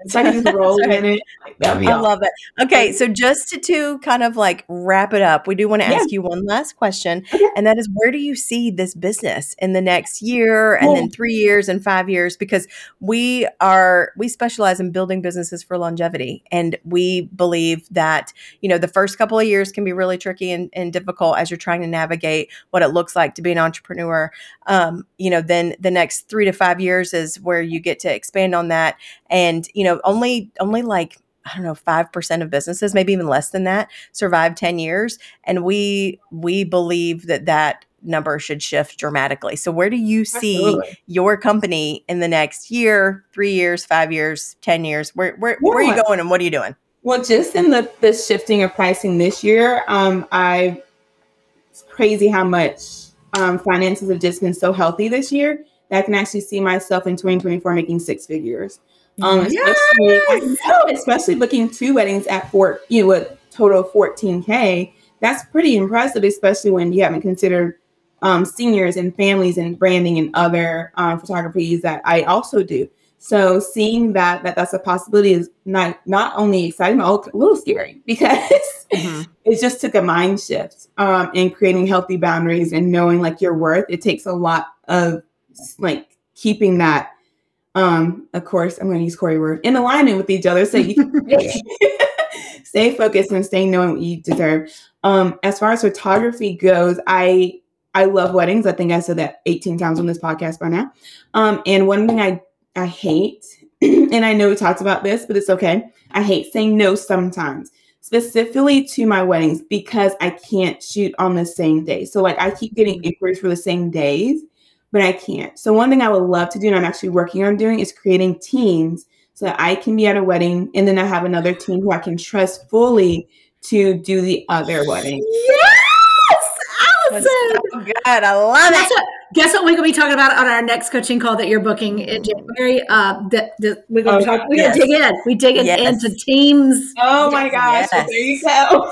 So 0.05 0.19
I 0.19 0.31
can 0.31 0.55
roll 0.55 0.77
in 0.77 1.05
it. 1.05 1.21
I 1.63 1.73
love 1.95 2.21
it. 2.21 2.29
Okay, 2.61 2.91
so 2.91 3.07
just 3.07 3.49
to, 3.49 3.59
to 3.59 3.97
kind 3.99 4.21
of 4.21 4.37
like 4.37 4.63
wrap 4.67 5.11
it 5.11 5.23
up, 5.23 5.47
we 5.47 5.55
do 5.55 5.67
want 5.67 5.81
to 5.81 5.87
ask 5.87 6.09
yeah. 6.09 6.15
you 6.15 6.21
one 6.21 6.45
last 6.45 6.75
question, 6.75 7.23
okay. 7.33 7.49
and 7.55 7.65
that 7.65 7.79
is 7.79 7.89
where 7.93 8.11
do 8.11 8.19
you 8.19 8.35
see 8.35 8.69
this 8.69 8.93
business 8.93 9.55
in 9.57 9.73
the 9.73 9.81
next 9.81 10.21
year 10.21 10.75
and 10.75 10.95
then 10.95 11.09
three 11.09 11.33
years 11.33 11.67
and 11.67 11.83
five 11.83 12.09
years? 12.09 12.37
Because 12.37 12.67
we 12.99 13.47
are 13.59 14.11
we 14.17 14.27
specialize 14.27 14.79
in 14.79 14.91
building 14.91 15.21
businesses 15.21 15.63
for 15.63 15.79
longevity, 15.79 16.43
and 16.51 16.77
we 16.83 17.21
believe 17.35 17.87
that 17.89 18.33
you 18.61 18.69
know 18.69 18.77
the 18.77 18.87
first 18.87 19.17
couple 19.17 19.39
of 19.39 19.47
years 19.47 19.71
can 19.71 19.83
be 19.83 19.93
really 19.93 20.19
tricky 20.19 20.51
and, 20.51 20.69
and 20.73 20.93
difficult 20.93 21.39
as 21.39 21.49
you're 21.49 21.57
trying 21.57 21.81
to 21.81 21.87
navigate 21.87 22.49
what 22.69 22.83
it 22.83 22.89
looks 22.89 23.15
like 23.15 23.33
to 23.33 23.41
be 23.41 23.51
an 23.51 23.57
entrepreneur. 23.57 24.31
Um, 24.67 25.07
you 25.17 25.31
know, 25.31 25.41
then 25.41 25.75
the 25.79 25.91
next 25.91 26.29
three 26.29 26.45
to 26.45 26.51
five 26.51 26.79
years 26.79 27.15
is 27.15 27.39
where 27.39 27.61
you 27.61 27.79
get 27.79 27.99
to 28.01 28.13
expand 28.13 28.53
on 28.53 28.67
that, 28.67 28.95
and 29.29 29.67
you 29.73 29.83
know 29.83 29.86
know, 29.89 30.01
only 30.03 30.51
only 30.59 30.81
like 30.81 31.17
I 31.45 31.55
don't 31.55 31.63
know, 31.63 31.75
5% 31.75 32.41
of 32.41 32.49
businesses, 32.49 32.93
maybe 32.93 33.13
even 33.13 33.27
less 33.27 33.51
than 33.51 33.63
that, 33.63 33.89
survive 34.11 34.55
10 34.55 34.79
years. 34.79 35.17
And 35.43 35.63
we 35.63 36.19
we 36.31 36.63
believe 36.63 37.27
that 37.27 37.45
that 37.45 37.85
number 38.01 38.37
should 38.39 38.61
shift 38.61 38.97
dramatically. 38.97 39.55
So 39.55 39.71
where 39.71 39.89
do 39.89 39.97
you 39.97 40.25
see 40.25 40.57
Absolutely. 40.57 40.99
your 41.07 41.37
company 41.37 42.03
in 42.07 42.19
the 42.19 42.27
next 42.27 42.69
year, 42.69 43.25
3 43.33 43.51
years, 43.51 43.85
5 43.85 44.11
years, 44.11 44.55
10 44.61 44.85
years? 44.85 45.15
Where 45.15 45.35
where, 45.37 45.53
yeah. 45.53 45.57
where 45.61 45.77
are 45.77 45.83
you 45.83 46.03
going 46.03 46.19
and 46.19 46.29
what 46.29 46.41
are 46.41 46.43
you 46.43 46.51
doing? 46.51 46.75
Well, 47.03 47.23
just 47.23 47.55
in 47.55 47.69
the 47.69 47.89
the 48.01 48.13
shifting 48.13 48.63
of 48.63 48.73
pricing 48.73 49.17
this 49.17 49.43
year, 49.43 49.83
um 49.87 50.27
I 50.31 50.83
it's 51.69 51.83
crazy 51.89 52.27
how 52.27 52.43
much 52.43 53.07
um, 53.33 53.59
finances 53.59 54.09
have 54.09 54.19
just 54.19 54.41
been 54.41 54.53
so 54.53 54.73
healthy 54.73 55.07
this 55.07 55.31
year 55.31 55.63
that 55.89 55.99
I 55.99 56.01
can 56.01 56.15
actually 56.15 56.41
see 56.41 56.59
myself 56.59 57.05
in 57.05 57.15
2024 57.15 57.73
making 57.73 57.99
six 57.99 58.25
figures. 58.25 58.79
Um, 59.21 59.39
especially, 59.39 59.55
yes! 59.99 60.57
especially 60.91 61.35
booking 61.35 61.69
two 61.69 61.95
weddings 61.95 62.27
at 62.27 62.51
four, 62.51 62.81
you 62.89 63.07
know, 63.07 63.13
a 63.13 63.25
total 63.51 63.79
of 63.79 63.91
14K. 63.91 64.93
That's 65.19 65.43
pretty 65.45 65.75
impressive, 65.75 66.23
especially 66.23 66.71
when 66.71 66.93
you 66.93 67.03
haven't 67.03 67.21
considered 67.21 67.79
um, 68.21 68.45
seniors 68.45 68.95
and 68.97 69.15
families 69.15 69.57
and 69.57 69.77
branding 69.77 70.17
and 70.17 70.29
other 70.35 70.91
um, 70.95 71.19
photographies 71.19 71.81
that 71.81 72.01
I 72.05 72.21
also 72.23 72.63
do. 72.63 72.89
So 73.19 73.59
seeing 73.59 74.13
that 74.13 74.43
that 74.43 74.55
that's 74.55 74.73
a 74.73 74.79
possibility 74.79 75.33
is 75.33 75.49
not 75.65 75.99
not 76.05 76.33
only 76.35 76.65
exciting 76.65 76.99
but 76.99 77.33
a 77.33 77.37
little 77.37 77.55
scary 77.55 78.01
because 78.05 78.85
mm-hmm. 78.93 79.23
it 79.43 79.59
just 79.59 79.81
took 79.81 79.95
a 79.95 80.01
mind 80.01 80.39
shift 80.39 80.87
um, 80.97 81.31
in 81.33 81.49
creating 81.49 81.87
healthy 81.87 82.17
boundaries 82.17 82.73
and 82.73 82.91
knowing 82.91 83.19
like 83.19 83.41
your 83.41 83.55
worth. 83.55 83.85
It 83.89 84.01
takes 84.01 84.25
a 84.25 84.33
lot 84.33 84.67
of 84.87 85.23
like 85.79 86.17
keeping 86.35 86.77
that 86.77 87.11
um, 87.77 88.27
of 88.33 88.43
course, 88.43 88.79
I'm 88.79 88.87
going 88.87 88.97
to 88.97 89.03
use 89.03 89.15
Corey 89.15 89.37
word 89.37 89.59
in 89.63 89.75
alignment 89.75 90.17
with 90.17 90.31
each 90.31 90.47
other, 90.47 90.65
so 90.65 90.77
you 90.79 90.95
stay, 91.27 91.61
stay 92.63 92.95
focused 92.95 93.31
and 93.31 93.45
stay 93.45 93.69
knowing 93.69 93.91
what 93.91 94.01
you 94.01 94.19
deserve. 94.19 94.73
Um, 95.03 95.39
as 95.43 95.59
far 95.59 95.71
as 95.71 95.81
photography 95.81 96.55
goes, 96.55 96.99
I 97.05 97.61
I 97.93 98.05
love 98.05 98.33
weddings. 98.33 98.65
I 98.65 98.71
think 98.71 98.91
I 98.91 98.99
said 98.99 99.17
that 99.17 99.41
18 99.45 99.77
times 99.77 99.99
on 99.99 100.07
this 100.07 100.17
podcast 100.17 100.59
by 100.59 100.69
now. 100.69 100.91
Um, 101.35 101.61
and 101.67 101.87
one 101.87 102.07
thing 102.07 102.19
I 102.19 102.41
I 102.75 102.87
hate, 102.87 103.45
and 103.81 104.25
I 104.25 104.33
know 104.33 104.49
we 104.49 104.55
talked 104.55 104.81
about 104.81 105.03
this, 105.03 105.27
but 105.27 105.37
it's 105.37 105.49
okay. 105.49 105.83
I 106.11 106.23
hate 106.23 106.51
saying 106.51 106.75
no 106.75 106.95
sometimes, 106.95 107.69
specifically 108.01 108.85
to 108.85 109.05
my 109.05 109.21
weddings 109.21 109.61
because 109.61 110.13
I 110.19 110.31
can't 110.31 110.81
shoot 110.81 111.13
on 111.19 111.35
the 111.35 111.45
same 111.45 111.85
day. 111.85 112.05
So 112.05 112.23
like 112.23 112.39
I 112.39 112.49
keep 112.49 112.73
getting 112.73 113.03
inquiries 113.03 113.39
for 113.39 113.49
the 113.49 113.55
same 113.55 113.91
days 113.91 114.41
but 114.91 115.01
I 115.01 115.11
can't. 115.11 115.57
So 115.57 115.73
one 115.73 115.89
thing 115.89 116.01
I 116.01 116.09
would 116.09 116.23
love 116.23 116.49
to 116.49 116.59
do, 116.59 116.67
and 116.67 116.75
I'm 116.75 116.85
actually 116.85 117.09
working 117.09 117.43
on 117.43 117.57
doing, 117.57 117.79
is 117.79 117.91
creating 117.91 118.39
teams 118.39 119.05
so 119.33 119.45
that 119.45 119.59
I 119.59 119.75
can 119.75 119.95
be 119.95 120.07
at 120.07 120.17
a 120.17 120.23
wedding 120.23 120.71
and 120.73 120.87
then 120.87 120.97
I 120.97 121.05
have 121.05 121.23
another 121.23 121.53
team 121.53 121.81
who 121.81 121.91
I 121.91 121.99
can 121.99 122.17
trust 122.17 122.67
fully 122.69 123.27
to 123.63 123.93
do 123.99 124.21
the 124.21 124.45
other 124.49 124.83
wedding. 124.87 125.23
Yes, 125.47 126.59
Allison. 127.11 127.29
So 127.71 127.79
good. 127.81 127.93
I 128.05 128.33
love 128.33 128.71
guess 128.71 128.89
it. 128.89 128.93
What, 128.95 129.05
guess 129.33 129.53
what 129.53 129.63
we're 129.63 129.75
going 129.75 129.91
to 129.91 129.93
be 129.93 129.99
talking 129.99 130.13
about 130.13 130.37
on 130.37 130.47
our 130.47 130.61
next 130.61 130.89
coaching 130.89 131.19
call 131.19 131.35
that 131.35 131.47
you're 131.47 131.59
booking 131.59 131.99
in 131.99 132.23
January? 132.23 132.81
Uh, 132.89 133.21
the, 133.29 133.51
the, 133.59 133.83
we're 133.89 134.03
going 134.03 134.23
to 134.23 134.31
oh, 134.31 134.37
talk. 134.37 134.49
We're 134.49 134.55
yes. 134.55 134.77
going 134.77 134.89
to 134.89 134.97
dig 134.97 135.03
in. 135.03 135.21
We 135.25 135.35
dig 135.35 135.55
yes. 135.65 136.03
into 136.03 136.15
teams. 136.15 136.93
Oh 136.99 137.29
my 137.29 137.49
gosh! 137.49 137.87
Yes. 137.91 138.07
there 138.07 138.19
you 138.19 138.41
go. 138.41 138.91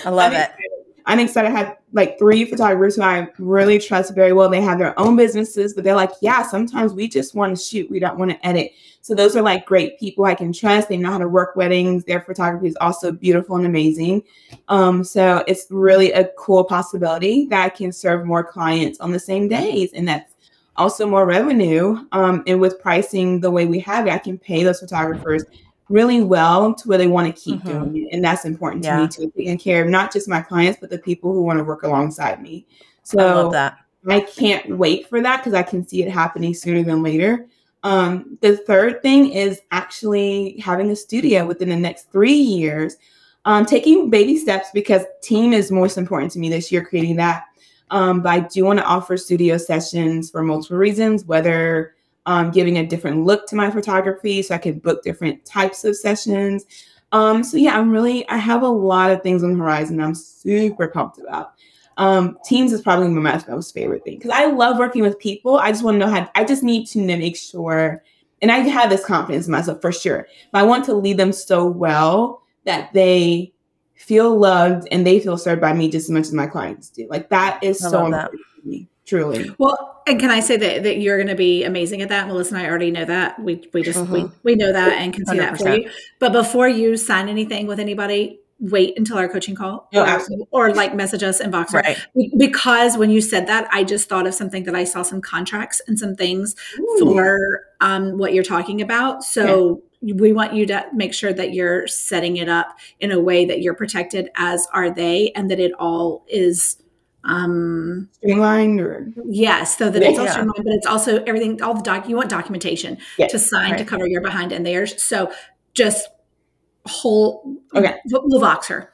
I 0.06 0.10
love 0.10 0.32
it. 0.32 0.36
I'm 0.36 0.42
excited. 0.42 0.77
I 1.08 1.16
think 1.16 1.32
that 1.32 1.46
I 1.46 1.50
have 1.50 1.78
like 1.94 2.18
three 2.18 2.44
photographers 2.44 2.96
who 2.96 3.02
I 3.02 3.28
really 3.38 3.78
trust 3.78 4.14
very 4.14 4.34
well. 4.34 4.50
They 4.50 4.60
have 4.60 4.78
their 4.78 4.98
own 5.00 5.16
businesses, 5.16 5.72
but 5.72 5.82
they're 5.82 5.94
like, 5.94 6.12
yeah, 6.20 6.42
sometimes 6.42 6.92
we 6.92 7.08
just 7.08 7.34
want 7.34 7.56
to 7.56 7.62
shoot. 7.62 7.90
We 7.90 7.98
don't 7.98 8.18
want 8.18 8.30
to 8.30 8.46
edit. 8.46 8.72
So 9.00 9.14
those 9.14 9.34
are 9.34 9.40
like 9.40 9.64
great 9.64 9.98
people 9.98 10.26
I 10.26 10.34
can 10.34 10.52
trust. 10.52 10.90
They 10.90 10.98
know 10.98 11.10
how 11.10 11.16
to 11.16 11.26
work 11.26 11.56
weddings. 11.56 12.04
Their 12.04 12.20
photography 12.20 12.68
is 12.68 12.76
also 12.82 13.10
beautiful 13.10 13.56
and 13.56 13.64
amazing. 13.64 14.22
Um, 14.68 15.02
so 15.02 15.42
it's 15.48 15.66
really 15.70 16.12
a 16.12 16.28
cool 16.36 16.62
possibility 16.62 17.46
that 17.46 17.64
I 17.64 17.68
can 17.70 17.90
serve 17.90 18.26
more 18.26 18.44
clients 18.44 19.00
on 19.00 19.10
the 19.10 19.18
same 19.18 19.48
days. 19.48 19.94
And 19.94 20.06
that's 20.06 20.34
also 20.76 21.06
more 21.06 21.24
revenue. 21.24 22.04
Um, 22.12 22.44
and 22.46 22.60
with 22.60 22.82
pricing 22.82 23.40
the 23.40 23.50
way 23.50 23.64
we 23.64 23.80
have 23.80 24.06
it, 24.06 24.12
I 24.12 24.18
can 24.18 24.36
pay 24.36 24.62
those 24.62 24.80
photographers 24.80 25.44
really 25.88 26.22
well 26.22 26.74
to 26.74 26.88
where 26.88 26.98
they 26.98 27.06
want 27.06 27.34
to 27.34 27.42
keep 27.42 27.60
mm-hmm. 27.60 27.84
doing 27.84 28.04
it. 28.04 28.14
And 28.14 28.24
that's 28.24 28.44
important 28.44 28.84
yeah. 28.84 28.96
to 28.96 29.02
me 29.02 29.08
too, 29.08 29.32
taking 29.36 29.58
care 29.58 29.82
of 29.82 29.90
not 29.90 30.12
just 30.12 30.28
my 30.28 30.40
clients, 30.40 30.78
but 30.80 30.90
the 30.90 30.98
people 30.98 31.32
who 31.32 31.42
want 31.42 31.58
to 31.58 31.64
work 31.64 31.82
alongside 31.82 32.42
me. 32.42 32.66
So 33.02 33.18
I 33.18 33.34
love 33.34 33.52
that. 33.52 33.78
I 34.06 34.20
can't 34.20 34.78
wait 34.78 35.08
for 35.08 35.20
that 35.22 35.38
because 35.38 35.54
I 35.54 35.62
can 35.62 35.86
see 35.86 36.02
it 36.02 36.10
happening 36.10 36.54
sooner 36.54 36.82
than 36.82 37.02
later. 37.02 37.46
Um, 37.82 38.38
the 38.40 38.56
third 38.56 39.02
thing 39.02 39.30
is 39.30 39.60
actually 39.70 40.58
having 40.58 40.90
a 40.90 40.96
studio 40.96 41.46
within 41.46 41.68
the 41.68 41.76
next 41.76 42.10
three 42.10 42.32
years. 42.32 42.96
Um, 43.44 43.64
taking 43.64 44.10
baby 44.10 44.36
steps 44.36 44.68
because 44.74 45.04
team 45.22 45.52
is 45.52 45.70
most 45.70 45.96
important 45.96 46.32
to 46.32 46.38
me 46.38 46.48
this 46.48 46.70
year, 46.70 46.84
creating 46.84 47.16
that. 47.16 47.44
Um, 47.90 48.20
but 48.20 48.28
I 48.28 48.40
do 48.40 48.64
want 48.64 48.78
to 48.78 48.84
offer 48.84 49.16
studio 49.16 49.56
sessions 49.56 50.30
for 50.30 50.42
multiple 50.42 50.76
reasons, 50.76 51.24
whether 51.24 51.94
um, 52.28 52.50
giving 52.50 52.76
a 52.76 52.86
different 52.86 53.24
look 53.24 53.46
to 53.46 53.56
my 53.56 53.70
photography 53.70 54.42
so 54.42 54.54
I 54.54 54.58
could 54.58 54.82
book 54.82 55.02
different 55.02 55.46
types 55.46 55.82
of 55.84 55.96
sessions. 55.96 56.66
Um, 57.10 57.42
so 57.42 57.56
yeah, 57.56 57.78
I'm 57.78 57.90
really, 57.90 58.28
I 58.28 58.36
have 58.36 58.62
a 58.62 58.68
lot 58.68 59.10
of 59.10 59.22
things 59.22 59.42
on 59.42 59.54
the 59.54 59.58
horizon 59.58 59.98
I'm 59.98 60.14
super 60.14 60.88
pumped 60.88 61.18
about. 61.18 61.54
Um, 61.96 62.36
teams 62.44 62.70
is 62.70 62.82
probably 62.82 63.08
my 63.08 63.42
most 63.48 63.72
favorite 63.72 64.04
thing 64.04 64.18
because 64.18 64.30
I 64.30 64.44
love 64.44 64.76
working 64.78 65.02
with 65.02 65.18
people. 65.18 65.56
I 65.56 65.72
just 65.72 65.82
want 65.82 65.94
to 65.94 65.98
know 65.98 66.12
how, 66.12 66.30
I 66.34 66.44
just 66.44 66.62
need 66.62 66.86
to 66.88 66.98
make 66.98 67.34
sure, 67.34 68.04
and 68.42 68.52
I 68.52 68.58
have 68.58 68.90
this 68.90 69.06
confidence 69.06 69.46
in 69.46 69.52
myself 69.52 69.80
for 69.80 69.90
sure, 69.90 70.28
but 70.52 70.58
I 70.58 70.64
want 70.64 70.84
to 70.84 70.94
lead 70.94 71.16
them 71.16 71.32
so 71.32 71.66
well 71.66 72.42
that 72.66 72.92
they 72.92 73.54
feel 73.94 74.38
loved 74.38 74.86
and 74.92 75.06
they 75.06 75.18
feel 75.18 75.38
served 75.38 75.62
by 75.62 75.72
me 75.72 75.88
just 75.88 76.04
as 76.04 76.10
much 76.10 76.24
as 76.24 76.34
my 76.34 76.46
clients 76.46 76.90
do. 76.90 77.08
Like 77.08 77.30
that 77.30 77.58
is 77.64 77.82
I 77.82 77.88
so 77.88 78.04
important 78.04 78.42
that. 78.42 78.62
to 78.62 78.68
me, 78.68 78.86
truly. 79.08 79.50
Well, 79.58 80.02
and 80.06 80.20
can 80.20 80.30
I 80.30 80.40
say 80.40 80.56
that, 80.56 80.82
that 80.84 80.98
you're 80.98 81.16
going 81.16 81.28
to 81.28 81.34
be 81.34 81.64
amazing 81.64 82.02
at 82.02 82.08
that? 82.10 82.28
Melissa 82.28 82.54
and 82.54 82.64
I 82.64 82.68
already 82.68 82.90
know 82.90 83.04
that. 83.04 83.38
We 83.40 83.68
we 83.72 83.82
just 83.82 84.08
we, 84.08 84.20
uh-huh. 84.22 84.32
we 84.42 84.54
know 84.54 84.72
that 84.72 84.92
and 84.92 85.12
can 85.12 85.26
see 85.26 85.36
100%. 85.36 85.38
that 85.38 85.58
for 85.58 85.76
you. 85.76 85.90
But 86.18 86.32
before 86.32 86.68
you 86.68 86.96
sign 86.96 87.28
anything 87.28 87.66
with 87.66 87.80
anybody, 87.80 88.40
wait 88.60 88.98
until 88.98 89.16
our 89.18 89.28
coaching 89.28 89.54
call 89.54 89.88
oh, 89.94 90.24
or, 90.50 90.70
or, 90.70 90.74
like 90.74 90.94
message 90.94 91.22
us 91.22 91.40
in 91.40 91.50
Voxer. 91.50 91.74
Right. 91.74 91.98
Because 92.36 92.96
when 92.96 93.08
you 93.10 93.20
said 93.20 93.46
that, 93.46 93.68
I 93.72 93.84
just 93.84 94.08
thought 94.08 94.26
of 94.26 94.34
something 94.34 94.64
that 94.64 94.74
I 94.74 94.84
saw 94.84 95.02
some 95.02 95.20
contracts 95.20 95.80
and 95.86 95.98
some 95.98 96.16
things 96.16 96.56
Ooh. 96.78 96.98
for 97.00 97.38
um, 97.80 98.18
what 98.18 98.34
you're 98.34 98.42
talking 98.42 98.80
about. 98.80 99.22
So 99.22 99.82
yeah. 100.00 100.14
we 100.16 100.32
want 100.32 100.54
you 100.54 100.66
to 100.66 100.86
make 100.92 101.14
sure 101.14 101.32
that 101.32 101.54
you're 101.54 101.86
setting 101.86 102.38
it 102.38 102.48
up 102.48 102.76
in 102.98 103.12
a 103.12 103.20
way 103.20 103.44
that 103.44 103.62
you're 103.62 103.74
protected 103.74 104.28
as 104.34 104.66
are 104.72 104.90
they 104.90 105.30
and 105.36 105.48
that 105.50 105.60
it 105.60 105.72
all 105.78 106.24
is 106.28 106.82
um 107.28 108.08
streamlined 108.12 108.80
or 108.80 109.12
yes 109.28 109.76
so 109.76 109.90
that 109.90 110.02
yeah. 110.02 110.08
it's 110.08 110.18
all 110.18 110.28
streamlined 110.28 110.64
but 110.64 110.72
it's 110.72 110.86
also 110.86 111.22
everything 111.24 111.60
all 111.62 111.74
the 111.74 111.82
doc 111.82 112.08
you 112.08 112.16
want 112.16 112.28
documentation 112.28 112.96
yes. 113.18 113.30
to 113.30 113.38
sign 113.38 113.72
right. 113.72 113.78
to 113.78 113.84
cover 113.84 114.06
your 114.06 114.20
behind 114.20 114.50
and 114.50 114.66
theirs 114.66 115.00
so 115.02 115.30
just 115.74 116.08
whole 116.86 117.56
okay 117.74 117.96
we'll 118.10 118.22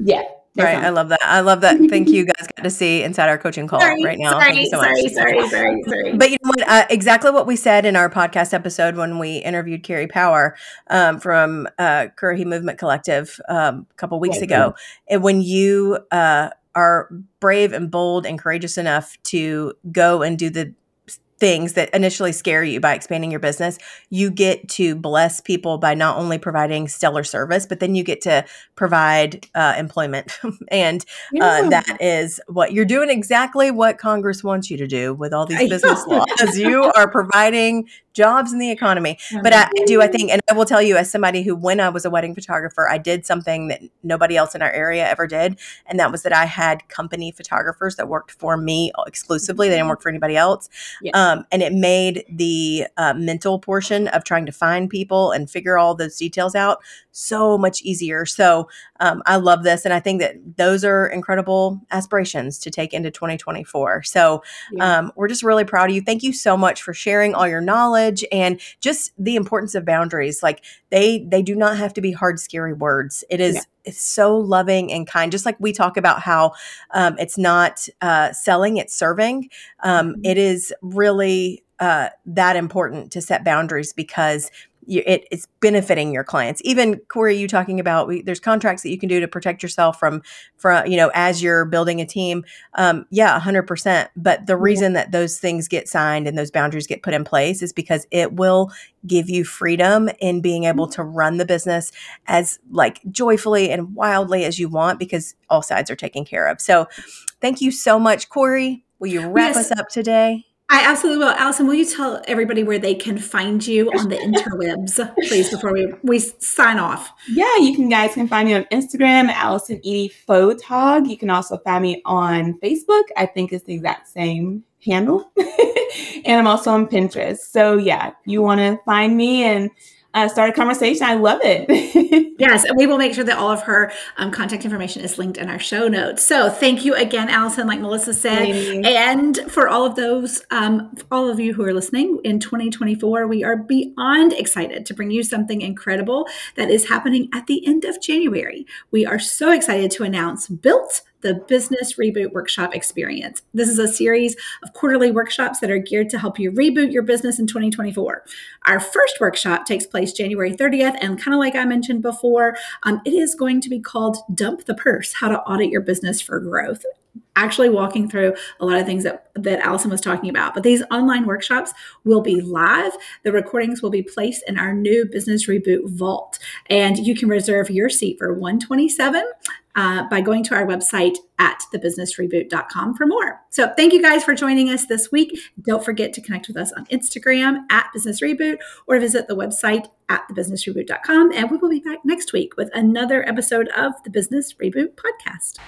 yeah 0.00 0.22
Right. 0.56 0.76
I 0.76 0.90
love 0.90 1.08
that. 1.08 1.20
I 1.24 1.40
love 1.40 1.62
that. 1.62 1.78
Thank 1.90 2.08
you 2.08 2.24
guys 2.26 2.46
got 2.56 2.62
to 2.62 2.70
see 2.70 3.02
inside 3.02 3.28
our 3.28 3.38
coaching 3.38 3.66
call 3.66 3.80
sorry, 3.80 4.04
right 4.04 4.18
now. 4.18 4.38
Sorry, 4.38 4.66
so 4.66 4.80
sorry, 4.80 5.08
sorry, 5.08 5.48
sorry, 5.48 5.82
sorry. 5.82 6.16
But 6.16 6.30
you 6.30 6.36
know 6.42 6.50
what? 6.50 6.68
Uh, 6.68 6.86
exactly 6.90 7.32
what 7.32 7.46
we 7.46 7.56
said 7.56 7.84
in 7.84 7.96
our 7.96 8.08
podcast 8.08 8.54
episode 8.54 8.94
when 8.94 9.18
we 9.18 9.38
interviewed 9.38 9.82
Carrie 9.82 10.06
Power 10.06 10.56
um, 10.88 11.18
from 11.18 11.66
uh, 11.78 12.06
Curry 12.14 12.44
Movement 12.44 12.78
Collective 12.78 13.40
um, 13.48 13.86
a 13.90 13.94
couple 13.94 14.20
weeks 14.20 14.38
ago. 14.42 14.74
And 15.08 15.24
when 15.24 15.42
you 15.42 15.98
uh, 16.12 16.50
are 16.74 17.08
brave 17.40 17.72
and 17.72 17.90
bold 17.90 18.26
and 18.26 18.38
courageous 18.38 18.78
enough 18.78 19.16
to 19.24 19.72
go 19.92 20.22
and 20.22 20.38
do 20.38 20.50
the 20.50 20.74
things 21.38 21.74
that 21.74 21.90
initially 21.94 22.32
scare 22.32 22.62
you 22.62 22.80
by 22.80 22.94
expanding 22.94 23.30
your 23.30 23.40
business, 23.40 23.78
you 24.10 24.30
get 24.30 24.68
to 24.68 24.94
bless 24.94 25.40
people 25.40 25.78
by 25.78 25.94
not 25.94 26.16
only 26.16 26.38
providing 26.38 26.88
stellar 26.88 27.24
service, 27.24 27.66
but 27.66 27.80
then 27.80 27.94
you 27.94 28.04
get 28.04 28.20
to 28.22 28.44
provide 28.76 29.46
uh, 29.54 29.74
employment. 29.76 30.38
and 30.68 31.02
uh, 31.02 31.04
yeah. 31.32 31.44
uh, 31.44 31.68
that 31.70 31.96
is 32.00 32.40
what 32.46 32.72
you're 32.72 32.84
doing 32.84 33.10
exactly 33.10 33.70
what 33.70 33.98
Congress 33.98 34.44
wants 34.44 34.70
you 34.70 34.76
to 34.76 34.86
do 34.86 35.12
with 35.12 35.32
all 35.32 35.46
these 35.46 35.68
business 35.68 36.06
laws. 36.06 36.24
You 36.64 36.84
are 36.96 37.10
providing 37.10 37.88
jobs 38.14 38.52
in 38.52 38.58
the 38.58 38.70
economy. 38.70 39.18
But 39.42 39.52
I, 39.52 39.64
I, 39.64 39.84
do, 39.86 40.00
I 40.00 40.06
think, 40.06 40.30
and 40.30 40.40
I 40.50 40.54
will 40.54 40.64
tell 40.64 40.80
you, 40.80 40.96
as 40.96 41.10
somebody 41.10 41.42
who, 41.42 41.54
when 41.54 41.80
I 41.80 41.88
was 41.88 42.04
a 42.04 42.10
wedding 42.10 42.34
photographer, 42.34 42.88
I 42.88 42.96
did 42.96 43.26
something 43.26 43.68
that 43.68 43.82
nobody 44.02 44.36
else 44.36 44.54
in 44.54 44.62
our 44.62 44.70
area 44.70 45.06
ever 45.06 45.26
did. 45.26 45.58
And 45.86 45.98
that 45.98 46.10
was 46.10 46.22
that 46.22 46.32
I 46.32 46.46
had 46.46 46.88
company 46.88 47.32
photographers 47.32 47.96
that 47.96 48.08
worked 48.08 48.30
for 48.30 48.56
me 48.56 48.92
exclusively. 49.06 49.68
They 49.68 49.74
didn't 49.74 49.88
work 49.88 50.00
for 50.00 50.08
anybody 50.08 50.36
else. 50.36 50.68
Yeah. 51.02 51.10
um, 51.14 51.33
and 51.50 51.62
it 51.62 51.72
made 51.72 52.24
the 52.28 52.86
uh, 52.96 53.14
mental 53.14 53.58
portion 53.58 54.08
of 54.08 54.24
trying 54.24 54.46
to 54.46 54.52
find 54.52 54.90
people 54.90 55.32
and 55.32 55.50
figure 55.50 55.78
all 55.78 55.94
those 55.94 56.16
details 56.16 56.54
out 56.54 56.82
so 57.12 57.56
much 57.56 57.82
easier. 57.82 58.26
So 58.26 58.68
um, 59.00 59.22
I 59.26 59.36
love 59.36 59.64
this, 59.64 59.84
and 59.84 59.92
I 59.92 60.00
think 60.00 60.20
that 60.20 60.36
those 60.56 60.84
are 60.84 61.06
incredible 61.06 61.80
aspirations 61.90 62.58
to 62.60 62.70
take 62.70 62.94
into 62.94 63.10
2024. 63.10 64.04
So 64.04 64.42
yeah. 64.72 64.98
um, 64.98 65.12
we're 65.16 65.28
just 65.28 65.42
really 65.42 65.64
proud 65.64 65.90
of 65.90 65.96
you. 65.96 66.02
Thank 66.02 66.22
you 66.22 66.32
so 66.32 66.56
much 66.56 66.82
for 66.82 66.94
sharing 66.94 67.34
all 67.34 67.48
your 67.48 67.60
knowledge 67.60 68.24
and 68.30 68.60
just 68.80 69.12
the 69.18 69.36
importance 69.36 69.74
of 69.74 69.84
boundaries. 69.84 70.42
Like 70.42 70.64
they 70.90 71.26
they 71.28 71.42
do 71.42 71.56
not 71.56 71.76
have 71.76 71.92
to 71.94 72.00
be 72.00 72.12
hard, 72.12 72.38
scary 72.38 72.72
words. 72.72 73.24
It 73.30 73.40
is. 73.40 73.56
Yeah. 73.56 73.60
It's 73.86 74.00
so 74.00 74.34
loving 74.34 74.90
and 74.90 75.06
kind. 75.06 75.30
Just 75.30 75.44
like 75.44 75.56
we 75.60 75.70
talk 75.70 75.98
about 75.98 76.22
how 76.22 76.52
um, 76.92 77.16
it's 77.18 77.36
not 77.36 77.86
uh, 78.00 78.32
selling, 78.32 78.78
it's 78.78 78.96
serving. 78.96 79.50
Um, 79.82 80.12
mm-hmm. 80.12 80.20
It 80.24 80.38
is 80.38 80.72
really 80.80 81.64
uh, 81.80 82.08
that 82.24 82.56
important 82.56 83.12
to 83.12 83.20
set 83.20 83.44
boundaries 83.44 83.92
because 83.92 84.50
you, 84.86 85.02
it, 85.06 85.26
it's 85.30 85.46
benefiting 85.60 86.12
your 86.12 86.24
clients. 86.24 86.60
Even 86.64 86.98
Corey, 87.08 87.36
you 87.36 87.48
talking 87.48 87.80
about 87.80 88.08
we, 88.08 88.22
there's 88.22 88.40
contracts 88.40 88.82
that 88.82 88.90
you 88.90 88.98
can 88.98 89.08
do 89.08 89.20
to 89.20 89.28
protect 89.28 89.62
yourself 89.62 89.98
from 89.98 90.22
from 90.56 90.86
you 90.86 90.96
know 90.96 91.10
as 91.14 91.42
you're 91.42 91.64
building 91.64 92.00
a 92.00 92.06
team. 92.06 92.44
Um, 92.74 93.06
yeah, 93.10 93.38
hundred 93.38 93.62
percent. 93.62 94.10
But 94.16 94.46
the 94.46 94.56
reason 94.56 94.92
yeah. 94.92 95.02
that 95.02 95.12
those 95.12 95.38
things 95.38 95.68
get 95.68 95.88
signed 95.88 96.26
and 96.26 96.36
those 96.36 96.50
boundaries 96.50 96.86
get 96.86 97.02
put 97.02 97.14
in 97.14 97.24
place 97.24 97.62
is 97.62 97.72
because 97.72 98.06
it 98.10 98.34
will 98.34 98.70
give 99.06 99.28
you 99.28 99.44
freedom 99.44 100.08
in 100.20 100.40
being 100.40 100.64
able 100.64 100.88
to 100.88 101.02
run 101.02 101.36
the 101.36 101.44
business 101.44 101.92
as 102.26 102.58
like 102.70 103.00
joyfully 103.10 103.70
and 103.70 103.94
wildly 103.94 104.44
as 104.44 104.58
you 104.58 104.68
want 104.68 104.98
because 104.98 105.34
all 105.50 105.62
sides 105.62 105.90
are 105.90 105.96
taken 105.96 106.24
care 106.24 106.46
of. 106.46 106.60
So, 106.60 106.86
thank 107.40 107.60
you 107.60 107.70
so 107.70 107.98
much, 107.98 108.28
Corey. 108.28 108.84
Will 108.98 109.08
you 109.08 109.28
wrap 109.28 109.54
yes. 109.54 109.70
us 109.70 109.78
up 109.78 109.88
today? 109.88 110.46
I 110.70 110.82
absolutely 110.90 111.24
will. 111.24 111.32
Allison, 111.32 111.66
will 111.66 111.74
you 111.74 111.84
tell 111.84 112.22
everybody 112.26 112.64
where 112.64 112.78
they 112.78 112.94
can 112.94 113.18
find 113.18 113.64
you 113.64 113.90
on 113.92 114.08
the 114.08 114.16
interwebs, 114.16 115.14
please, 115.28 115.50
before 115.50 115.72
we, 115.72 115.92
we 116.02 116.18
sign 116.18 116.78
off? 116.78 117.12
Yeah, 117.28 117.56
you 117.58 117.76
can 117.76 117.88
guys 117.88 118.14
can 118.14 118.26
find 118.26 118.48
me 118.48 118.54
on 118.54 118.64
Instagram, 118.72 119.28
Allison 119.30 119.78
Eady 119.82 120.12
Photog. 120.26 121.08
You 121.08 121.18
can 121.18 121.28
also 121.28 121.58
find 121.58 121.82
me 121.82 122.00
on 122.06 122.58
Facebook. 122.60 123.04
I 123.16 123.26
think 123.26 123.52
it's 123.52 123.64
the 123.64 123.74
exact 123.74 124.08
same 124.08 124.64
handle. 124.84 125.30
and 126.24 126.38
I'm 126.38 126.46
also 126.46 126.70
on 126.70 126.86
Pinterest. 126.86 127.38
So 127.38 127.76
yeah, 127.76 128.12
you 128.24 128.40
want 128.40 128.60
to 128.60 128.78
find 128.84 129.16
me 129.16 129.44
and 129.44 129.70
uh, 130.14 130.28
start 130.28 130.50
a 130.50 130.52
conversation. 130.52 131.04
I 131.04 131.14
love 131.14 131.40
it. 131.42 132.34
yes, 132.38 132.64
and 132.64 132.76
we 132.76 132.86
will 132.86 132.98
make 132.98 133.14
sure 133.14 133.24
that 133.24 133.36
all 133.36 133.50
of 133.50 133.62
her 133.62 133.92
um, 134.16 134.30
contact 134.30 134.64
information 134.64 135.02
is 135.02 135.18
linked 135.18 135.36
in 135.36 135.50
our 135.50 135.58
show 135.58 135.88
notes. 135.88 136.24
So 136.24 136.48
thank 136.48 136.84
you 136.84 136.94
again, 136.94 137.28
Allison, 137.28 137.66
like 137.66 137.80
Melissa 137.80 138.14
said. 138.14 138.48
And 138.84 139.38
for 139.50 139.68
all 139.68 139.84
of 139.84 139.96
those, 139.96 140.42
um, 140.50 140.94
all 141.10 141.28
of 141.28 141.40
you 141.40 141.52
who 141.52 141.64
are 141.64 141.74
listening 141.74 142.20
in 142.24 142.38
2024, 142.40 143.26
we 143.26 143.44
are 143.44 143.56
beyond 143.56 144.32
excited 144.32 144.86
to 144.86 144.94
bring 144.94 145.10
you 145.10 145.22
something 145.22 145.60
incredible 145.60 146.26
that 146.54 146.70
is 146.70 146.88
happening 146.88 147.28
at 147.34 147.46
the 147.46 147.66
end 147.66 147.84
of 147.84 148.00
January. 148.00 148.66
We 148.90 149.04
are 149.04 149.18
so 149.18 149.52
excited 149.52 149.90
to 149.92 150.04
announce 150.04 150.48
Built 150.48 151.02
the 151.24 151.34
Business 151.48 151.94
Reboot 151.94 152.32
Workshop 152.32 152.76
Experience. 152.76 153.40
This 153.54 153.70
is 153.70 153.78
a 153.78 153.88
series 153.88 154.36
of 154.62 154.74
quarterly 154.74 155.10
workshops 155.10 155.58
that 155.60 155.70
are 155.70 155.78
geared 155.78 156.10
to 156.10 156.18
help 156.18 156.38
you 156.38 156.52
reboot 156.52 156.92
your 156.92 157.02
business 157.02 157.38
in 157.38 157.46
2024. 157.46 158.24
Our 158.66 158.78
first 158.78 159.18
workshop 159.18 159.64
takes 159.64 159.86
place 159.86 160.12
January 160.12 160.52
30th, 160.52 160.98
and 161.00 161.20
kind 161.20 161.34
of 161.34 161.38
like 161.38 161.54
I 161.54 161.64
mentioned 161.64 162.02
before, 162.02 162.56
um, 162.82 163.00
it 163.06 163.14
is 163.14 163.34
going 163.34 163.62
to 163.62 163.70
be 163.70 163.80
called 163.80 164.18
Dump 164.34 164.66
the 164.66 164.74
Purse 164.74 165.14
How 165.14 165.30
to 165.30 165.40
Audit 165.40 165.70
Your 165.70 165.80
Business 165.80 166.20
for 166.20 166.38
Growth 166.38 166.84
actually 167.36 167.68
walking 167.68 168.08
through 168.08 168.34
a 168.60 168.64
lot 168.64 168.78
of 168.78 168.86
things 168.86 169.04
that, 169.04 169.28
that 169.34 169.60
Allison 169.60 169.90
was 169.90 170.00
talking 170.00 170.30
about. 170.30 170.54
But 170.54 170.62
these 170.62 170.82
online 170.90 171.26
workshops 171.26 171.72
will 172.04 172.20
be 172.20 172.40
live. 172.40 172.92
The 173.24 173.32
recordings 173.32 173.82
will 173.82 173.90
be 173.90 174.02
placed 174.02 174.44
in 174.46 174.58
our 174.58 174.72
new 174.72 175.06
Business 175.06 175.48
Reboot 175.48 175.88
Vault. 175.88 176.38
And 176.66 176.98
you 176.98 177.14
can 177.14 177.28
reserve 177.28 177.70
your 177.70 177.90
seat 177.90 178.18
for 178.18 178.32
127 178.32 179.24
uh, 179.76 180.08
by 180.08 180.20
going 180.20 180.44
to 180.44 180.54
our 180.54 180.64
website 180.64 181.16
at 181.38 181.60
thebusinessreboot.com 181.72 182.94
for 182.94 183.06
more. 183.06 183.40
So 183.50 183.72
thank 183.76 183.92
you 183.92 184.00
guys 184.00 184.22
for 184.22 184.34
joining 184.34 184.70
us 184.70 184.86
this 184.86 185.10
week. 185.10 185.36
Don't 185.62 185.84
forget 185.84 186.12
to 186.12 186.20
connect 186.20 186.46
with 186.46 186.56
us 186.56 186.72
on 186.72 186.86
Instagram 186.86 187.64
at 187.70 187.90
Business 187.92 188.20
Reboot 188.20 188.58
or 188.86 189.00
visit 189.00 189.26
the 189.26 189.34
website 189.34 189.88
at 190.08 190.22
thebusinessreboot.com. 190.30 191.32
And 191.32 191.50
we 191.50 191.56
will 191.56 191.70
be 191.70 191.80
back 191.80 192.04
next 192.04 192.32
week 192.32 192.56
with 192.56 192.70
another 192.72 193.28
episode 193.28 193.68
of 193.70 193.94
the 194.04 194.10
Business 194.10 194.54
Reboot 194.54 194.94
Podcast. 194.94 195.58